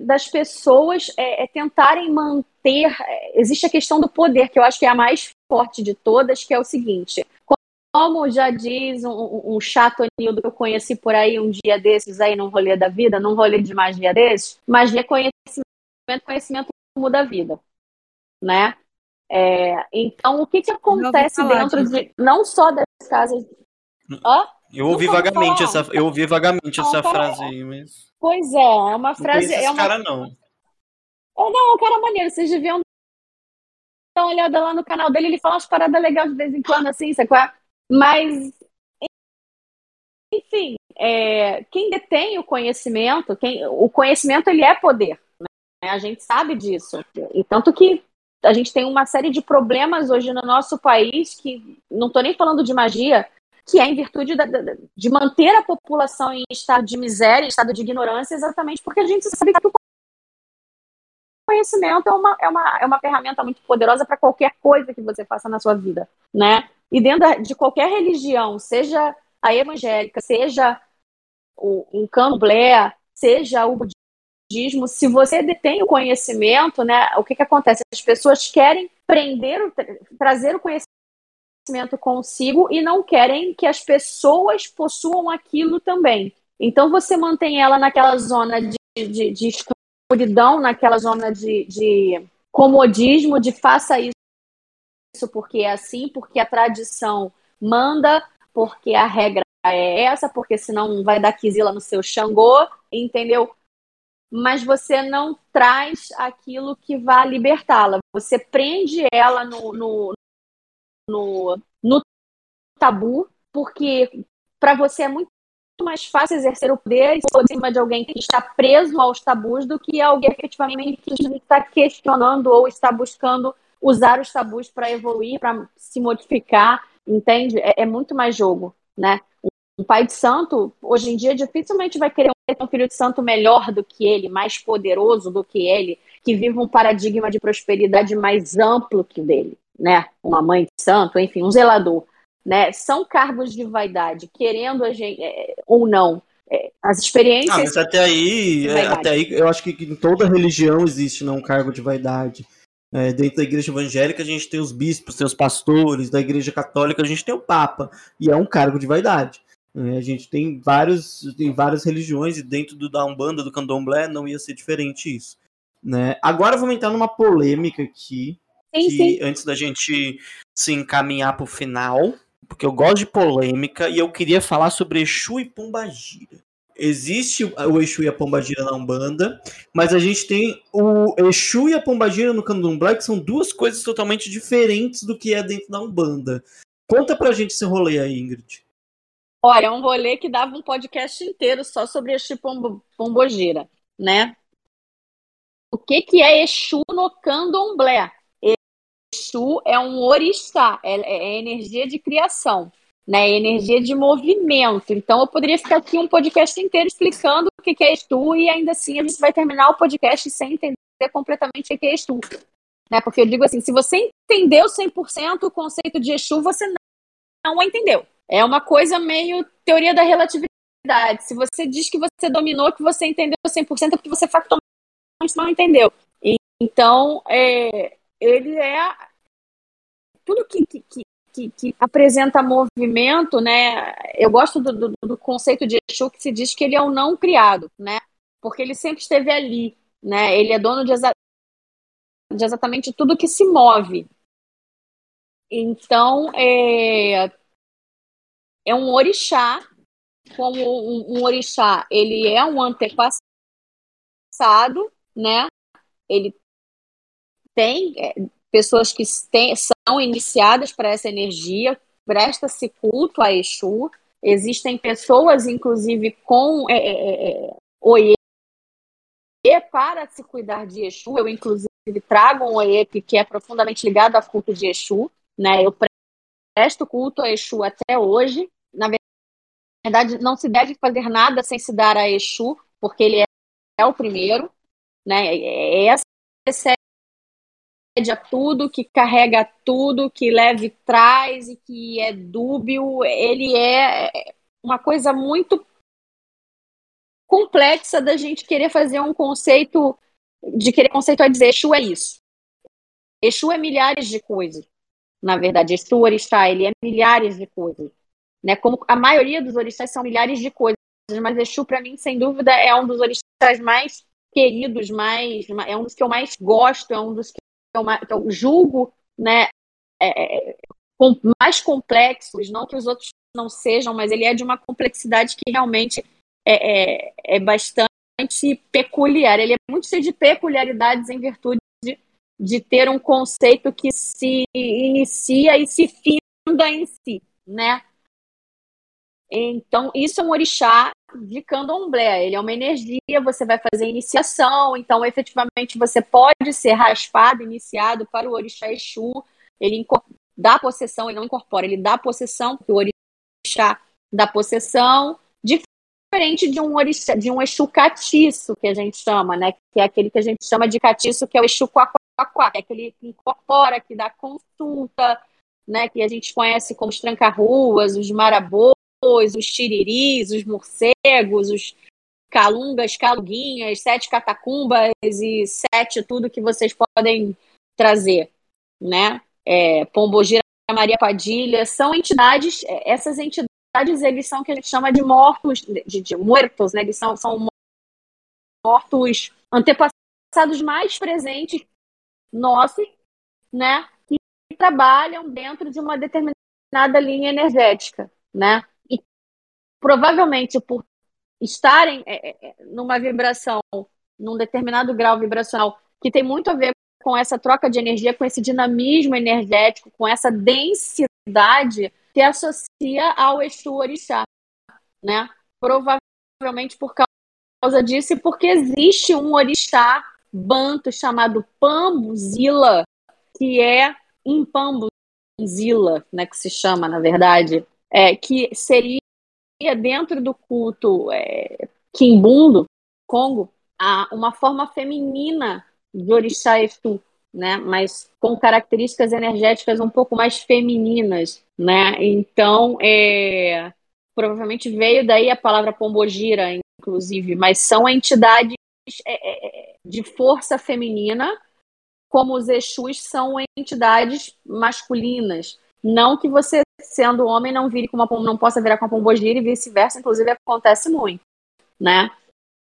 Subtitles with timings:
[0.00, 2.96] das pessoas é, é tentarem manter.
[3.02, 5.94] É, existe a questão do poder, que eu acho que é a mais forte de
[5.94, 7.24] todas, que é o seguinte:
[7.92, 12.20] como já diz um, um chato Nildo que eu conheci por aí um dia desses
[12.20, 17.20] aí num rolê da vida, num rolê de magia desses, magia é conhecimento, conhecimento muda
[17.20, 17.58] a vida,
[18.42, 18.76] né?
[19.32, 23.44] É, então, o que que acontece dentro de, não só das casas...
[24.24, 24.46] Hã?
[24.72, 28.12] Eu ouvi vagamente essa, eu ouvi vagamente não, essa cara, frase aí, mas...
[28.18, 29.48] Pois é, é uma frase...
[29.48, 29.76] Não é uma...
[29.76, 30.24] cara, não.
[30.24, 32.80] É, não, é um cara maneiro, vocês deviam
[34.16, 36.62] dar uma olhada lá no canal dele, ele fala umas paradas legais de vez em
[36.62, 37.59] quando, assim, sabe qual é?
[37.90, 38.52] Mas,
[40.32, 45.20] enfim, é, quem detém o conhecimento, quem, o conhecimento ele é poder.
[45.40, 45.90] Né?
[45.90, 47.04] A gente sabe disso.
[47.34, 48.04] E tanto que
[48.44, 52.34] a gente tem uma série de problemas hoje no nosso país que não estou nem
[52.34, 53.28] falando de magia,
[53.66, 54.44] que é em virtude da,
[54.96, 59.06] de manter a população em estado de miséria, em estado de ignorância, exatamente porque a
[59.06, 59.72] gente sabe que o
[61.46, 65.24] conhecimento é uma, é uma, é uma ferramenta muito poderosa para qualquer coisa que você
[65.24, 66.68] faça na sua vida, né?
[66.90, 70.80] E dentro de qualquer religião, seja a evangélica, seja
[71.56, 77.42] o, um candomblé, seja o budismo, se você detém o conhecimento, né, o que, que
[77.42, 77.82] acontece?
[77.92, 79.72] As pessoas querem prender,
[80.18, 86.34] trazer o conhecimento consigo e não querem que as pessoas possuam aquilo também.
[86.58, 93.40] Então você mantém ela naquela zona de, de, de escuridão, naquela zona de, de comodismo,
[93.40, 94.19] de faça isso
[95.32, 101.20] porque é assim, porque a tradição manda, porque a regra é essa, porque senão vai
[101.20, 103.54] dar quisila no seu Xangô, entendeu?
[104.32, 107.98] Mas você não traz aquilo que vai libertá-la.
[108.12, 110.14] Você prende ela no, no,
[111.08, 112.00] no, no
[112.78, 114.24] tabu, porque
[114.58, 115.28] para você é muito
[115.82, 119.78] mais fácil exercer o poder em cima de alguém que está preso aos tabus do
[119.78, 121.00] que alguém que efetivamente
[121.36, 127.58] está questionando ou está buscando usar os tabus para evoluir, para se modificar, entende?
[127.58, 129.20] É, é, muito mais jogo, né?
[129.78, 133.72] Um pai de santo, hoje em dia, dificilmente vai querer um filho de santo melhor
[133.72, 138.58] do que ele, mais poderoso do que ele, que viva um paradigma de prosperidade mais
[138.58, 140.06] amplo que o dele, né?
[140.22, 142.04] Uma mãe de santo, enfim, um zelador,
[142.44, 142.72] né?
[142.72, 147.54] São cargos de vaidade, querendo a gente, é, ou não, é, as experiências.
[147.54, 151.34] Ah, mas até aí, é, até aí, eu acho que em toda religião existe não,
[151.34, 152.44] né, um cargo de vaidade.
[152.92, 156.50] É, dentro da igreja evangélica a gente tem os bispos, tem os pastores, da igreja
[156.50, 157.88] católica a gente tem o papa,
[158.18, 159.40] e é um cargo de vaidade.
[159.74, 164.08] É, a gente tem vários, tem várias religiões, e dentro do, da Umbanda, do Candomblé,
[164.08, 165.36] não ia ser diferente isso.
[165.82, 166.16] Né?
[166.20, 168.38] Agora vamos entrar numa polêmica aqui,
[168.74, 169.18] sim, que, sim.
[169.22, 170.18] antes da gente
[170.54, 172.14] se encaminhar para o final,
[172.48, 176.42] porque eu gosto de polêmica, e eu queria falar sobre Exu e Pombagira.
[176.76, 179.40] Existe o Exu e a Pombagira na Umbanda,
[179.72, 183.82] mas a gente tem o Exu e a Pombagira no Candomblé, que são duas coisas
[183.82, 186.42] totalmente diferentes do que é dentro da Umbanda.
[186.88, 188.64] Conta pra gente esse rolê aí, Ingrid.
[189.42, 192.38] Olha, é um rolê que dava um podcast inteiro só sobre Exu e
[192.96, 193.68] Pombogira,
[193.98, 194.36] né?
[195.72, 198.10] O que, que é Exu no Candomblé?
[199.12, 202.72] Exu é um orixá, é, é energia de criação
[203.06, 203.28] né?
[203.30, 204.92] Energia de movimento.
[204.92, 208.72] Então, eu poderia ficar aqui um podcast inteiro explicando o que é Exu e ainda
[208.72, 210.76] assim a gente vai terminar o podcast sem entender
[211.12, 212.20] completamente o que é Exu.
[212.90, 213.00] Né?
[213.00, 216.66] Porque eu digo assim, se você entendeu 100% o conceito de Exu, você
[217.44, 218.06] não entendeu.
[218.28, 220.48] É uma coisa meio teoria da relatividade.
[221.20, 224.60] Se você diz que você dominou, que você entendeu 100%, é porque você factualmente
[225.36, 225.92] não entendeu.
[226.60, 228.94] Então, é, ele é
[230.24, 231.00] tudo que, que,
[231.32, 233.94] que, que, apresenta movimento, né?
[234.14, 236.90] Eu gosto do, do, do, conceito de Exu que se diz que ele é o
[236.90, 238.00] não criado, né?
[238.40, 240.38] Porque ele sempre esteve ali, né?
[240.38, 241.12] Ele é dono de, exa
[242.32, 244.08] de exatamente tudo que se move.
[245.50, 247.26] Então, é,
[248.64, 249.60] é um orixá,
[250.36, 253.20] como um, um orixá, ele é um antepassado,
[255.14, 255.46] né?
[256.08, 256.34] Ele
[257.54, 258.14] tem é,
[258.50, 263.90] pessoas que têm, são iniciadas para essa energia, presta-se culto a Exu.
[264.22, 268.14] Existem pessoas, inclusive, com é, é, é oie
[269.70, 271.18] para se cuidar de Exu.
[271.18, 271.68] Eu, inclusive,
[272.08, 275.10] trago um oie que é profundamente ligado ao culto de Exu.
[275.38, 275.64] Né?
[275.64, 275.74] Eu
[276.54, 278.50] presto culto a Exu até hoje.
[278.74, 278.88] Na
[279.84, 283.24] verdade, não se deve fazer nada sem se dar a Exu, porque ele é,
[283.78, 284.50] é o primeiro.
[285.06, 285.36] Né?
[285.36, 285.96] É,
[286.46, 286.74] essa
[287.98, 294.10] a tudo, que carrega tudo, que leve traz e que é dúbio, ele é
[294.62, 295.64] uma coisa muito
[297.26, 299.98] complexa da gente querer fazer um conceito,
[300.56, 302.20] de querer conceituar dizer Exu é isso.
[303.22, 304.66] Exu é milhares de coisas.
[305.22, 305.74] na verdade.
[305.74, 307.90] Esse orixá, ele é milhares de coisas.
[308.42, 308.56] Né?
[308.56, 310.78] Como a maioria dos orixás são milhares de coisas,
[311.22, 315.82] mas Exu, para mim, sem dúvida, é um dos orixás mais queridos, mais, é um
[315.82, 317.39] dos que eu mais gosto, é um dos que
[317.74, 319.48] eu, que eu julgo né,
[320.00, 320.56] é, é
[321.40, 325.50] mais complexos, não que os outros não sejam, mas ele é de uma complexidade que
[325.50, 326.04] realmente
[326.46, 327.90] é, é, é bastante
[328.70, 329.38] peculiar.
[329.38, 331.98] Ele é muito cheio de peculiaridades em virtude de,
[332.38, 337.82] de ter um conceito que se inicia e se finda em si, né?
[339.30, 342.26] Então, isso é um orixá de candomblé.
[342.26, 348.06] Ele é uma energia, você vai fazer iniciação, então, efetivamente, você pode ser raspado, iniciado
[348.06, 349.24] para o orixá Exu.
[349.60, 349.86] Ele
[350.36, 353.80] dá possessão, ele não incorpora, ele dá possessão, porque o orixá
[354.12, 359.52] dá possessão, diferente de um orixá, de um Exu catiço, que a gente chama, né?
[359.72, 362.58] Que é aquele que a gente chama de catiço, que é o Exu Quaquaquá, que
[362.58, 365.20] é aquele que incorpora, que dá consulta,
[365.66, 365.88] né?
[365.88, 371.76] Que a gente conhece como os tranca-ruas, os marabôs, os tiriris, os morcegos, os
[372.30, 377.36] calungas, caluguinhas, sete catacumbas e sete tudo que vocês podem
[377.76, 378.30] trazer,
[378.80, 379.20] né?
[379.44, 383.50] É, Pombogira, Maria Padilha, são entidades, é, essas entidades
[384.02, 386.82] eles são que a gente chama de mortos, de, de muertos, né?
[386.82, 387.48] Eles são, são
[388.64, 391.66] mortos antepassados mais presentes
[392.32, 392.86] nossos,
[393.52, 393.88] né?
[394.06, 394.16] Que
[394.56, 398.62] trabalham dentro de uma determinada linha energética, né?
[399.80, 400.84] Provavelmente por
[401.40, 403.60] estarem é, é, é, numa vibração,
[404.18, 406.72] num determinado grau vibracional, que tem muito a ver
[407.02, 413.40] com essa troca de energia, com esse dinamismo energético, com essa densidade se associa ao
[413.40, 414.24] Exu Orixá,
[415.02, 415.28] né?
[415.58, 422.84] Provavelmente por causa disso e porque existe um orixá banto chamado Pambuzila,
[423.36, 428.99] que é Impambuzila, né, que se chama, na verdade, é, que seria
[429.74, 432.64] dentro do culto é, Kimbundo,
[433.06, 437.00] Congo, a, uma forma feminina de orixá Exu,
[437.32, 437.56] né?
[437.56, 441.96] Mas com características energéticas um pouco mais femininas, né?
[441.98, 443.72] Então, é,
[444.14, 448.54] provavelmente veio daí a palavra pombogira, inclusive, mas são entidades
[449.06, 451.38] é, é, é, de força feminina,
[452.08, 455.58] como os Exus são entidades masculinas.
[455.82, 459.38] Não que você, sendo homem, não vire com uma não possa virar com uma pombogira
[459.38, 461.22] e vice-versa, inclusive acontece muito,
[461.78, 462.10] né?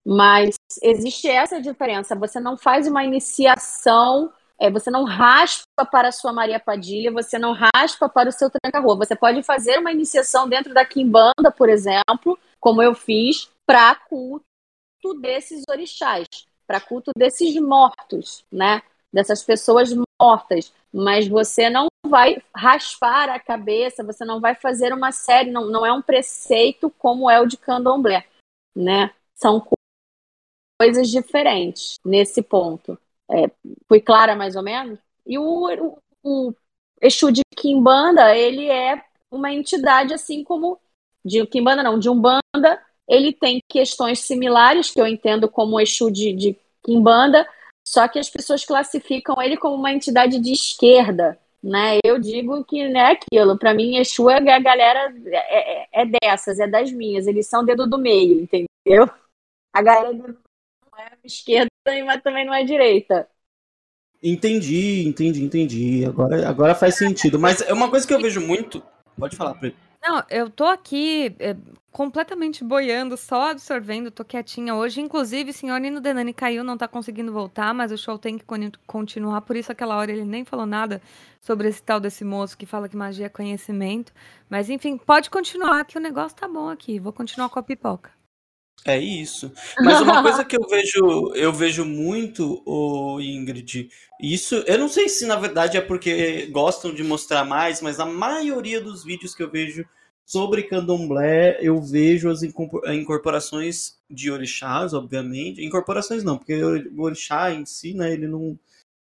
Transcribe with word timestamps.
Mas 0.06 0.56
existe 0.82 1.28
essa 1.28 1.62
diferença. 1.62 2.16
Você 2.16 2.40
não 2.40 2.58
faz 2.58 2.88
uma 2.88 3.04
iniciação 3.04 4.32
é, 4.60 4.70
você 4.70 4.92
não 4.92 5.06
raspa 5.06 5.86
para 5.90 6.10
a 6.10 6.12
sua 6.12 6.34
Maria 6.34 6.60
Padilha, 6.60 7.12
você 7.12 7.40
não 7.40 7.54
raspa 7.54 8.10
para 8.10 8.28
o 8.28 8.32
seu 8.32 8.50
tranca-rua. 8.50 8.98
Você 8.98 9.16
pode 9.16 9.42
fazer 9.42 9.80
uma 9.80 9.92
iniciação 9.92 10.50
dentro 10.50 10.74
da 10.74 10.86
Kimbanda, 10.86 11.50
por 11.56 11.70
exemplo, 11.70 12.38
como 12.60 12.84
eu 12.84 12.94
fiz, 12.94 13.50
para 13.66 13.96
culto 13.96 14.44
desses 15.22 15.64
orixás, 15.70 16.28
para 16.68 16.82
culto 16.82 17.12
desses 17.18 17.56
mortos, 17.56 18.44
né? 18.52 18.82
Dessas 19.14 19.42
pessoas 19.42 19.96
mortas. 20.22 20.74
Mas 20.92 21.26
você 21.26 21.70
não 21.70 21.88
vai 22.10 22.42
raspar 22.54 23.30
a 23.30 23.40
cabeça, 23.40 24.04
você 24.04 24.26
não 24.26 24.42
vai 24.42 24.56
fazer 24.56 24.94
uma 24.94 25.12
série, 25.12 25.52
não, 25.52 25.68
não 25.68 25.86
é 25.86 25.94
um 25.94 26.02
preceito 26.02 26.90
como 26.98 27.30
é 27.30 27.40
o 27.40 27.46
de 27.46 27.58
candomblé, 27.58 28.26
né? 28.76 29.14
São 29.36 29.66
coisas 30.80 31.10
diferentes 31.10 32.00
nesse 32.06 32.42
ponto. 32.42 33.00
É, 33.30 33.50
fui 33.88 34.02
clara 34.02 34.36
mais 34.36 34.56
ou 34.56 34.64
menos? 34.64 35.00
E 35.26 35.38
o, 35.38 35.68
o, 35.68 35.98
o 36.24 36.54
Exu 37.02 37.32
de 37.32 37.42
Kimbanda, 37.56 38.36
ele 38.36 38.70
é 38.70 39.04
uma 39.32 39.52
entidade 39.52 40.14
assim 40.14 40.44
como 40.44 40.80
de 41.24 41.46
Kimbanda 41.46 41.84
não, 41.84 42.00
de 42.00 42.10
Umbanda, 42.10 42.82
ele 43.08 43.34
tem 43.34 43.62
questões 43.68 44.20
similares 44.20 44.90
que 44.90 45.00
eu 45.00 45.08
entendo 45.08 45.50
como 45.50 45.80
Exu 45.80 46.10
de, 46.10 46.34
de 46.34 46.58
Kimbanda, 46.84 47.48
só 47.86 48.08
que 48.08 48.20
as 48.20 48.30
pessoas 48.30 48.64
classificam 48.64 49.42
ele 49.42 49.58
como 49.58 49.76
uma 49.76 49.92
entidade 49.92 50.40
de 50.40 50.52
esquerda, 50.52 51.40
né? 51.64 52.00
Eu 52.04 52.20
digo 52.20 52.64
que 52.64 52.82
é 52.82 53.12
aquilo. 53.12 53.58
Para 53.58 53.74
mim, 53.74 53.98
Exu 53.98 54.30
é 54.30 54.38
a 54.38 54.60
galera 54.60 55.14
é, 55.26 55.84
é, 55.84 56.02
é, 56.02 56.06
dessas, 56.06 56.60
é 56.60 56.68
das 56.68 56.92
minhas. 56.92 57.28
Eles 57.28 57.48
são 57.48 57.64
dedo 57.64 57.88
do 57.88 57.98
meio, 57.98 58.42
entendeu? 58.42 59.10
A 59.74 59.82
galera 59.82 60.14
não 60.14 60.36
é 60.98 61.12
esquerda 61.24 61.70
mas 62.06 62.22
também 62.22 62.46
não 62.46 62.54
é 62.54 62.64
direita. 62.64 63.28
Entendi, 64.22 65.08
entendi, 65.08 65.44
entendi. 65.44 66.06
Agora, 66.06 66.48
agora 66.48 66.76
faz 66.76 66.98
sentido. 66.98 67.40
Mas 67.40 67.62
é 67.62 67.74
uma 67.74 67.90
coisa 67.90 68.06
que 68.06 68.14
eu 68.14 68.22
vejo 68.22 68.42
muito. 68.42 68.84
Pode 69.18 69.36
falar, 69.36 69.56
Preto. 69.56 69.89
Não, 70.02 70.24
eu 70.30 70.50
tô 70.50 70.64
aqui 70.66 71.36
é, 71.40 71.56
completamente 71.92 72.64
boiando, 72.64 73.18
só 73.18 73.52
absorvendo, 73.52 74.10
tô 74.10 74.24
quietinha 74.24 74.74
hoje. 74.76 75.02
Inclusive, 75.02 75.52
senhor 75.52 75.80
Nino 75.80 76.00
Denani 76.00 76.34
caiu, 76.34 76.64
não 76.64 76.78
tá 76.78 76.88
conseguindo 76.88 77.34
voltar, 77.34 77.74
mas 77.74 77.92
o 77.92 77.98
show 77.98 78.18
tem 78.18 78.38
que 78.38 78.46
continuar. 78.88 79.42
Por 79.42 79.56
isso, 79.58 79.72
aquela 79.72 79.98
hora 79.98 80.12
ele 80.12 80.26
nem 80.26 80.46
falou 80.46 80.66
nada 80.66 81.02
sobre 81.42 81.68
esse 81.68 81.84
tal 81.84 82.00
desse 82.00 82.24
moço 82.24 82.58
que 82.58 82.66
fala 82.66 82.88
que 82.88 82.96
magia 82.96 83.26
é 83.26 83.30
conhecimento. 83.30 84.14
Mas, 84.50 84.70
enfim, 84.70 84.98
pode 84.98 85.30
continuar, 85.30 85.84
que 85.86 85.98
o 85.98 86.02
negócio 86.02 86.38
tá 86.38 86.48
bom 86.48 86.70
aqui. 86.70 87.00
Vou 87.00 87.12
continuar 87.14 87.50
com 87.50 87.60
a 87.60 87.64
pipoca. 87.64 88.19
É 88.86 88.98
isso. 88.98 89.52
Mas 89.80 90.02
uma 90.02 90.22
coisa 90.24 90.44
que 90.46 90.58
eu 90.58 90.68
vejo, 90.68 91.34
eu 91.36 91.52
vejo 91.52 91.86
muito, 91.86 92.62
o 92.66 93.20
Ingrid, 93.20 93.90
isso, 94.22 94.56
eu 94.68 94.78
não 94.78 94.90
sei 94.90 95.10
se 95.10 95.26
na 95.26 95.36
verdade 95.36 95.78
é 95.78 95.82
porque 95.82 96.48
gostam 96.48 96.94
de 96.94 97.04
mostrar 97.04 97.44
mais, 97.44 97.82
mas 97.82 98.00
a 98.00 98.06
maioria 98.06 98.82
dos 98.82 99.04
vídeos 99.04 99.36
que 99.36 99.44
eu 99.44 99.50
vejo 99.50 99.86
sobre 100.26 100.64
candomblé, 100.64 101.58
eu 101.60 101.82
vejo 101.82 102.30
as 102.30 102.44
incorporações 102.44 103.98
de 104.10 104.30
orixás, 104.30 104.94
obviamente. 104.94 105.64
Incorporações 105.66 106.24
não, 106.24 106.38
porque 106.38 106.62
o 106.64 107.02
orixá 107.02 107.52
em 107.52 107.66
si, 107.66 107.96
né, 107.96 108.14
ele 108.14 108.28
não, 108.28 108.58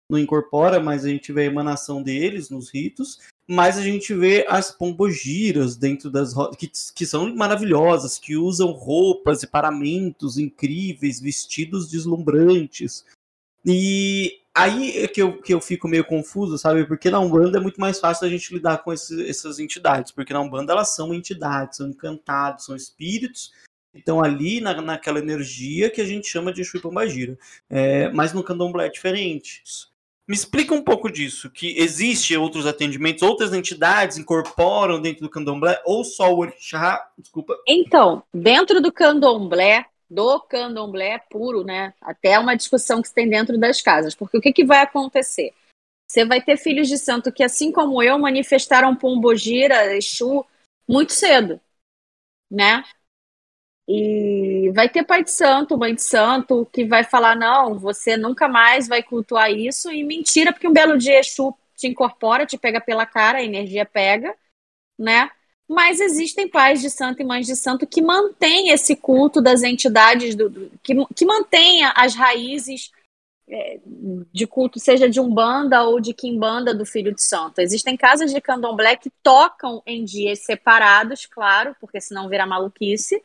não 0.09 0.17
incorpora, 0.17 0.79
mas 0.79 1.05
a 1.05 1.09
gente 1.09 1.31
vê 1.31 1.43
a 1.43 1.45
emanação 1.45 2.01
deles 2.01 2.49
nos 2.49 2.73
ritos 2.73 3.19
mas 3.51 3.79
a 3.79 3.81
gente 3.81 4.13
vê 4.13 4.45
as 4.47 4.69
pombogiras 4.69 5.75
dentro 5.75 6.11
das 6.11 6.35
que, 6.55 6.69
que 6.93 7.03
são 7.03 7.35
maravilhosas, 7.35 8.19
que 8.19 8.37
usam 8.37 8.69
roupas 8.69 9.41
e 9.41 9.47
paramentos 9.47 10.37
incríveis, 10.37 11.19
vestidos 11.19 11.89
deslumbrantes. 11.89 13.03
E 13.65 14.39
aí 14.53 14.99
é 14.99 15.07
que 15.07 15.19
eu, 15.19 15.41
que 15.41 15.51
eu 15.51 15.59
fico 15.59 15.87
meio 15.87 16.05
confuso, 16.05 16.59
sabe? 16.59 16.85
Porque 16.85 17.09
na 17.09 17.19
Umbanda 17.19 17.57
é 17.57 17.61
muito 17.61 17.81
mais 17.81 17.99
fácil 17.99 18.27
a 18.27 18.29
gente 18.29 18.53
lidar 18.53 18.83
com 18.83 18.93
esse, 18.93 19.27
essas 19.27 19.57
entidades, 19.57 20.11
porque 20.11 20.31
na 20.31 20.41
Umbanda 20.41 20.71
elas 20.71 20.93
são 20.93 21.11
entidades, 21.11 21.77
são 21.77 21.89
encantados, 21.89 22.65
são 22.65 22.75
espíritos 22.75 23.51
que 23.91 23.97
estão 23.97 24.23
ali 24.23 24.61
na, 24.61 24.79
naquela 24.79 25.17
energia 25.17 25.89
que 25.89 26.01
a 26.01 26.05
gente 26.05 26.27
chama 26.27 26.53
de 26.53 26.61
Exu 26.61 26.79
Pombagira. 26.79 27.35
É, 27.67 28.09
mas 28.09 28.31
no 28.31 28.43
Candomblé 28.43 28.85
é 28.85 28.89
diferente. 28.89 29.63
Me 30.29 30.35
explica 30.35 30.75
um 30.75 30.83
pouco 30.83 31.11
disso, 31.11 31.49
que 31.49 31.75
existe 31.79 32.37
outros 32.37 32.67
atendimentos, 32.67 33.23
outras 33.23 33.51
entidades 33.51 34.15
incorporam 34.15 35.01
dentro 35.01 35.23
do 35.23 35.29
candomblé 35.29 35.81
ou 35.83 36.03
só 36.03 36.31
o 36.31 36.37
orixá? 36.37 37.11
Desculpa. 37.17 37.57
Então, 37.67 38.21
dentro 38.31 38.79
do 38.79 38.91
candomblé, 38.91 39.87
do 40.07 40.39
candomblé 40.41 41.17
puro, 41.31 41.63
né? 41.63 41.95
Até 41.99 42.37
uma 42.37 42.55
discussão 42.55 43.01
que 43.01 43.07
se 43.07 43.13
tem 43.15 43.27
dentro 43.27 43.57
das 43.57 43.81
casas. 43.81 44.13
Porque 44.13 44.37
o 44.37 44.41
que, 44.41 44.53
que 44.53 44.63
vai 44.63 44.83
acontecer? 44.83 45.51
Você 46.07 46.23
vai 46.23 46.39
ter 46.39 46.57
filhos 46.57 46.87
de 46.87 46.99
santo 46.99 47.31
que, 47.31 47.41
assim 47.41 47.71
como 47.71 48.03
eu, 48.03 48.19
manifestaram 48.19 48.95
Pombogira, 48.95 49.95
Exu, 49.95 50.45
muito 50.87 51.11
cedo, 51.11 51.59
né? 52.51 52.83
E 53.91 54.71
vai 54.75 54.87
ter 54.87 55.03
pai 55.03 55.23
de 55.23 55.31
santo, 55.31 55.75
mãe 55.75 55.95
de 55.95 56.03
santo, 56.03 56.63
que 56.71 56.85
vai 56.85 57.03
falar: 57.03 57.35
não, 57.35 57.79
você 57.79 58.15
nunca 58.15 58.47
mais 58.47 58.87
vai 58.87 59.01
cultuar 59.01 59.51
isso. 59.51 59.91
E 59.91 60.03
mentira, 60.03 60.53
porque 60.53 60.67
um 60.67 60.73
belo 60.73 60.95
dia 60.95 61.19
Exu 61.19 61.55
te 61.75 61.87
incorpora, 61.87 62.45
te 62.45 62.55
pega 62.55 62.79
pela 62.79 63.07
cara, 63.07 63.39
a 63.39 63.43
energia 63.43 63.87
pega, 63.87 64.35
né? 64.97 65.31
Mas 65.67 65.99
existem 65.99 66.47
pais 66.47 66.81
de 66.81 66.89
santo 66.91 67.21
e 67.21 67.25
mães 67.25 67.47
de 67.47 67.55
santo 67.55 67.87
que 67.87 67.99
mantêm 67.99 68.69
esse 68.69 68.95
culto 68.95 69.41
das 69.41 69.63
entidades, 69.63 70.35
do, 70.35 70.49
do 70.49 70.71
que, 70.83 70.93
que 71.15 71.25
mantêm 71.25 71.83
as 71.95 72.13
raízes 72.13 72.91
é, 73.47 73.79
de 74.31 74.45
culto, 74.45 74.79
seja 74.79 75.09
de 75.09 75.19
umbanda 75.19 75.81
ou 75.83 75.99
de 75.99 76.13
quimbanda 76.13 76.75
do 76.75 76.85
filho 76.85 77.13
de 77.13 77.23
santo. 77.23 77.57
Existem 77.59 77.97
casas 77.97 78.31
de 78.31 78.39
candomblé 78.39 78.95
que 78.95 79.09
tocam 79.23 79.81
em 79.83 80.05
dias 80.05 80.43
separados, 80.43 81.25
claro, 81.25 81.75
porque 81.79 81.99
senão 81.99 82.29
vira 82.29 82.45
maluquice, 82.45 83.23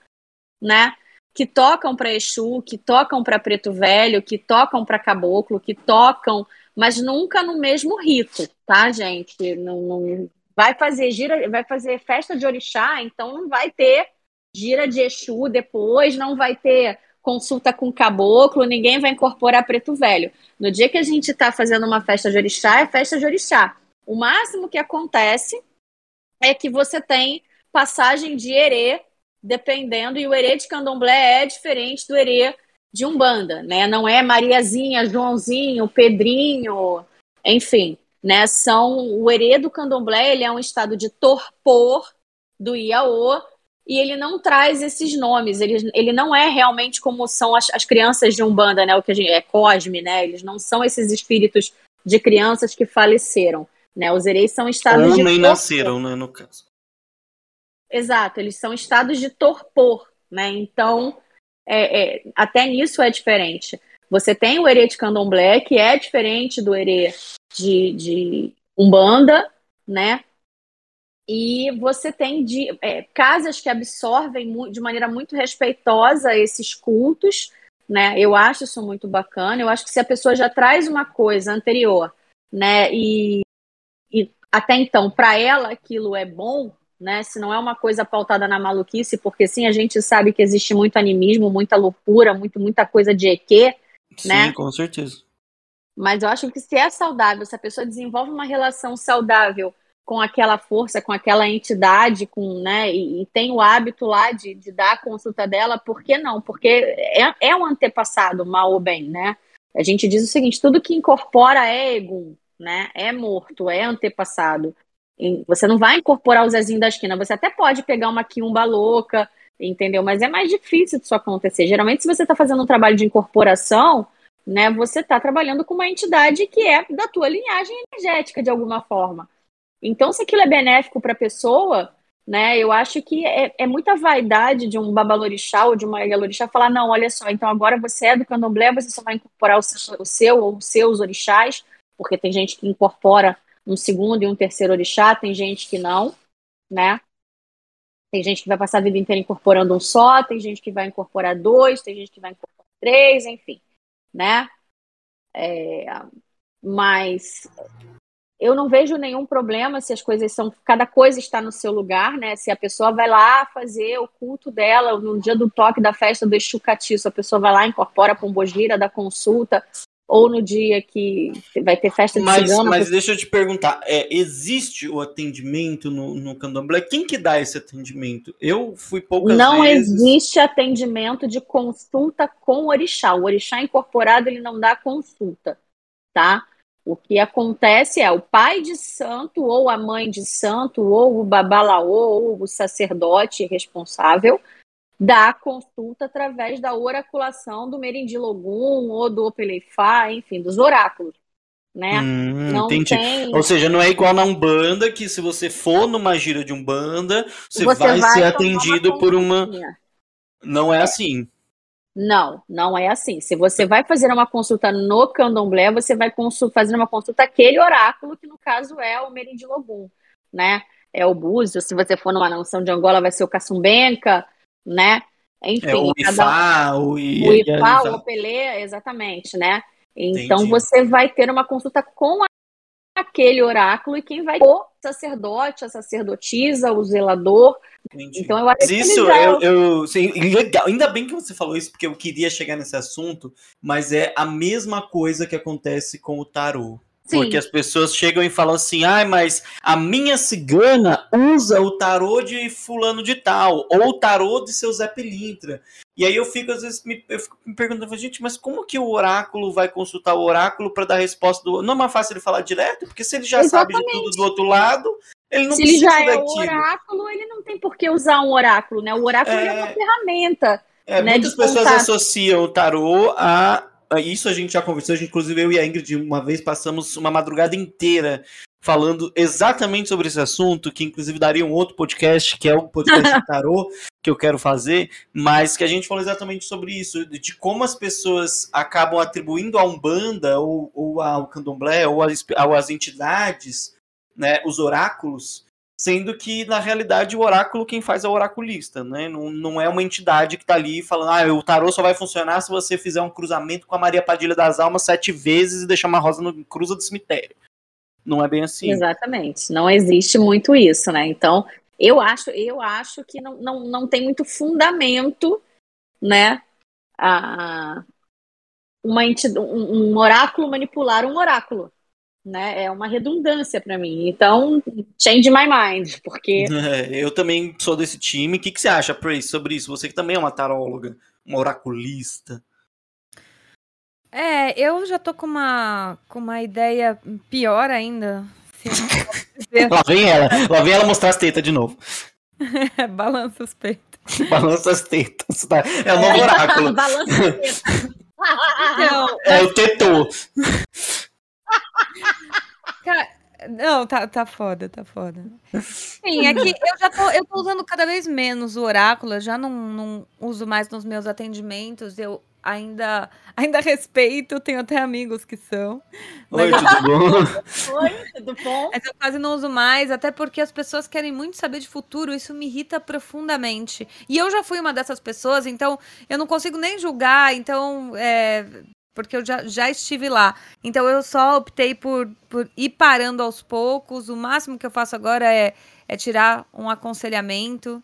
né? 0.64 0.94
Que 1.34 1.46
tocam 1.46 1.94
para 1.94 2.12
Exu, 2.12 2.62
que 2.62 2.78
tocam 2.78 3.22
para 3.22 3.38
Preto 3.38 3.72
Velho, 3.72 4.22
que 4.22 4.38
tocam 4.38 4.84
para 4.84 4.98
Caboclo, 4.98 5.60
que 5.60 5.74
tocam, 5.74 6.46
mas 6.74 7.00
nunca 7.00 7.42
no 7.42 7.58
mesmo 7.58 8.00
rito, 8.00 8.48
tá, 8.66 8.90
gente? 8.90 9.54
Não, 9.56 9.80
não, 9.82 10.30
vai 10.56 10.74
fazer 10.74 11.10
gira, 11.10 11.48
vai 11.50 11.64
fazer 11.64 11.98
festa 11.98 12.36
de 12.36 12.46
orixá, 12.46 13.02
então 13.02 13.34
não 13.34 13.48
vai 13.48 13.70
ter 13.70 14.08
gira 14.54 14.86
de 14.86 15.00
Exu 15.00 15.48
depois, 15.48 16.16
não 16.16 16.36
vai 16.36 16.56
ter 16.56 16.98
consulta 17.20 17.72
com 17.72 17.92
caboclo, 17.92 18.64
ninguém 18.64 19.00
vai 19.00 19.10
incorporar 19.10 19.66
preto 19.66 19.94
velho. 19.94 20.30
No 20.60 20.70
dia 20.70 20.88
que 20.88 20.98
a 20.98 21.02
gente 21.02 21.30
está 21.30 21.50
fazendo 21.50 21.86
uma 21.86 22.00
festa 22.00 22.30
de 22.30 22.36
orixá, 22.36 22.80
é 22.80 22.86
festa 22.86 23.18
de 23.18 23.24
orixá. 23.24 23.76
O 24.06 24.14
máximo 24.14 24.68
que 24.68 24.78
acontece 24.78 25.60
é 26.40 26.52
que 26.52 26.68
você 26.68 27.00
tem 27.00 27.42
passagem 27.72 28.36
de 28.36 28.52
erê, 28.52 29.00
dependendo, 29.44 30.18
e 30.18 30.26
o 30.26 30.34
erê 30.34 30.56
de 30.56 30.66
candomblé 30.66 31.42
é 31.42 31.46
diferente 31.46 32.08
do 32.08 32.16
erê 32.16 32.54
de 32.92 33.04
umbanda, 33.04 33.62
né? 33.62 33.86
Não 33.86 34.08
é 34.08 34.22
Mariazinha, 34.22 35.04
Joãozinho, 35.06 35.86
Pedrinho, 35.86 37.04
enfim 37.44 37.98
né? 38.24 38.46
São 38.46 39.20
o 39.20 39.30
herê 39.30 39.58
do 39.58 39.70
candomblé, 39.70 40.32
ele 40.32 40.44
é 40.44 40.50
um 40.50 40.58
estado 40.58 40.96
de 40.96 41.10
torpor 41.10 42.10
do 42.58 42.74
Iaô, 42.74 43.38
e 43.86 43.98
ele 43.98 44.16
não 44.16 44.38
traz 44.38 44.80
esses 44.80 45.14
nomes, 45.14 45.60
ele, 45.60 45.90
ele 45.92 46.10
não 46.10 46.34
é 46.34 46.48
realmente 46.48 47.02
como 47.02 47.28
são 47.28 47.54
as, 47.54 47.68
as 47.68 47.84
crianças 47.84 48.34
de 48.34 48.42
Umbanda, 48.42 48.86
né? 48.86 48.96
O 48.96 49.02
que 49.02 49.12
a 49.12 49.14
gente 49.14 49.28
é 49.28 49.42
Cosme, 49.42 50.00
né? 50.00 50.24
Eles 50.24 50.42
não 50.42 50.58
são 50.58 50.82
esses 50.82 51.12
espíritos 51.12 51.70
de 52.02 52.18
crianças 52.18 52.74
que 52.74 52.86
faleceram, 52.86 53.68
né? 53.94 54.10
Os 54.10 54.24
hereis 54.24 54.52
são 54.52 54.70
estados 54.70 55.10
Ou 55.10 55.16
de 55.16 55.22
nem 55.22 55.38
nasceram, 55.38 56.00
né, 56.00 56.14
no 56.14 56.28
caso. 56.28 56.64
Exato, 57.94 58.40
eles 58.40 58.56
são 58.56 58.74
estados 58.74 59.20
de 59.20 59.30
torpor, 59.30 60.10
né? 60.28 60.48
Então, 60.48 61.16
é, 61.64 62.16
é, 62.16 62.32
até 62.34 62.66
nisso 62.66 63.00
é 63.00 63.08
diferente. 63.08 63.80
Você 64.10 64.34
tem 64.34 64.58
o 64.58 64.66
herê 64.66 64.88
de 64.88 64.96
candomblé, 64.96 65.60
que 65.60 65.78
é 65.78 65.96
diferente 65.96 66.60
do 66.60 66.74
herê 66.74 67.14
de, 67.54 67.92
de 67.92 68.52
Umbanda, 68.76 69.48
né? 69.86 70.24
E 71.28 71.70
você 71.78 72.12
tem 72.12 72.44
de, 72.44 72.76
é, 72.82 73.04
casas 73.14 73.60
que 73.60 73.68
absorvem 73.68 74.72
de 74.72 74.80
maneira 74.80 75.06
muito 75.06 75.36
respeitosa 75.36 76.36
esses 76.36 76.74
cultos, 76.74 77.52
né? 77.88 78.18
Eu 78.18 78.34
acho 78.34 78.64
isso 78.64 78.84
muito 78.84 79.06
bacana. 79.06 79.62
Eu 79.62 79.68
acho 79.68 79.84
que 79.84 79.92
se 79.92 80.00
a 80.00 80.04
pessoa 80.04 80.34
já 80.34 80.50
traz 80.50 80.88
uma 80.88 81.04
coisa 81.04 81.52
anterior, 81.52 82.12
né? 82.52 82.92
E, 82.92 83.42
e 84.12 84.28
até 84.50 84.74
então, 84.74 85.08
para 85.08 85.38
ela 85.38 85.70
aquilo 85.70 86.16
é 86.16 86.24
bom, 86.24 86.72
né? 87.04 87.22
Se 87.22 87.38
não 87.38 87.52
é 87.52 87.58
uma 87.58 87.74
coisa 87.74 88.02
pautada 88.02 88.48
na 88.48 88.58
maluquice, 88.58 89.18
porque 89.18 89.46
sim, 89.46 89.66
a 89.66 89.72
gente 89.72 90.00
sabe 90.00 90.32
que 90.32 90.42
existe 90.42 90.74
muito 90.74 90.96
animismo, 90.96 91.50
muita 91.50 91.76
loucura, 91.76 92.32
muito, 92.32 92.58
muita 92.58 92.86
coisa 92.86 93.14
de 93.14 93.28
EQ, 93.28 93.74
Sim, 94.16 94.28
né? 94.28 94.52
com 94.52 94.72
certeza. 94.72 95.22
Mas 95.94 96.22
eu 96.22 96.30
acho 96.30 96.50
que 96.50 96.58
se 96.58 96.74
é 96.76 96.88
saudável, 96.88 97.44
se 97.44 97.54
a 97.54 97.58
pessoa 97.58 97.86
desenvolve 97.86 98.30
uma 98.30 98.46
relação 98.46 98.96
saudável 98.96 99.72
com 100.02 100.18
aquela 100.18 100.56
força, 100.56 101.00
com 101.00 101.12
aquela 101.12 101.46
entidade, 101.48 102.26
com, 102.26 102.60
né, 102.60 102.90
e, 102.90 103.22
e 103.22 103.26
tem 103.26 103.52
o 103.52 103.60
hábito 103.60 104.06
lá 104.06 104.32
de, 104.32 104.54
de, 104.54 104.72
dar 104.72 104.92
a 104.92 104.98
consulta 104.98 105.46
dela, 105.46 105.78
por 105.78 106.02
que 106.02 106.18
não? 106.18 106.40
Porque 106.40 106.68
é, 106.68 107.34
é 107.48 107.56
um 107.56 107.64
antepassado, 107.64 108.44
mal 108.44 108.72
ou 108.72 108.80
bem, 108.80 109.08
né? 109.08 109.36
A 109.76 109.82
gente 109.82 110.08
diz 110.08 110.22
o 110.22 110.26
seguinte: 110.26 110.60
tudo 110.60 110.80
que 110.80 110.94
incorpora 110.94 111.66
é 111.66 111.96
egum, 111.96 112.36
né? 112.58 112.90
É 112.94 113.12
morto, 113.12 113.70
é 113.70 113.82
antepassado. 113.82 114.74
Você 115.46 115.66
não 115.66 115.78
vai 115.78 115.98
incorporar 115.98 116.44
o 116.44 116.50
Zezinho 116.50 116.80
da 116.80 116.88
esquina, 116.88 117.16
você 117.16 117.32
até 117.32 117.48
pode 117.48 117.82
pegar 117.84 118.08
uma 118.08 118.24
quiumba 118.24 118.64
louca, 118.64 119.28
entendeu? 119.58 120.02
Mas 120.02 120.22
é 120.22 120.28
mais 120.28 120.50
difícil 120.50 120.98
disso 120.98 121.14
acontecer. 121.14 121.66
Geralmente, 121.66 122.02
se 122.02 122.08
você 122.12 122.22
está 122.22 122.34
fazendo 122.34 122.62
um 122.62 122.66
trabalho 122.66 122.96
de 122.96 123.04
incorporação, 123.04 124.06
né, 124.46 124.70
você 124.70 125.00
está 125.00 125.18
trabalhando 125.20 125.64
com 125.64 125.74
uma 125.74 125.88
entidade 125.88 126.46
que 126.46 126.66
é 126.66 126.84
da 126.90 127.08
tua 127.08 127.28
linhagem 127.28 127.76
energética, 127.92 128.42
de 128.42 128.50
alguma 128.50 128.82
forma. 128.82 129.28
Então, 129.80 130.12
se 130.12 130.22
aquilo 130.22 130.42
é 130.42 130.46
benéfico 130.46 131.00
para 131.00 131.12
a 131.12 131.16
pessoa, 131.16 131.94
né, 132.26 132.58
eu 132.58 132.72
acho 132.72 133.02
que 133.02 133.24
é, 133.26 133.54
é, 133.58 133.66
muita 133.66 133.96
vaidade 133.96 134.66
de 134.66 134.78
um 134.78 134.92
babalorixá 134.92 135.66
ou 135.66 135.76
de 135.76 135.84
uma 135.84 136.02
egalorixá 136.02 136.48
falar, 136.48 136.70
não, 136.70 136.90
olha 136.90 137.08
só, 137.10 137.28
então 137.30 137.48
agora 137.48 137.78
você 137.78 138.06
é 138.06 138.16
do 138.16 138.24
candomblé, 138.24 138.72
você 138.72 138.90
só 138.90 139.02
vai 139.02 139.14
incorporar 139.14 139.58
o 139.58 139.62
seu, 139.62 139.96
o 139.98 140.04
seu 140.04 140.42
ou 140.42 140.56
os 140.56 140.66
seus 140.66 141.00
orixás, 141.00 141.64
porque 141.96 142.18
tem 142.18 142.32
gente 142.32 142.56
que 142.56 142.66
incorpora 142.66 143.38
um 143.66 143.76
segundo 143.76 144.22
e 144.22 144.26
um 144.26 144.36
terceiro 144.36 144.72
orixá, 144.72 145.14
tem 145.14 145.34
gente 145.34 145.68
que 145.68 145.78
não, 145.78 146.14
né? 146.70 147.00
Tem 148.10 148.22
gente 148.22 148.42
que 148.42 148.48
vai 148.48 148.58
passar 148.58 148.78
a 148.78 148.82
vida 148.82 148.98
inteira 148.98 149.20
incorporando 149.20 149.74
um 149.74 149.80
só, 149.80 150.22
tem 150.22 150.38
gente 150.38 150.62
que 150.62 150.70
vai 150.70 150.86
incorporar 150.86 151.36
dois, 151.36 151.82
tem 151.82 151.96
gente 151.96 152.10
que 152.10 152.20
vai 152.20 152.30
incorporar 152.30 152.66
três, 152.80 153.26
enfim, 153.26 153.60
né? 154.12 154.48
É, 155.34 155.86
mas 156.62 157.48
eu 158.38 158.54
não 158.54 158.68
vejo 158.68 158.96
nenhum 158.96 159.24
problema 159.24 159.80
se 159.80 159.92
as 159.92 160.02
coisas 160.02 160.30
são. 160.32 160.52
Cada 160.64 160.86
coisa 160.86 161.18
está 161.18 161.40
no 161.40 161.50
seu 161.50 161.72
lugar, 161.72 162.18
né? 162.18 162.36
Se 162.36 162.50
a 162.50 162.56
pessoa 162.56 162.92
vai 162.92 163.08
lá 163.08 163.46
fazer 163.46 163.98
o 163.98 164.06
culto 164.06 164.50
dela 164.50 164.98
no 165.00 165.20
dia 165.20 165.34
do 165.34 165.48
toque 165.48 165.80
da 165.80 165.92
festa 165.92 166.26
do 166.26 166.34
Exu 166.34 166.60
a 167.06 167.10
pessoa 167.10 167.40
vai 167.40 167.52
lá, 167.52 167.66
incorpora 167.66 168.12
a 168.12 168.16
pombogira 168.16 168.76
da 168.76 168.88
consulta, 168.88 169.64
ou 170.06 170.28
no 170.28 170.42
dia 170.42 170.82
que 170.82 171.32
vai 171.62 171.76
ter 171.76 171.90
festa 171.90 172.18
de 172.18 172.24
mas, 172.24 172.48
cigano. 172.48 172.70
Mas 172.70 172.90
deixa 172.90 173.12
eu 173.12 173.16
te 173.16 173.26
perguntar, 173.26 173.80
é, 173.84 174.14
existe 174.14 174.88
o 174.88 175.00
atendimento 175.00 175.90
no, 175.90 176.14
no 176.14 176.36
candomblé? 176.36 176.80
Quem 176.82 177.06
que 177.06 177.16
dá 177.16 177.40
esse 177.40 177.56
atendimento? 177.58 178.34
Eu 178.40 178.74
fui 178.76 179.00
poucas 179.00 179.36
não 179.36 179.62
vezes... 179.62 179.88
Não 179.88 180.06
existe 180.06 180.38
atendimento 180.38 181.26
de 181.26 181.40
consulta 181.40 182.28
com 182.28 182.64
o 182.64 182.68
orixá. 182.68 183.14
O 183.14 183.24
orixá 183.24 183.62
incorporado, 183.62 184.28
ele 184.28 184.40
não 184.40 184.60
dá 184.60 184.76
consulta, 184.76 185.58
tá? 186.12 186.44
O 186.84 186.94
que 186.94 187.18
acontece 187.18 188.02
é 188.02 188.10
o 188.10 188.20
pai 188.20 188.60
de 188.60 188.76
santo, 188.76 189.42
ou 189.42 189.70
a 189.70 189.78
mãe 189.78 190.10
de 190.10 190.22
santo, 190.26 190.82
ou 190.82 191.18
o 191.18 191.24
babalaô, 191.24 191.88
ou 191.88 192.42
o 192.42 192.46
sacerdote 192.46 193.46
responsável, 193.46 194.38
da 194.98 195.32
consulta 195.32 196.04
através 196.06 196.60
da 196.60 196.74
oraculação 196.74 197.68
do 197.68 197.78
Merindilogum 197.78 198.90
ou 198.90 199.10
do 199.10 199.26
Opeleifá, 199.26 200.12
enfim, 200.12 200.40
dos 200.40 200.58
oráculos. 200.58 201.14
Né? 201.74 202.00
Hum, 202.00 202.52
não 202.52 202.66
entendi. 202.66 202.96
Tem... 202.96 203.34
Ou 203.34 203.42
seja, 203.42 203.68
não 203.68 203.82
é 203.82 203.90
igual 203.90 204.14
na 204.14 204.22
Umbanda, 204.22 204.92
que 204.92 205.08
se 205.08 205.20
você 205.20 205.50
for 205.50 205.88
numa 205.88 206.16
gira 206.16 206.44
de 206.44 206.52
Umbanda, 206.52 207.26
você, 207.50 207.64
você 207.64 207.84
vai, 207.84 207.98
vai, 207.98 208.10
ser 208.10 208.24
atendido 208.24 208.90
uma 208.90 208.98
por 208.98 209.14
uma. 209.14 209.50
Não 210.42 210.72
é 210.72 210.82
assim. 210.82 211.28
Não, 211.94 212.42
não 212.48 212.76
é 212.76 212.88
assim. 212.88 213.20
Se 213.20 213.34
você 213.34 213.66
vai 213.66 213.84
fazer 213.84 214.12
uma 214.12 214.26
consulta 214.26 214.72
no 214.72 215.08
candomblé, 215.08 215.72
você 215.72 215.96
vai 215.96 216.12
fazer 216.52 216.74
uma 216.74 216.86
consulta 216.86 217.22
aquele 217.22 217.60
oráculo, 217.60 218.16
que 218.16 218.26
no 218.26 218.38
caso 218.38 218.80
é 218.80 219.00
o 219.00 219.10
Merindilogum, 219.10 219.88
né? 220.32 220.62
É 220.92 221.06
o 221.06 221.14
Búzio. 221.14 221.60
Se 221.60 221.74
você 221.74 221.96
for 221.96 222.12
numa 222.12 222.28
nação 222.28 222.62
de 222.62 222.70
Angola, 222.70 223.00
vai 223.00 223.10
ser 223.10 223.24
o 223.24 223.28
Caçumbenca, 223.28 224.26
né? 224.64 225.02
Enfim, 225.44 225.68
é 225.68 225.76
o 225.76 225.92
IFA, 225.96 226.76
um, 226.76 226.90
o, 226.90 226.98
I, 226.98 227.28
o 227.28 227.32
IFA, 227.34 227.96
o 227.96 228.18
exatamente, 228.58 229.36
né? 229.36 229.62
Então 229.96 230.38
Entendi. 230.38 230.50
você 230.50 230.84
vai 230.84 231.08
ter 231.08 231.30
uma 231.30 231.44
consulta 231.44 231.82
com 231.82 232.24
aquele 232.96 233.42
oráculo 233.42 233.96
e 233.96 234.02
quem 234.02 234.24
vai 234.24 234.38
o 234.40 234.64
sacerdote, 234.82 235.64
a 235.64 235.68
sacerdotisa, 235.68 236.72
o 236.72 236.82
zelador. 236.84 237.56
Entendi. 237.92 238.20
Então 238.20 238.38
eu 238.38 238.48
acho 238.48 238.72
isso, 238.72 239.06
já... 239.06 239.22
eu, 239.22 239.40
eu 239.40 239.86
sim, 239.86 240.10
legal. 240.32 240.66
Ainda 240.66 240.88
bem 240.88 241.06
que 241.06 241.12
você 241.12 241.34
falou 241.34 241.56
isso 241.56 241.70
porque 241.70 241.86
eu 241.86 241.94
queria 241.94 242.30
chegar 242.30 242.56
nesse 242.56 242.76
assunto, 242.76 243.32
mas 243.60 243.92
é 243.92 244.12
a 244.16 244.24
mesma 244.24 244.82
coisa 244.82 245.26
que 245.26 245.36
acontece 245.36 245.98
com 245.98 246.18
o 246.18 246.24
tarô. 246.24 246.80
Sim. 247.06 247.18
Porque 247.18 247.36
as 247.36 247.46
pessoas 247.46 247.94
chegam 247.94 248.22
e 248.22 248.30
falam 248.30 248.54
assim: 248.54 248.84
ai, 248.84 249.02
ah, 249.02 249.06
mas 249.06 249.42
a 249.62 249.76
minha 249.76 250.16
cigana 250.16 251.06
usa 251.12 251.60
o 251.60 251.72
tarô 251.72 252.22
de 252.22 252.48
fulano 252.48 253.02
de 253.02 253.14
tal, 253.14 253.66
ou 253.70 253.88
o 253.90 253.98
tarô 253.98 254.40
de 254.40 254.54
seu 254.54 254.72
Zé 254.72 254.88
Pilintra. 254.88 255.62
E 255.96 256.04
aí 256.04 256.16
eu 256.16 256.24
fico, 256.24 256.50
às 256.50 256.62
vezes, 256.62 256.82
me, 256.82 257.04
eu 257.08 257.20
fico 257.20 257.36
me 257.44 257.54
perguntando, 257.54 257.94
gente, 257.96 258.22
mas 258.22 258.38
como 258.38 258.64
que 258.64 258.78
o 258.78 258.90
oráculo 258.90 259.52
vai 259.52 259.68
consultar 259.68 260.14
o 260.14 260.24
oráculo 260.24 260.72
para 260.72 260.86
dar 260.86 260.96
resposta 260.96 261.44
do. 261.44 261.62
Não 261.62 261.74
é 261.74 261.76
mais 261.76 261.92
fácil 261.92 262.14
ele 262.14 262.20
falar 262.20 262.40
direto? 262.40 262.86
Porque 262.86 263.04
se 263.04 263.16
ele 263.16 263.24
já 263.24 263.40
Exatamente. 263.40 263.76
sabe 263.76 263.86
de 263.86 263.92
tudo 263.92 264.16
do 264.16 264.22
outro 264.22 264.44
lado, 264.44 264.90
ele 265.30 265.48
não 265.48 265.56
se 265.56 265.62
precisa. 265.62 265.90
Se 265.90 265.96
ele 265.96 266.06
já 266.06 266.12
é 266.14 266.16
o 266.16 266.26
oráculo, 266.26 267.08
ele 267.10 267.26
não 267.26 267.42
tem 267.42 267.58
por 267.58 267.76
que 267.76 267.90
usar 267.90 268.22
um 268.22 268.32
oráculo, 268.32 268.80
né? 268.80 268.94
O 268.94 269.04
oráculo 269.04 269.36
é, 269.36 269.46
é 269.46 269.52
uma 269.52 269.66
ferramenta. 269.66 270.64
É, 270.86 271.02
né, 271.02 271.12
muitas 271.12 271.34
pessoas 271.34 271.66
associam 271.66 272.42
o 272.42 272.48
tarô 272.48 273.14
a 273.16 273.62
isso 273.98 274.28
a 274.28 274.32
gente 274.32 274.52
já 274.52 274.62
conversou, 274.62 274.96
inclusive 274.96 275.40
eu 275.40 275.52
e 275.52 275.58
a 275.58 275.66
Ingrid 275.66 275.96
uma 275.96 276.24
vez 276.24 276.40
passamos 276.40 276.96
uma 276.96 277.10
madrugada 277.10 277.54
inteira 277.54 278.24
falando 278.64 279.12
exatamente 279.14 279.90
sobre 279.90 280.08
esse 280.08 280.18
assunto, 280.18 280.72
que 280.72 280.84
inclusive 280.84 281.18
daria 281.18 281.44
um 281.44 281.52
outro 281.52 281.76
podcast, 281.76 282.38
que 282.38 282.48
é 282.48 282.54
o 282.54 282.66
podcast 282.66 283.02
de 283.20 283.26
tarô, 283.26 283.70
que 284.02 284.08
eu 284.08 284.16
quero 284.16 284.38
fazer, 284.38 284.90
mas 285.12 285.54
que 285.54 285.62
a 285.62 285.66
gente 285.66 285.86
falou 285.86 286.02
exatamente 286.02 286.46
sobre 286.46 286.72
isso, 286.72 287.04
de 287.04 287.34
como 287.34 287.62
as 287.62 287.74
pessoas 287.74 288.48
acabam 288.50 288.98
atribuindo 288.98 289.58
a 289.58 289.64
Umbanda, 289.64 290.40
ou, 290.40 290.70
ou 290.74 291.02
ao 291.02 291.26
Candomblé, 291.26 291.86
ou 291.86 292.02
às, 292.02 292.24
às 292.34 292.70
entidades, 292.70 293.76
né, 294.16 294.40
os 294.46 294.58
oráculos, 294.58 295.43
sendo 295.80 296.16
que 296.16 296.44
na 296.44 296.60
realidade 296.60 297.16
o 297.16 297.20
oráculo 297.20 297.66
quem 297.66 297.80
faz 297.80 298.04
é 298.04 298.08
o 298.08 298.12
oraculista, 298.12 298.84
né? 298.84 299.08
Não, 299.08 299.30
não 299.30 299.60
é 299.60 299.68
uma 299.68 299.82
entidade 299.82 300.36
que 300.36 300.44
está 300.44 300.54
ali 300.54 300.82
falando, 300.82 301.10
ah, 301.10 301.34
o 301.34 301.42
tarô 301.42 301.70
só 301.72 301.82
vai 301.82 301.94
funcionar 301.94 302.40
se 302.40 302.50
você 302.50 302.78
fizer 302.78 303.02
um 303.02 303.10
cruzamento 303.10 303.66
com 303.66 303.74
a 303.74 303.78
Maria 303.78 304.02
Padilha 304.02 304.34
das 304.34 304.60
Almas 304.60 304.84
sete 304.84 305.10
vezes 305.10 305.62
e 305.62 305.66
deixar 305.66 305.88
uma 305.88 305.98
rosa 305.98 306.22
no 306.22 306.44
cruza 306.44 306.74
do 306.74 306.82
cemitério. 306.82 307.34
Não 308.04 308.22
é 308.22 308.28
bem 308.28 308.44
assim. 308.44 308.70
Exatamente. 308.70 309.52
Não 309.52 309.68
existe 309.68 310.18
muito 310.18 310.54
isso, 310.54 310.92
né? 310.92 311.06
Então, 311.06 311.46
eu 311.78 312.00
acho, 312.00 312.30
eu 312.30 312.60
acho 312.60 313.02
que 313.04 313.20
não, 313.20 313.36
não, 313.36 313.60
não 313.64 313.88
tem 313.88 314.02
muito 314.04 314.24
fundamento, 314.24 315.42
né? 316.00 316.42
A, 316.98 317.82
uma 318.84 319.04
entidade, 319.04 319.38
um, 319.38 319.92
um 319.92 319.98
oráculo 319.98 320.50
manipular 320.50 321.06
um 321.06 321.16
oráculo 321.16 321.72
né? 322.24 322.64
É 322.64 322.70
uma 322.70 322.88
redundância 322.88 323.60
para 323.60 323.76
mim. 323.76 324.08
Então, 324.08 324.62
change 324.98 325.30
my 325.30 325.46
mind, 325.46 325.96
porque. 326.02 326.46
É, 326.64 326.88
eu 326.90 327.10
também 327.10 327.54
sou 327.58 327.76
desse 327.76 327.98
time. 327.98 328.38
O 328.38 328.40
que, 328.40 328.50
que 328.50 328.60
você 328.60 328.68
acha, 328.68 328.94
Praise, 328.94 329.28
sobre 329.28 329.54
isso? 329.54 329.70
Você 329.70 329.86
que 329.86 329.94
também 329.94 330.16
é 330.16 330.18
uma 330.18 330.30
taróloga, 330.30 330.96
uma 331.24 331.38
oraculista. 331.38 332.42
É, 334.10 334.58
eu 334.58 334.86
já 334.86 334.98
tô 334.98 335.12
com 335.12 335.26
uma, 335.26 335.98
com 336.08 336.20
uma 336.20 336.42
ideia 336.42 336.98
pior 337.28 337.70
ainda. 337.70 338.24
lá 339.70 339.82
vem 339.86 340.08
ela, 340.08 340.28
lá 340.48 340.62
vem 340.62 340.72
ela 340.72 340.86
mostrar 340.86 341.10
as 341.10 341.16
tetas 341.16 341.42
de 341.42 341.52
novo. 341.52 341.76
Balança 342.90 343.44
os 343.44 343.54
peitos. 343.54 344.28
Balança 344.30 344.70
as 344.70 344.82
tetas. 344.82 345.44
Tá? 345.44 345.62
É 345.84 345.92
o 345.92 346.00
novo 346.00 346.22
oráculo. 346.22 346.72
Balança 346.72 347.12
as 347.12 347.30
tetas. 347.30 347.62
Então, 348.74 349.18
é 349.24 349.42
o 349.42 349.52
tetor. 349.52 350.08
Cara, 352.84 353.08
não, 353.48 353.86
tá, 353.86 354.06
tá 354.06 354.26
foda, 354.26 354.68
tá 354.68 354.84
foda. 354.84 355.24
Sim, 355.60 356.26
é 356.26 356.34
que 356.34 356.48
eu 356.48 356.78
já 356.78 356.90
tô, 356.90 357.10
eu 357.10 357.24
tô 357.24 357.40
usando 357.40 357.64
cada 357.64 357.86
vez 357.86 358.06
menos 358.06 358.56
o 358.56 358.62
oráculo, 358.62 359.14
eu 359.14 359.20
já 359.20 359.36
não, 359.36 359.50
não 359.50 360.06
uso 360.20 360.46
mais 360.46 360.68
nos 360.68 360.84
meus 360.84 361.06
atendimentos, 361.06 361.98
eu 361.98 362.22
ainda, 362.42 363.08
ainda 363.34 363.60
respeito, 363.60 364.38
tenho 364.38 364.60
até 364.60 364.76
amigos 364.76 365.24
que 365.24 365.36
são. 365.36 365.82
Oi, 366.30 366.50
tudo 366.50 366.82
bom? 366.82 367.80
Oi, 367.80 367.90
tudo 368.16 368.36
bom? 368.42 368.70
Mas 368.72 368.84
eu 368.84 368.94
quase 368.94 369.18
não 369.18 369.34
uso 369.34 369.48
mais, 369.48 369.90
até 369.90 370.10
porque 370.10 370.40
as 370.40 370.52
pessoas 370.52 370.86
querem 370.86 371.10
muito 371.10 371.36
saber 371.36 371.60
de 371.60 371.68
futuro, 371.68 372.12
isso 372.12 372.34
me 372.34 372.46
irrita 372.46 372.78
profundamente. 372.78 373.88
E 374.08 374.18
eu 374.18 374.30
já 374.30 374.44
fui 374.44 374.60
uma 374.60 374.72
dessas 374.72 375.00
pessoas, 375.00 375.46
então 375.46 375.78
eu 376.08 376.18
não 376.18 376.26
consigo 376.26 376.58
nem 376.58 376.78
julgar, 376.78 377.34
então 377.34 377.96
é, 377.96 378.46
porque 378.94 379.16
eu 379.16 379.24
já, 379.24 379.44
já 379.44 379.68
estive 379.68 380.08
lá. 380.08 380.34
Então 380.62 380.88
eu 380.88 381.02
só 381.02 381.36
optei 381.36 381.74
por, 381.74 382.08
por 382.28 382.48
ir 382.56 382.70
parando 382.70 383.22
aos 383.22 383.42
poucos. 383.42 384.08
O 384.08 384.16
máximo 384.16 384.58
que 384.58 384.64
eu 384.64 384.70
faço 384.70 384.94
agora 384.94 385.32
é, 385.32 385.54
é 385.88 385.96
tirar 385.96 386.46
um 386.52 386.70
aconselhamento 386.70 387.82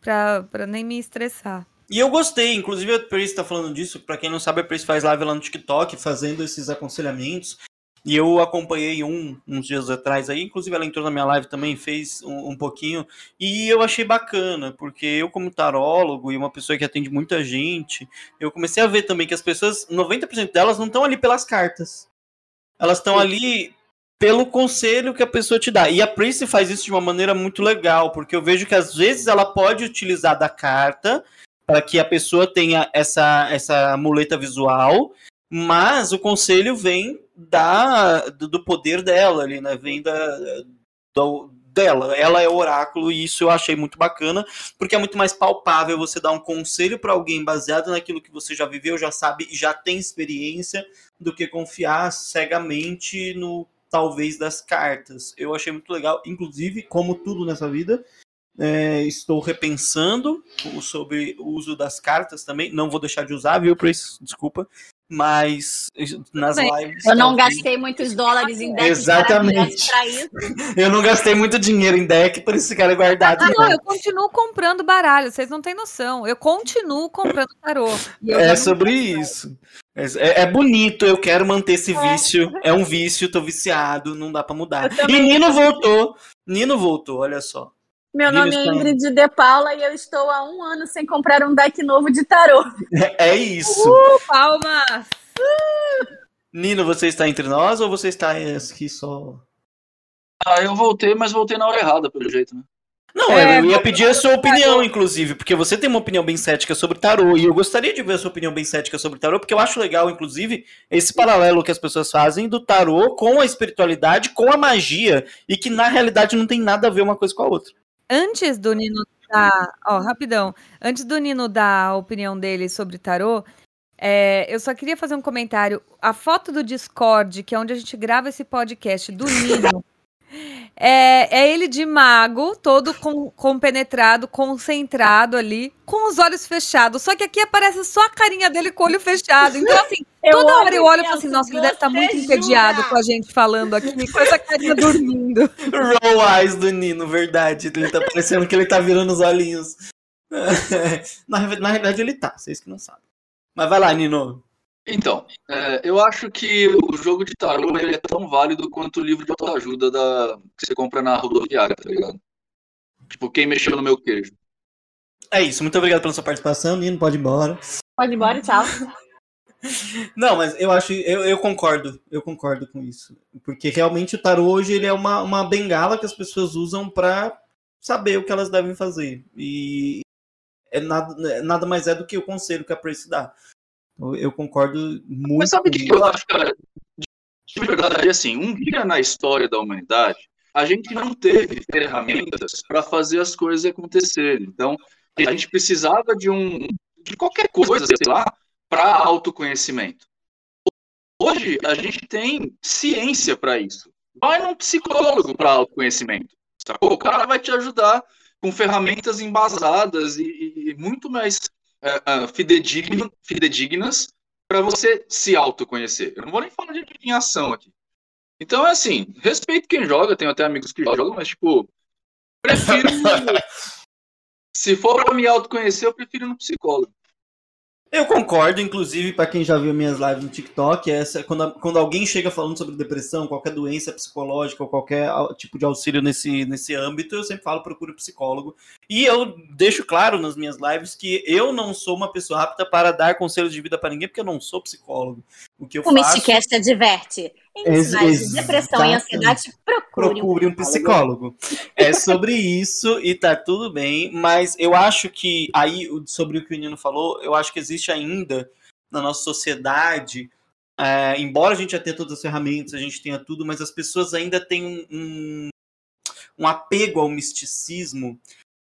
para 0.00 0.66
nem 0.66 0.84
me 0.84 0.98
estressar. 0.98 1.66
E 1.90 1.98
eu 1.98 2.10
gostei, 2.10 2.54
inclusive 2.54 2.94
a 2.94 3.00
Pris 3.00 3.30
está 3.30 3.42
falando 3.42 3.72
disso, 3.72 4.00
para 4.00 4.18
quem 4.18 4.30
não 4.30 4.38
sabe, 4.38 4.60
a 4.60 4.64
Pris 4.64 4.84
faz 4.84 5.04
live 5.04 5.24
lá 5.24 5.34
no 5.34 5.40
TikTok 5.40 5.96
fazendo 5.96 6.44
esses 6.44 6.68
aconselhamentos. 6.68 7.58
E 8.08 8.16
eu 8.16 8.40
acompanhei 8.40 9.04
um 9.04 9.38
uns 9.46 9.66
dias 9.66 9.90
atrás 9.90 10.30
aí, 10.30 10.42
inclusive 10.42 10.74
ela 10.74 10.86
entrou 10.86 11.04
na 11.04 11.10
minha 11.10 11.26
live 11.26 11.46
também, 11.46 11.76
fez 11.76 12.22
um, 12.22 12.52
um, 12.52 12.56
pouquinho, 12.56 13.06
e 13.38 13.68
eu 13.68 13.82
achei 13.82 14.02
bacana, 14.02 14.72
porque 14.72 15.04
eu, 15.04 15.28
como 15.28 15.50
tarólogo 15.50 16.32
e 16.32 16.36
uma 16.38 16.50
pessoa 16.50 16.78
que 16.78 16.84
atende 16.86 17.10
muita 17.10 17.44
gente, 17.44 18.08
eu 18.40 18.50
comecei 18.50 18.82
a 18.82 18.86
ver 18.86 19.02
também 19.02 19.26
que 19.26 19.34
as 19.34 19.42
pessoas, 19.42 19.86
90% 19.90 20.50
delas 20.50 20.78
não 20.78 20.86
estão 20.86 21.04
ali 21.04 21.18
pelas 21.18 21.44
cartas. 21.44 22.08
Elas 22.80 22.96
estão 22.96 23.18
ali 23.18 23.74
pelo 24.18 24.46
conselho 24.46 25.12
que 25.12 25.22
a 25.22 25.26
pessoa 25.26 25.60
te 25.60 25.70
dá. 25.70 25.90
E 25.90 26.00
a 26.00 26.06
Prince 26.06 26.46
faz 26.46 26.70
isso 26.70 26.84
de 26.84 26.90
uma 26.90 27.02
maneira 27.02 27.34
muito 27.34 27.62
legal, 27.62 28.10
porque 28.12 28.34
eu 28.34 28.40
vejo 28.40 28.64
que 28.64 28.74
às 28.74 28.94
vezes 28.94 29.26
ela 29.26 29.44
pode 29.44 29.84
utilizar 29.84 30.38
da 30.38 30.48
carta 30.48 31.22
para 31.66 31.82
que 31.82 31.98
a 31.98 32.04
pessoa 32.06 32.50
tenha 32.50 32.88
essa, 32.94 33.50
essa 33.50 33.98
muleta 33.98 34.38
visual, 34.38 35.12
mas 35.50 36.10
o 36.10 36.18
conselho 36.18 36.74
vem 36.74 37.20
da, 37.38 38.28
do 38.30 38.64
poder 38.64 39.00
dela 39.00 39.44
ali, 39.44 39.60
né? 39.60 39.76
Vem 39.76 40.02
da, 40.02 40.38
do, 41.14 41.50
dela. 41.66 42.16
Ela 42.16 42.42
é 42.42 42.48
oráculo 42.48 43.12
e 43.12 43.22
isso 43.22 43.44
eu 43.44 43.50
achei 43.50 43.76
muito 43.76 43.96
bacana, 43.96 44.44
porque 44.76 44.96
é 44.96 44.98
muito 44.98 45.16
mais 45.16 45.32
palpável 45.32 45.96
você 45.96 46.18
dar 46.18 46.32
um 46.32 46.40
conselho 46.40 46.98
para 46.98 47.12
alguém 47.12 47.44
baseado 47.44 47.90
naquilo 47.90 48.20
que 48.20 48.32
você 48.32 48.54
já 48.56 48.66
viveu, 48.66 48.98
já 48.98 49.12
sabe 49.12 49.46
e 49.48 49.56
já 49.56 49.72
tem 49.72 49.96
experiência, 49.96 50.84
do 51.20 51.32
que 51.34 51.46
confiar 51.46 52.10
cegamente 52.10 53.34
no 53.34 53.66
talvez 53.88 54.36
das 54.36 54.60
cartas. 54.60 55.32
Eu 55.36 55.54
achei 55.54 55.72
muito 55.72 55.92
legal, 55.92 56.20
inclusive, 56.26 56.82
como 56.82 57.14
tudo 57.14 57.46
nessa 57.46 57.70
vida, 57.70 58.04
é, 58.58 59.04
estou 59.04 59.38
repensando 59.40 60.42
sobre 60.82 61.36
o 61.38 61.50
uso 61.50 61.76
das 61.76 62.00
cartas 62.00 62.42
também. 62.42 62.72
Não 62.72 62.90
vou 62.90 62.98
deixar 62.98 63.24
de 63.24 63.32
usar, 63.32 63.60
viu, 63.60 63.76
Pris? 63.76 64.18
Desculpa 64.20 64.68
mas 65.10 65.90
nas 66.32 66.56
lives. 66.58 67.04
Eu 67.04 67.16
não 67.16 67.34
gastei 67.34 67.76
muitos 67.76 68.14
dólares 68.14 68.60
em 68.60 68.74
deck 68.74 68.88
Exatamente. 68.88 69.88
Eu 70.76 70.90
não 70.90 71.02
gastei 71.02 71.34
muito 71.34 71.58
dinheiro 71.58 71.96
em 71.96 72.06
deck, 72.06 72.40
por 72.42 72.54
isso 72.54 72.76
cara 72.76 72.92
é 72.92 72.96
guardado. 72.96 73.42
Ah, 73.42 73.50
não, 73.56 73.70
eu 73.70 73.80
continuo 73.80 74.28
comprando 74.28 74.84
baralho, 74.84 75.30
vocês 75.30 75.50
não 75.50 75.60
têm 75.60 75.74
noção. 75.74 76.26
Eu 76.26 76.36
continuo 76.36 77.10
comprando 77.10 77.48
tarô. 77.60 77.88
É 78.28 78.54
sobre 78.56 78.92
isso. 78.92 79.56
É, 79.94 80.42
é, 80.42 80.46
bonito, 80.46 81.04
eu 81.04 81.18
quero 81.18 81.46
manter 81.46 81.74
esse 81.74 81.94
é. 81.94 82.12
vício. 82.12 82.52
É 82.62 82.72
um 82.72 82.84
vício, 82.84 83.30
tô 83.30 83.40
viciado, 83.40 84.14
não 84.14 84.30
dá 84.30 84.42
para 84.44 84.54
mudar. 84.54 84.90
E 85.08 85.20
Nino 85.20 85.52
voltou. 85.52 86.14
Nino 86.46 86.78
voltou, 86.78 87.20
olha 87.20 87.40
só. 87.40 87.72
Meu 88.18 88.32
nome 88.32 88.56
é 88.56 88.66
Ingrid 88.66 89.12
De 89.12 89.28
Paula 89.28 89.72
e 89.76 89.84
eu 89.84 89.92
estou 89.92 90.28
há 90.28 90.42
um 90.42 90.60
ano 90.60 90.88
sem 90.88 91.06
comprar 91.06 91.40
um 91.46 91.54
deck 91.54 91.80
novo 91.84 92.10
de 92.10 92.24
tarô. 92.24 92.64
É, 93.16 93.36
isso. 93.36 93.88
Uh, 93.88 94.20
palmas! 94.26 95.06
Nino, 96.52 96.84
você 96.84 97.06
está 97.06 97.28
entre 97.28 97.46
nós 97.46 97.80
ou 97.80 97.88
você 97.88 98.08
está 98.08 98.32
aqui 98.32 98.88
só. 98.88 99.38
Ah, 100.44 100.60
eu 100.60 100.74
voltei, 100.74 101.14
mas 101.14 101.30
voltei 101.30 101.56
na 101.56 101.68
hora 101.68 101.78
errada, 101.78 102.10
pelo 102.10 102.28
jeito, 102.28 102.56
né? 102.56 102.62
Não, 103.14 103.38
é, 103.38 103.60
eu 103.60 103.66
ia 103.66 103.80
pedir 103.80 104.08
a 104.08 104.14
sua 104.14 104.34
opinião, 104.34 104.82
inclusive, 104.82 105.36
porque 105.36 105.54
você 105.54 105.78
tem 105.78 105.88
uma 105.88 106.00
opinião 106.00 106.24
bem 106.24 106.36
cética 106.36 106.74
sobre 106.74 106.98
tarô, 106.98 107.36
e 107.36 107.44
eu 107.44 107.54
gostaria 107.54 107.94
de 107.94 108.02
ver 108.02 108.14
a 108.14 108.18
sua 108.18 108.30
opinião 108.30 108.52
bem 108.52 108.64
cética 108.64 108.98
sobre 108.98 109.20
tarô, 109.20 109.38
porque 109.38 109.54
eu 109.54 109.60
acho 109.60 109.78
legal, 109.78 110.10
inclusive, 110.10 110.64
esse 110.90 111.14
paralelo 111.14 111.62
que 111.62 111.70
as 111.70 111.78
pessoas 111.78 112.10
fazem 112.10 112.48
do 112.48 112.58
tarô 112.58 113.14
com 113.14 113.40
a 113.40 113.44
espiritualidade, 113.44 114.30
com 114.30 114.52
a 114.52 114.56
magia, 114.56 115.24
e 115.48 115.56
que 115.56 115.70
na 115.70 115.86
realidade 115.86 116.34
não 116.34 116.48
tem 116.48 116.60
nada 116.60 116.88
a 116.88 116.90
ver 116.90 117.02
uma 117.02 117.16
coisa 117.16 117.32
com 117.32 117.44
a 117.44 117.48
outra. 117.48 117.72
Antes 118.10 118.58
do 118.58 118.72
Nino 118.72 119.04
dar, 119.28 119.72
ó, 119.86 119.98
rapidão, 120.00 120.54
antes 120.80 121.04
do 121.04 121.18
Nino 121.18 121.48
dar 121.48 121.88
a 121.88 121.96
opinião 121.96 122.38
dele 122.38 122.68
sobre 122.68 122.96
tarô, 122.98 123.44
é, 123.98 124.46
eu 124.48 124.58
só 124.60 124.74
queria 124.74 124.96
fazer 124.96 125.14
um 125.14 125.20
comentário. 125.20 125.82
A 126.00 126.12
foto 126.14 126.52
do 126.52 126.62
Discord, 126.62 127.42
que 127.42 127.54
é 127.54 127.58
onde 127.58 127.72
a 127.72 127.76
gente 127.76 127.96
grava 127.96 128.28
esse 128.28 128.44
podcast, 128.44 129.12
do 129.12 129.24
Nino, 129.26 129.84
é, 130.76 131.40
é 131.40 131.52
ele 131.52 131.66
de 131.66 131.84
mago, 131.86 132.54
todo 132.56 132.92
com, 132.94 133.30
compenetrado, 133.30 134.28
concentrado 134.28 135.36
ali, 135.36 135.72
com 135.84 136.08
os 136.08 136.18
olhos 136.18 136.46
fechados. 136.46 137.02
Só 137.02 137.16
que 137.16 137.24
aqui 137.24 137.40
aparece 137.40 137.84
só 137.84 138.04
a 138.04 138.10
carinha 138.10 138.50
dele 138.50 138.70
com 138.70 138.84
o 138.84 138.86
olho 138.86 139.00
fechado. 139.00 139.56
Então, 139.56 139.76
assim, 139.84 140.04
eu 140.22 140.32
toda 140.32 140.56
hora 140.56 140.74
eu 140.74 140.84
olho 140.84 141.02
e 141.02 141.04
falo 141.04 141.18
assim, 141.18 141.28
nossa, 141.28 141.50
ele 141.50 141.60
deve 141.60 141.74
estar 141.74 141.86
tá 141.86 141.92
muito 141.92 142.16
entediado 142.16 142.84
com 142.84 142.96
a 142.96 143.02
gente 143.02 143.32
falando 143.32 143.74
aqui, 143.74 144.10
com 144.10 144.20
essa 144.20 144.38
carinha 144.38 144.74
dormindo. 144.76 145.50
Roll 146.02 146.38
eyes 146.38 146.54
do 146.54 146.70
Nino, 146.70 147.06
verdade. 147.06 147.68
Ele 147.74 147.90
tá 147.90 148.00
parecendo 148.00 148.46
que 148.46 148.54
ele 148.54 148.66
tá 148.66 148.80
virando 148.80 149.12
os 149.12 149.20
olhinhos. 149.20 149.76
na, 151.26 151.40
na 151.58 151.68
realidade, 151.68 152.00
ele 152.00 152.14
tá, 152.14 152.34
vocês 152.36 152.60
que 152.60 152.68
não 152.68 152.78
sabem. 152.78 153.02
Mas 153.54 153.68
vai 153.68 153.80
lá, 153.80 153.92
Nino. 153.92 154.44
Então, 154.90 155.26
é, 155.50 155.82
eu 155.84 156.00
acho 156.00 156.30
que 156.30 156.66
o 156.68 156.96
jogo 156.96 157.24
de 157.24 157.34
tarô 157.34 157.76
ele 157.78 157.94
é 157.94 157.98
tão 157.98 158.26
válido 158.26 158.70
quanto 158.70 159.00
o 159.00 159.04
livro 159.04 159.24
de 159.24 159.30
autoajuda 159.30 159.90
da, 159.90 160.38
que 160.56 160.66
você 160.66 160.74
compra 160.74 161.02
na 161.02 161.16
rodoviária, 161.16 161.76
tá 161.76 161.88
ligado? 161.88 162.18
Tipo, 163.08 163.30
quem 163.30 163.46
mexeu 163.46 163.76
no 163.76 163.82
meu 163.82 163.98
queijo. 163.98 164.32
É 165.30 165.42
isso, 165.42 165.62
muito 165.62 165.76
obrigado 165.76 166.00
pela 166.00 166.14
sua 166.14 166.24
participação, 166.24 166.76
Nino, 166.76 166.98
pode 166.98 167.16
ir 167.16 167.20
embora. 167.20 167.58
Pode 167.94 168.12
ir 168.12 168.14
embora, 168.14 168.40
tchau. 168.40 168.64
Não, 170.16 170.36
mas 170.36 170.58
eu 170.58 170.70
acho, 170.70 170.92
eu, 170.92 171.24
eu 171.24 171.38
concordo, 171.38 172.00
eu 172.10 172.22
concordo 172.22 172.66
com 172.66 172.82
isso. 172.82 173.14
Porque 173.44 173.68
realmente 173.68 174.14
o 174.14 174.22
tarô 174.22 174.44
hoje 174.44 174.72
ele 174.72 174.86
é 174.86 174.92
uma, 174.92 175.20
uma 175.22 175.44
bengala 175.44 175.98
que 175.98 176.06
as 176.06 176.14
pessoas 176.14 176.54
usam 176.54 176.88
para 176.88 177.38
saber 177.78 178.16
o 178.16 178.24
que 178.24 178.32
elas 178.32 178.50
devem 178.50 178.74
fazer. 178.74 179.24
E 179.36 180.00
é 180.70 180.80
nada, 180.80 181.42
nada 181.42 181.66
mais 181.66 181.86
é 181.86 181.94
do 181.94 182.06
que 182.06 182.16
o 182.16 182.24
conselho 182.24 182.64
que 182.64 182.72
a 182.72 182.76
Prace 182.76 183.08
dá. 183.08 183.34
Eu, 183.98 184.30
concordo 184.30 184.78
muito. 185.06 185.38
Mas 185.38 185.50
sabe 185.50 185.68
o 185.68 185.72
que 185.72 185.92
eu 185.92 186.04
acho, 186.04 186.24
cara? 186.26 186.54
De 187.46 187.66
verdade, 187.66 188.08
assim, 188.08 188.36
um 188.36 188.54
dia 188.54 188.84
na 188.84 189.00
história 189.00 189.48
da 189.48 189.58
humanidade, 189.58 190.18
a 190.54 190.64
gente 190.64 190.94
não 190.94 191.14
teve 191.14 191.62
ferramentas 191.70 192.62
para 192.66 192.82
fazer 192.82 193.20
as 193.20 193.34
coisas 193.34 193.64
acontecerem. 193.64 194.46
Então, 194.46 194.76
a 195.16 195.30
gente 195.30 195.48
precisava 195.48 196.14
de 196.16 196.30
um 196.30 196.66
de 197.02 197.16
qualquer 197.16 197.48
coisa, 197.48 197.86
sei 197.86 198.06
lá, 198.06 198.24
para 198.68 198.94
autoconhecimento. 198.96 200.06
Hoje 201.20 201.58
a 201.64 201.74
gente 201.74 202.06
tem 202.06 202.56
ciência 202.62 203.36
para 203.36 203.58
isso. 203.58 203.90
Vai 204.20 204.42
num 204.42 204.54
psicólogo 204.54 205.36
para 205.36 205.50
autoconhecimento. 205.50 206.36
Sacou? 206.64 206.92
O 206.92 206.98
cara 206.98 207.26
vai 207.26 207.38
te 207.38 207.50
ajudar 207.50 208.04
com 208.40 208.52
ferramentas 208.52 209.20
embasadas 209.20 210.16
e, 210.18 210.24
e 210.70 210.74
muito 210.74 211.10
mais 211.10 211.40
uh, 211.82 212.24
uh, 212.24 212.28
fidedigno, 212.28 213.12
fidedignas 213.22 214.08
para 214.48 214.60
você 214.60 215.04
se 215.08 215.36
autoconhecer. 215.36 216.14
Eu 216.16 216.24
não 216.24 216.32
vou 216.32 216.40
nem 216.40 216.50
falar 216.50 216.72
de 216.72 216.80
adivinhação 216.80 217.52
aqui. 217.52 217.72
Então 218.40 218.66
é 218.66 218.70
assim, 218.70 219.12
respeito 219.18 219.68
quem 219.68 219.84
joga, 219.84 220.16
tenho 220.16 220.30
até 220.30 220.44
amigos 220.44 220.72
que 220.72 220.84
jogam, 220.84 221.14
mas 221.14 221.28
tipo, 221.28 221.68
prefiro. 222.40 222.88
se 224.54 224.76
for 224.76 225.04
para 225.04 225.14
me 225.14 225.26
autoconhecer, 225.26 225.88
eu 225.88 225.94
prefiro 225.94 226.28
no 226.28 226.36
psicólogo. 226.36 226.92
Eu 227.90 228.04
concordo, 228.04 228.60
inclusive, 228.60 229.14
para 229.14 229.26
quem 229.26 229.42
já 229.42 229.56
viu 229.56 229.72
minhas 229.72 229.98
lives 229.98 230.22
no 230.22 230.28
TikTok, 230.28 230.90
essa, 230.90 231.24
quando, 231.24 231.52
quando 231.52 231.78
alguém 231.78 232.04
chega 232.04 232.30
falando 232.30 232.58
sobre 232.58 232.76
depressão, 232.76 233.26
qualquer 233.26 233.54
doença 233.54 233.92
psicológica 233.92 234.62
ou 234.62 234.68
qualquer 234.68 235.10
tipo 235.36 235.58
de 235.58 235.64
auxílio 235.64 236.02
nesse, 236.02 236.44
nesse 236.44 236.74
âmbito, 236.74 237.14
eu 237.14 237.24
sempre 237.24 237.44
falo 237.44 237.62
procure 237.62 237.92
um 237.92 237.96
psicólogo. 237.96 238.54
E 238.90 239.06
eu 239.06 239.34
deixo 239.50 239.86
claro 239.86 240.18
nas 240.18 240.36
minhas 240.36 240.58
lives 240.58 240.94
que 240.94 241.24
eu 241.26 241.50
não 241.50 241.72
sou 241.72 241.96
uma 241.96 242.12
pessoa 242.12 242.42
apta 242.42 242.66
para 242.66 242.92
dar 242.92 243.16
conselhos 243.16 243.54
de 243.54 243.60
vida 243.62 243.78
para 243.78 243.90
ninguém, 243.90 244.06
porque 244.06 244.20
eu 244.20 244.24
não 244.24 244.38
sou 244.38 244.62
psicólogo. 244.62 245.24
O 245.58 245.66
que 245.66 245.78
eu 245.78 245.82
o 245.82 245.84
faço... 245.84 245.94
Mysticast 245.94 246.54
adverte. 246.54 247.32
Em 247.66 247.82
sinais 247.82 248.28
de 248.28 248.34
depressão 248.34 248.84
e 248.84 248.94
ansiedade, 248.94 249.52
procure, 249.64 250.20
procure 250.20 250.46
um, 250.46 250.54
psicólogo. 250.54 251.28
um 251.28 251.32
psicólogo. 251.32 251.72
É 251.74 251.92
sobre 251.92 252.32
isso 252.32 253.00
e 253.00 253.16
tá 253.16 253.34
tudo 253.34 253.72
bem, 253.72 254.12
mas 254.12 254.54
eu 254.58 254.74
acho 254.74 255.10
que 255.10 255.48
aí, 255.52 255.88
sobre 256.06 256.38
o 256.38 256.46
que 256.46 256.54
o 256.54 256.58
Nino 256.58 256.76
falou, 256.76 257.20
eu 257.20 257.34
acho 257.34 257.52
que 257.52 257.58
existe 257.58 257.90
ainda 257.90 258.48
na 258.88 259.02
nossa 259.02 259.24
sociedade, 259.24 260.30
é, 260.78 261.20
embora 261.20 261.54
a 261.54 261.56
gente 261.56 261.72
já 261.72 261.80
tenha 261.80 261.96
todas 261.96 262.12
as 262.12 262.22
ferramentas, 262.22 262.74
a 262.74 262.78
gente 262.78 263.02
tenha 263.02 263.18
tudo, 263.18 263.44
mas 263.44 263.60
as 263.60 263.72
pessoas 263.72 264.14
ainda 264.14 264.38
têm 264.38 264.86
um, 264.88 265.48
um 266.38 266.46
apego 266.46 267.00
ao 267.00 267.08
misticismo 267.08 268.18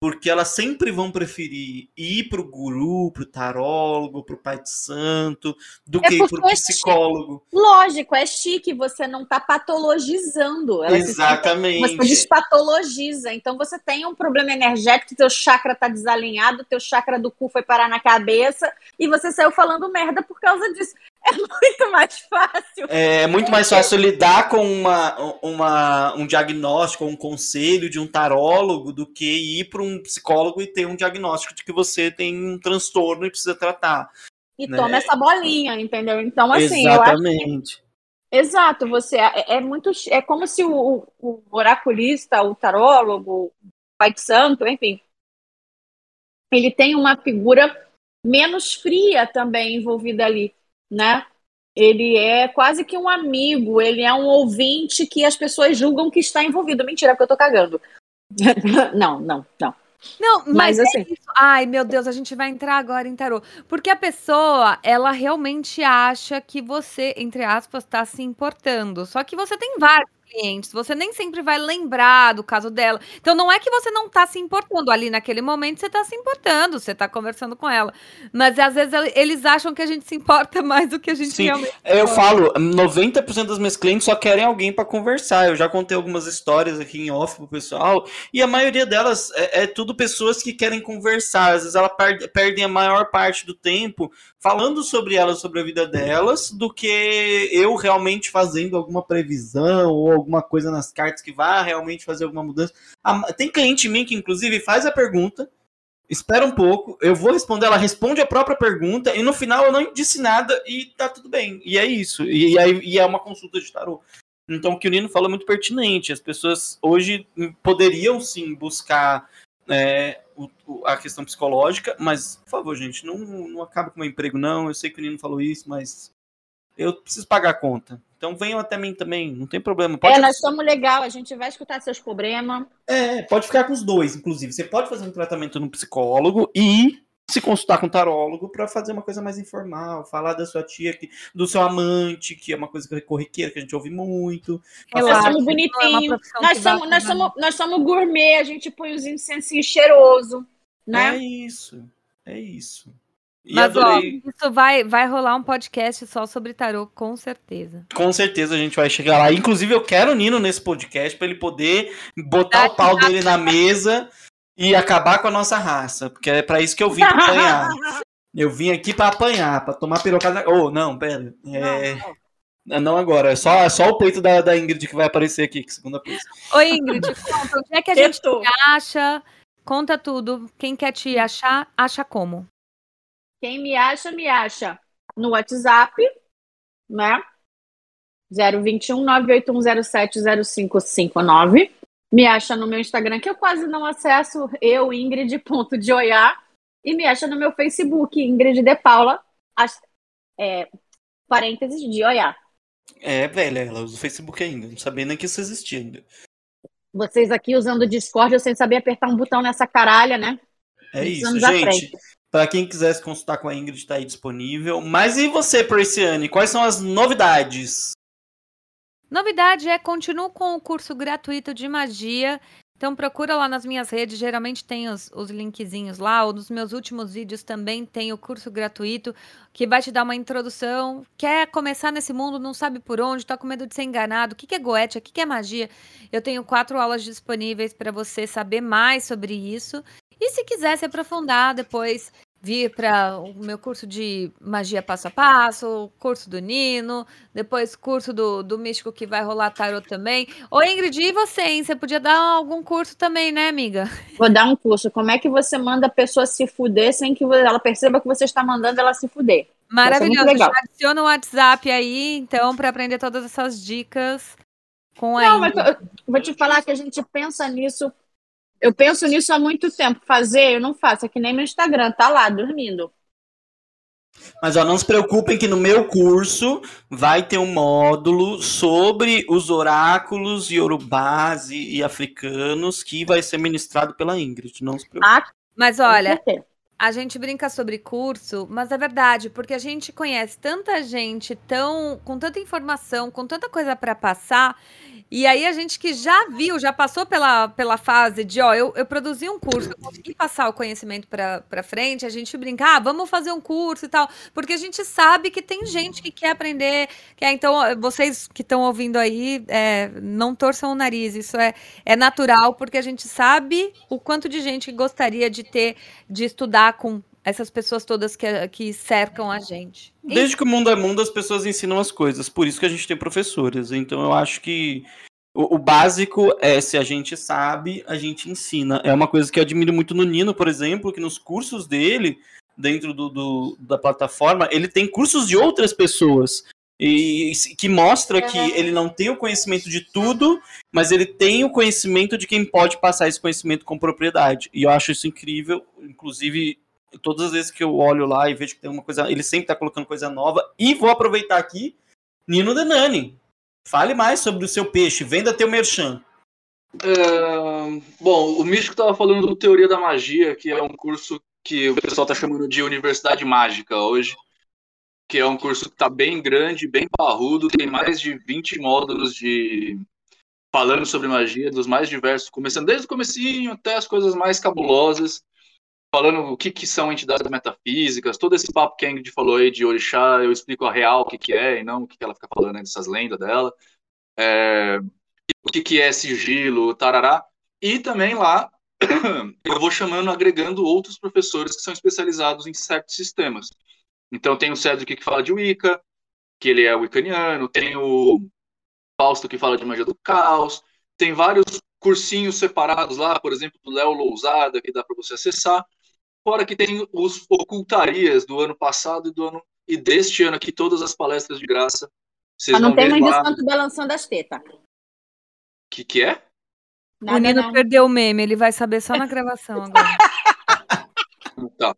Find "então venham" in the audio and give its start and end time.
128.21-128.59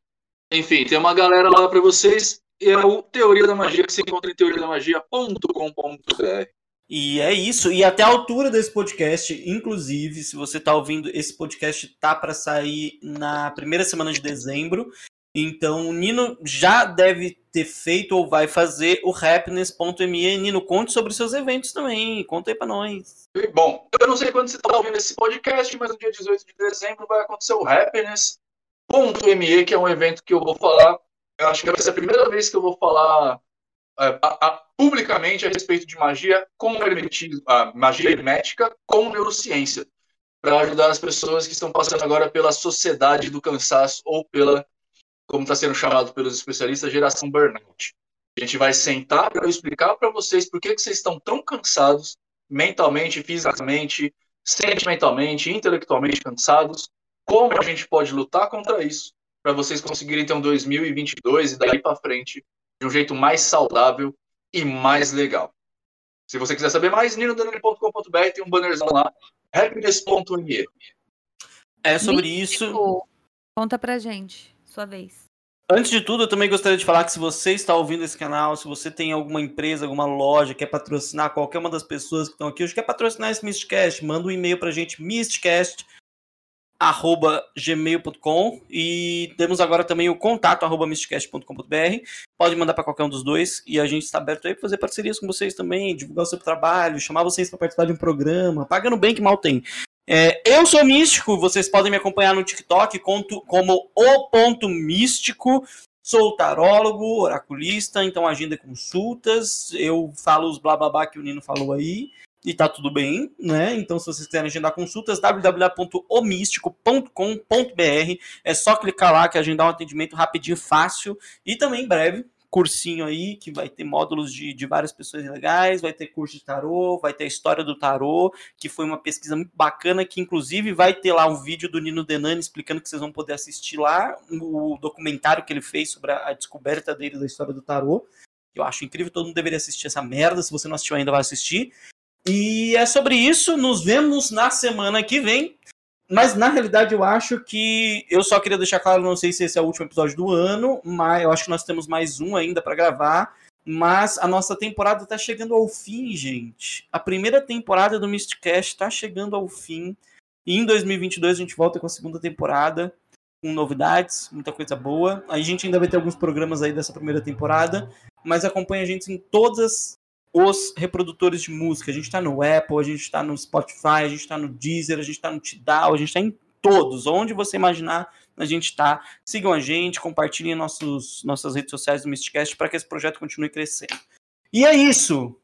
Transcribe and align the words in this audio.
Enfim, 0.50 0.84
tem 0.84 0.98
uma 0.98 1.14
galera 1.14 1.48
lá 1.48 1.68
para 1.68 1.80
vocês. 1.80 2.42
E 2.60 2.70
é 2.70 2.78
o 2.78 3.02
Teoria 3.02 3.46
da 3.46 3.54
Magia 3.54 3.84
que 3.84 3.92
você 3.92 4.02
encontra 4.02 4.30
em 4.30 4.34
teoriadamagia.com.br. 4.34 6.61
E 6.88 7.20
é 7.20 7.32
isso. 7.32 7.72
E 7.72 7.82
até 7.82 8.02
a 8.02 8.08
altura 8.08 8.50
desse 8.50 8.70
podcast, 8.70 9.42
inclusive, 9.48 10.22
se 10.22 10.36
você 10.36 10.58
está 10.58 10.74
ouvindo, 10.74 11.10
esse 11.14 11.36
podcast 11.36 11.88
tá 12.00 12.14
para 12.14 12.34
sair 12.34 12.98
na 13.02 13.50
primeira 13.50 13.84
semana 13.84 14.12
de 14.12 14.20
dezembro. 14.20 14.90
Então, 15.34 15.88
o 15.88 15.92
Nino 15.92 16.36
já 16.44 16.84
deve 16.84 17.38
ter 17.50 17.64
feito 17.64 18.14
ou 18.14 18.28
vai 18.28 18.46
fazer 18.46 19.00
o 19.02 19.14
Happiness.me. 19.14 20.36
Nino, 20.36 20.60
conte 20.60 20.92
sobre 20.92 21.14
seus 21.14 21.32
eventos 21.32 21.72
também. 21.72 22.22
Conta 22.24 22.50
aí 22.50 22.54
para 22.54 22.66
nós. 22.66 23.28
Bom, 23.54 23.88
eu 23.98 24.06
não 24.06 24.16
sei 24.16 24.30
quando 24.30 24.48
você 24.48 24.56
está 24.56 24.76
ouvindo 24.76 24.96
esse 24.96 25.14
podcast, 25.14 25.74
mas 25.78 25.90
no 25.90 25.98
dia 25.98 26.10
18 26.10 26.44
de 26.44 26.54
dezembro 26.58 27.06
vai 27.06 27.22
acontecer 27.22 27.54
o 27.54 27.66
Happiness.me, 27.66 29.64
que 29.64 29.72
é 29.72 29.78
um 29.78 29.88
evento 29.88 30.22
que 30.22 30.34
eu 30.34 30.40
vou 30.40 30.54
falar. 30.54 30.98
Eu 31.40 31.48
acho 31.48 31.62
que 31.62 31.70
vai 31.70 31.80
ser 31.80 31.90
a 31.90 31.94
primeira 31.94 32.28
vez 32.28 32.50
que 32.50 32.56
eu 32.56 32.60
vou 32.62 32.76
falar 32.76 33.40
a, 33.96 34.46
a, 34.46 34.62
publicamente 34.76 35.46
a 35.46 35.48
respeito 35.48 35.86
de 35.86 35.96
magia 35.96 36.46
com 36.56 36.76
a 37.46 37.72
magia 37.74 38.10
hermética 38.10 38.74
com 38.86 39.10
neurociência, 39.10 39.86
para 40.40 40.60
ajudar 40.60 40.90
as 40.90 40.98
pessoas 40.98 41.46
que 41.46 41.52
estão 41.52 41.70
passando 41.70 42.02
agora 42.02 42.28
pela 42.28 42.50
sociedade 42.50 43.30
do 43.30 43.40
cansaço 43.40 44.02
ou 44.04 44.24
pela, 44.24 44.66
como 45.26 45.44
está 45.44 45.54
sendo 45.54 45.74
chamado 45.74 46.12
pelos 46.12 46.34
especialistas, 46.34 46.92
geração 46.92 47.30
burnout. 47.30 47.94
A 48.36 48.40
gente 48.40 48.56
vai 48.56 48.72
sentar 48.72 49.30
para 49.30 49.48
explicar 49.48 49.94
para 49.96 50.10
vocês 50.10 50.48
por 50.48 50.60
que, 50.60 50.74
que 50.74 50.80
vocês 50.80 50.96
estão 50.96 51.20
tão 51.20 51.42
cansados, 51.42 52.16
mentalmente, 52.48 53.22
fisicamente, 53.22 54.12
sentimentalmente, 54.44 55.50
intelectualmente 55.50 56.20
cansados, 56.20 56.90
como 57.24 57.56
a 57.58 57.62
gente 57.62 57.86
pode 57.86 58.12
lutar 58.12 58.48
contra 58.48 58.82
isso, 58.82 59.12
para 59.42 59.52
vocês 59.52 59.80
conseguirem 59.80 60.26
ter 60.26 60.32
um 60.32 60.40
2022 60.40 61.52
e 61.52 61.58
daí 61.58 61.78
para 61.78 61.96
frente 61.96 62.44
de 62.82 62.86
um 62.86 62.90
jeito 62.90 63.14
mais 63.14 63.40
saudável 63.40 64.12
e 64.52 64.64
mais 64.64 65.12
legal. 65.12 65.54
Se 66.28 66.36
você 66.36 66.52
quiser 66.52 66.68
saber 66.68 66.90
mais, 66.90 67.16
ninodanone.com.br 67.16 68.30
tem 68.34 68.44
um 68.44 68.50
bannerzão 68.50 68.88
lá, 68.90 69.12
happiness.me. 69.52 70.66
É 71.84 71.98
sobre 71.98 72.26
isso. 72.26 73.06
Conta 73.56 73.78
pra 73.78 74.00
gente, 74.00 74.52
sua 74.64 74.84
vez. 74.84 75.26
Antes 75.70 75.92
de 75.92 76.00
tudo, 76.00 76.24
eu 76.24 76.28
também 76.28 76.50
gostaria 76.50 76.76
de 76.76 76.84
falar 76.84 77.04
que 77.04 77.12
se 77.12 77.20
você 77.20 77.52
está 77.52 77.74
ouvindo 77.76 78.02
esse 78.02 78.18
canal, 78.18 78.56
se 78.56 78.66
você 78.66 78.90
tem 78.90 79.12
alguma 79.12 79.40
empresa, 79.40 79.84
alguma 79.84 80.04
loja, 80.04 80.52
quer 80.52 80.66
patrocinar 80.66 81.32
qualquer 81.32 81.58
uma 81.58 81.70
das 81.70 81.84
pessoas 81.84 82.28
que 82.28 82.34
estão 82.34 82.48
aqui, 82.48 82.64
hoje 82.64 82.74
quer 82.74 82.82
patrocinar 82.82 83.30
esse 83.30 83.44
Mistcast, 83.44 84.04
manda 84.04 84.26
um 84.26 84.30
e-mail 84.30 84.58
pra 84.58 84.72
gente, 84.72 85.00
mistcast@gmail.com 86.82 88.60
e 88.68 89.32
temos 89.36 89.60
agora 89.60 89.84
também 89.84 90.08
o 90.08 90.16
contato 90.16 90.64
arroba 90.64 90.86
mistcast.com.br. 90.86 92.04
Pode 92.36 92.56
mandar 92.56 92.74
para 92.74 92.84
qualquer 92.84 93.04
um 93.04 93.08
dos 93.08 93.22
dois 93.22 93.62
e 93.66 93.78
a 93.78 93.86
gente 93.86 94.02
está 94.02 94.18
aberto 94.18 94.48
aí 94.48 94.54
para 94.54 94.62
fazer 94.62 94.78
parcerias 94.78 95.18
com 95.18 95.26
vocês 95.26 95.54
também, 95.54 95.94
divulgar 95.94 96.24
o 96.24 96.26
seu 96.26 96.38
trabalho, 96.38 96.98
chamar 96.98 97.22
vocês 97.22 97.48
para 97.48 97.58
participar 97.58 97.86
de 97.86 97.92
um 97.92 97.96
programa, 97.96 98.66
pagando 98.66 98.96
bem 98.96 99.14
que 99.14 99.22
mal 99.22 99.36
tem. 99.36 99.62
É, 100.08 100.42
eu 100.44 100.66
sou 100.66 100.84
místico, 100.84 101.38
vocês 101.38 101.68
podem 101.68 101.90
me 101.90 101.96
acompanhar 101.96 102.34
no 102.34 102.42
TikTok 102.42 102.98
conto, 102.98 103.40
como 103.42 103.88
o 103.94 104.28
ponto 104.28 104.68
místico. 104.68 105.64
Sou 106.04 106.34
tarólogo, 106.34 107.22
oraculista, 107.22 108.02
então 108.02 108.26
agenda 108.26 108.58
consultas. 108.58 109.72
Eu 109.72 110.12
falo 110.16 110.50
os 110.50 110.58
blá 110.58 110.76
blá 110.76 110.90
blá 110.90 111.06
que 111.06 111.20
o 111.20 111.22
Nino 111.22 111.40
falou 111.40 111.72
aí 111.72 112.10
e 112.44 112.52
tá 112.52 112.68
tudo 112.68 112.90
bem, 112.90 113.32
né? 113.38 113.74
Então, 113.74 113.98
se 113.98 114.06
vocês 114.06 114.26
quiserem 114.26 114.48
agendar 114.48 114.72
consultas, 114.72 115.20
www.omístico.com.br. 115.20 118.20
É 118.42 118.54
só 118.54 118.74
clicar 118.76 119.12
lá 119.12 119.28
que 119.28 119.38
agendar 119.38 119.66
um 119.66 119.70
atendimento 119.70 120.16
rapidinho, 120.16 120.56
fácil 120.56 121.18
e 121.46 121.54
também 121.56 121.84
em 121.84 121.88
breve 121.88 122.24
cursinho 122.52 123.06
aí, 123.06 123.36
que 123.36 123.50
vai 123.50 123.66
ter 123.66 123.82
módulos 123.82 124.30
de, 124.30 124.52
de 124.52 124.66
várias 124.66 124.92
pessoas 124.92 125.24
legais, 125.24 125.80
vai 125.80 125.90
ter 125.90 126.08
curso 126.08 126.34
de 126.34 126.44
tarô, 126.44 126.98
vai 126.98 127.14
ter 127.14 127.24
a 127.24 127.26
história 127.26 127.64
do 127.64 127.78
tarô, 127.78 128.30
que 128.58 128.68
foi 128.68 128.84
uma 128.84 128.98
pesquisa 128.98 129.34
muito 129.34 129.50
bacana, 129.54 130.04
que 130.04 130.20
inclusive 130.20 130.70
vai 130.74 130.92
ter 130.92 131.14
lá 131.14 131.26
um 131.26 131.42
vídeo 131.42 131.66
do 131.66 131.80
Nino 131.80 132.04
Denani 132.04 132.40
explicando 132.40 132.82
que 132.82 132.90
vocês 132.90 133.00
vão 133.00 133.10
poder 133.10 133.32
assistir 133.32 133.78
lá, 133.78 134.14
o 134.30 134.76
documentário 134.78 135.42
que 135.46 135.50
ele 135.50 135.62
fez 135.62 135.92
sobre 135.92 136.12
a, 136.12 136.28
a 136.28 136.32
descoberta 136.34 136.94
dele 136.94 137.18
da 137.18 137.24
história 137.24 137.54
do 137.54 137.62
tarô. 137.62 138.06
Eu 138.54 138.64
acho 138.64 138.84
incrível, 138.84 139.10
todo 139.10 139.24
mundo 139.24 139.34
deveria 139.34 139.56
assistir 139.56 139.86
essa 139.86 140.02
merda, 140.02 140.42
se 140.42 140.52
você 140.52 140.68
não 140.68 140.74
assistiu 140.74 140.96
ainda, 140.96 141.10
vai 141.10 141.22
assistir. 141.22 141.72
E 142.26 142.76
é 142.76 142.86
sobre 142.86 143.16
isso, 143.16 143.56
nos 143.56 143.84
vemos 143.84 144.30
na 144.30 144.50
semana 144.50 145.02
que 145.02 145.20
vem. 145.20 145.56
Mas 146.08 146.34
na 146.34 146.48
realidade 146.48 146.94
eu 146.94 147.02
acho 147.02 147.40
que 147.40 148.06
eu 148.10 148.22
só 148.22 148.38
queria 148.38 148.58
deixar 148.58 148.78
claro, 148.78 149.02
não 149.02 149.16
sei 149.16 149.32
se 149.32 149.44
esse 149.44 149.58
é 149.58 149.62
o 149.62 149.64
último 149.64 149.86
episódio 149.86 150.16
do 150.16 150.30
ano, 150.30 150.80
mas 150.84 151.22
eu 151.22 151.32
acho 151.32 151.44
que 151.44 151.50
nós 151.50 151.64
temos 151.64 151.86
mais 151.86 152.20
um 152.20 152.36
ainda 152.36 152.60
para 152.60 152.74
gravar. 152.74 153.34
Mas 153.64 154.18
a 154.18 154.26
nossa 154.26 154.56
temporada 154.56 155.04
está 155.04 155.16
chegando 155.16 155.54
ao 155.54 155.66
fim, 155.68 156.14
gente. 156.14 156.86
A 156.92 156.98
primeira 156.98 157.40
temporada 157.40 157.98
do 157.98 158.08
Mistcast 158.08 158.72
está 158.72 158.90
chegando 158.90 159.34
ao 159.34 159.48
fim. 159.48 159.96
E 160.44 160.58
em 160.58 160.66
2022 160.66 161.36
a 161.36 161.40
gente 161.40 161.56
volta 161.56 161.80
com 161.80 161.86
a 161.86 161.88
segunda 161.88 162.20
temporada, 162.20 162.92
com 163.40 163.52
novidades, 163.52 164.28
muita 164.32 164.52
coisa 164.52 164.76
boa. 164.76 165.24
A 165.28 165.40
gente 165.40 165.66
ainda 165.66 165.78
vai 165.78 165.88
ter 165.88 165.96
alguns 165.96 166.16
programas 166.16 166.60
aí 166.60 166.72
dessa 166.72 166.92
primeira 166.92 167.20
temporada, 167.20 167.90
mas 168.24 168.44
acompanha 168.44 168.82
a 168.82 168.86
gente 168.86 169.12
em 169.12 169.16
todas 169.16 169.96
os 170.32 170.72
reprodutores 170.76 171.42
de 171.42 171.50
música. 171.50 171.90
A 171.90 171.94
gente 171.94 172.04
está 172.04 172.20
no 172.20 172.42
Apple, 172.42 172.78
a 172.78 172.82
gente 172.82 173.00
está 173.00 173.22
no 173.22 173.36
Spotify, 173.36 174.04
a 174.04 174.08
gente 174.08 174.20
está 174.20 174.38
no 174.38 174.48
Deezer, 174.48 174.98
a 174.98 175.02
gente 175.02 175.16
está 175.16 175.30
no 175.30 175.40
Tidal, 175.40 175.94
a 175.94 175.96
gente 175.96 176.08
está 176.08 176.20
em 176.20 176.36
todos. 176.60 177.06
Onde 177.06 177.34
você 177.34 177.56
imaginar, 177.56 178.08
a 178.36 178.44
gente 178.44 178.64
está. 178.64 179.02
Sigam 179.24 179.52
a 179.52 179.60
gente, 179.60 180.00
compartilhem 180.00 180.54
nossos, 180.54 181.22
nossas 181.24 181.54
redes 181.54 181.70
sociais 181.70 182.02
do 182.02 182.08
Mysticast 182.08 182.56
para 182.56 182.68
que 182.68 182.76
esse 182.76 182.88
projeto 182.88 183.18
continue 183.18 183.50
crescendo. 183.50 183.98
E 184.52 184.64
é 184.64 184.74
isso. 184.74 185.36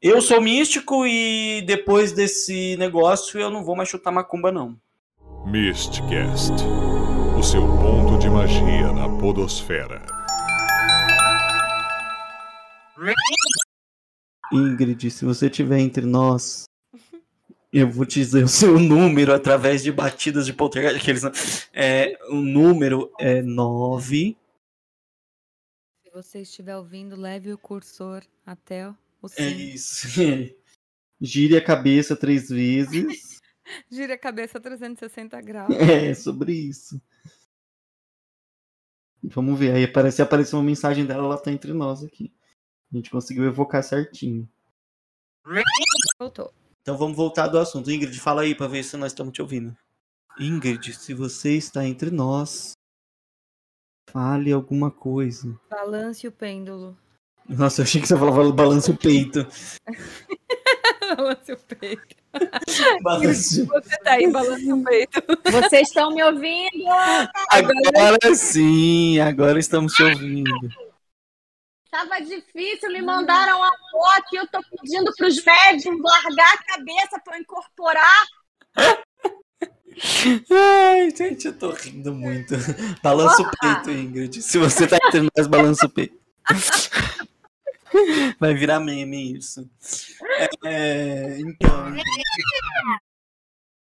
Eu 0.00 0.20
sou 0.20 0.40
místico 0.40 1.06
e 1.06 1.62
depois 1.62 2.12
desse 2.12 2.76
negócio 2.76 3.38
eu 3.38 3.50
não 3.50 3.64
vou 3.64 3.76
mais 3.76 3.88
chutar 3.88 4.10
macumba, 4.10 4.50
não. 4.50 4.76
Mistcast 5.46 6.54
o 7.42 7.44
seu 7.44 7.62
ponto 7.62 8.16
de 8.18 8.30
magia 8.30 8.92
na 8.92 9.08
Podosfera. 9.18 10.00
Ingrid, 14.52 15.10
se 15.10 15.24
você 15.24 15.46
estiver 15.46 15.78
entre 15.78 16.04
nós, 16.06 16.64
eu 17.72 17.90
vou 17.90 18.04
te 18.04 18.20
dizer 18.20 18.44
o 18.44 18.48
seu 18.48 18.78
número 18.78 19.32
através 19.32 19.82
de 19.82 19.90
batidas 19.90 20.44
de 20.44 20.52
poltergeist. 20.52 21.00
Aqueles, 21.00 21.68
é, 21.72 22.18
o 22.28 22.36
número 22.36 23.10
é 23.18 23.40
9. 23.40 24.36
Se 26.04 26.10
você 26.12 26.42
estiver 26.42 26.76
ouvindo, 26.76 27.16
leve 27.16 27.52
o 27.52 27.56
cursor 27.56 28.22
até 28.44 28.88
o 29.22 29.28
5. 29.28 29.40
É 29.40 29.48
isso. 29.48 30.06
Gire 31.18 31.56
a 31.56 31.64
cabeça 31.64 32.14
três 32.14 32.50
vezes. 32.50 33.40
Gire 33.90 34.12
a 34.12 34.18
cabeça 34.18 34.60
360 34.60 35.40
graus. 35.40 35.72
É, 35.80 36.12
sobre 36.14 36.52
isso. 36.52 37.00
Vamos 39.22 39.58
ver. 39.58 39.74
Aí 39.74 39.84
aparece, 39.84 40.20
apareceu 40.20 40.58
uma 40.58 40.64
mensagem 40.64 41.06
dela, 41.06 41.24
ela 41.24 41.38
tá 41.38 41.50
entre 41.52 41.72
nós 41.72 42.02
aqui. 42.02 42.34
A 42.92 42.96
gente 42.96 43.10
conseguiu 43.10 43.44
evocar 43.44 43.82
certinho. 43.82 44.46
Voltou. 46.18 46.52
Então 46.82 46.98
vamos 46.98 47.16
voltar 47.16 47.48
do 47.48 47.58
assunto. 47.58 47.90
Ingrid, 47.90 48.18
fala 48.20 48.42
aí 48.42 48.54
pra 48.54 48.66
ver 48.66 48.82
se 48.82 48.96
nós 48.96 49.12
estamos 49.12 49.32
te 49.32 49.40
ouvindo. 49.40 49.74
Ingrid, 50.38 50.92
se 50.92 51.14
você 51.14 51.56
está 51.56 51.86
entre 51.86 52.10
nós, 52.10 52.72
fale 54.10 54.52
alguma 54.52 54.90
coisa. 54.90 55.58
Balance 55.70 56.26
o 56.26 56.32
pêndulo. 56.32 56.96
Nossa, 57.48 57.80
eu 57.80 57.84
achei 57.84 58.00
que 58.00 58.06
você 58.06 58.16
falava 58.16 58.52
balance 58.52 58.90
o 58.90 58.96
peito. 58.96 59.46
balance 61.16 61.52
o 61.52 61.56
peito. 61.56 62.16
balance... 63.02 63.64
Você 63.64 63.98
tá 63.98 64.12
aí, 64.12 64.30
balance 64.30 64.72
o 64.72 64.84
peito. 64.84 65.22
Vocês 65.50 65.88
estão 65.88 66.14
me 66.14 66.22
ouvindo? 66.22 66.88
Agora 67.50 68.34
sim, 68.34 69.18
agora 69.18 69.58
estamos 69.58 69.92
te 69.94 70.02
ouvindo. 70.02 70.91
Tava 71.92 72.18
difícil, 72.22 72.90
me 72.90 73.02
mandaram 73.02 73.62
a 73.62 73.70
foto 73.90 74.24
e 74.32 74.36
eu 74.36 74.46
tô 74.48 74.58
pedindo 74.62 75.12
para 75.14 75.26
os 75.26 75.44
médicos 75.44 76.00
largar 76.00 76.54
a 76.54 76.64
cabeça 76.64 77.20
para 77.22 77.38
incorporar. 77.38 78.26
Ai, 80.50 81.10
gente, 81.14 81.48
eu 81.48 81.58
tô 81.58 81.70
rindo 81.70 82.14
muito. 82.14 82.54
Balança 83.02 83.42
o 83.42 83.50
peito, 83.60 83.90
Ingrid. 83.90 84.40
Se 84.40 84.56
você 84.56 84.86
tá 84.86 84.96
entre 84.96 85.28
nós, 85.36 85.46
balança 85.46 85.84
o 85.84 85.90
peito. 85.90 86.18
Vai 88.40 88.54
virar 88.54 88.80
meme 88.80 89.36
isso. 89.36 89.68
É, 90.64 91.40
então. 91.40 91.94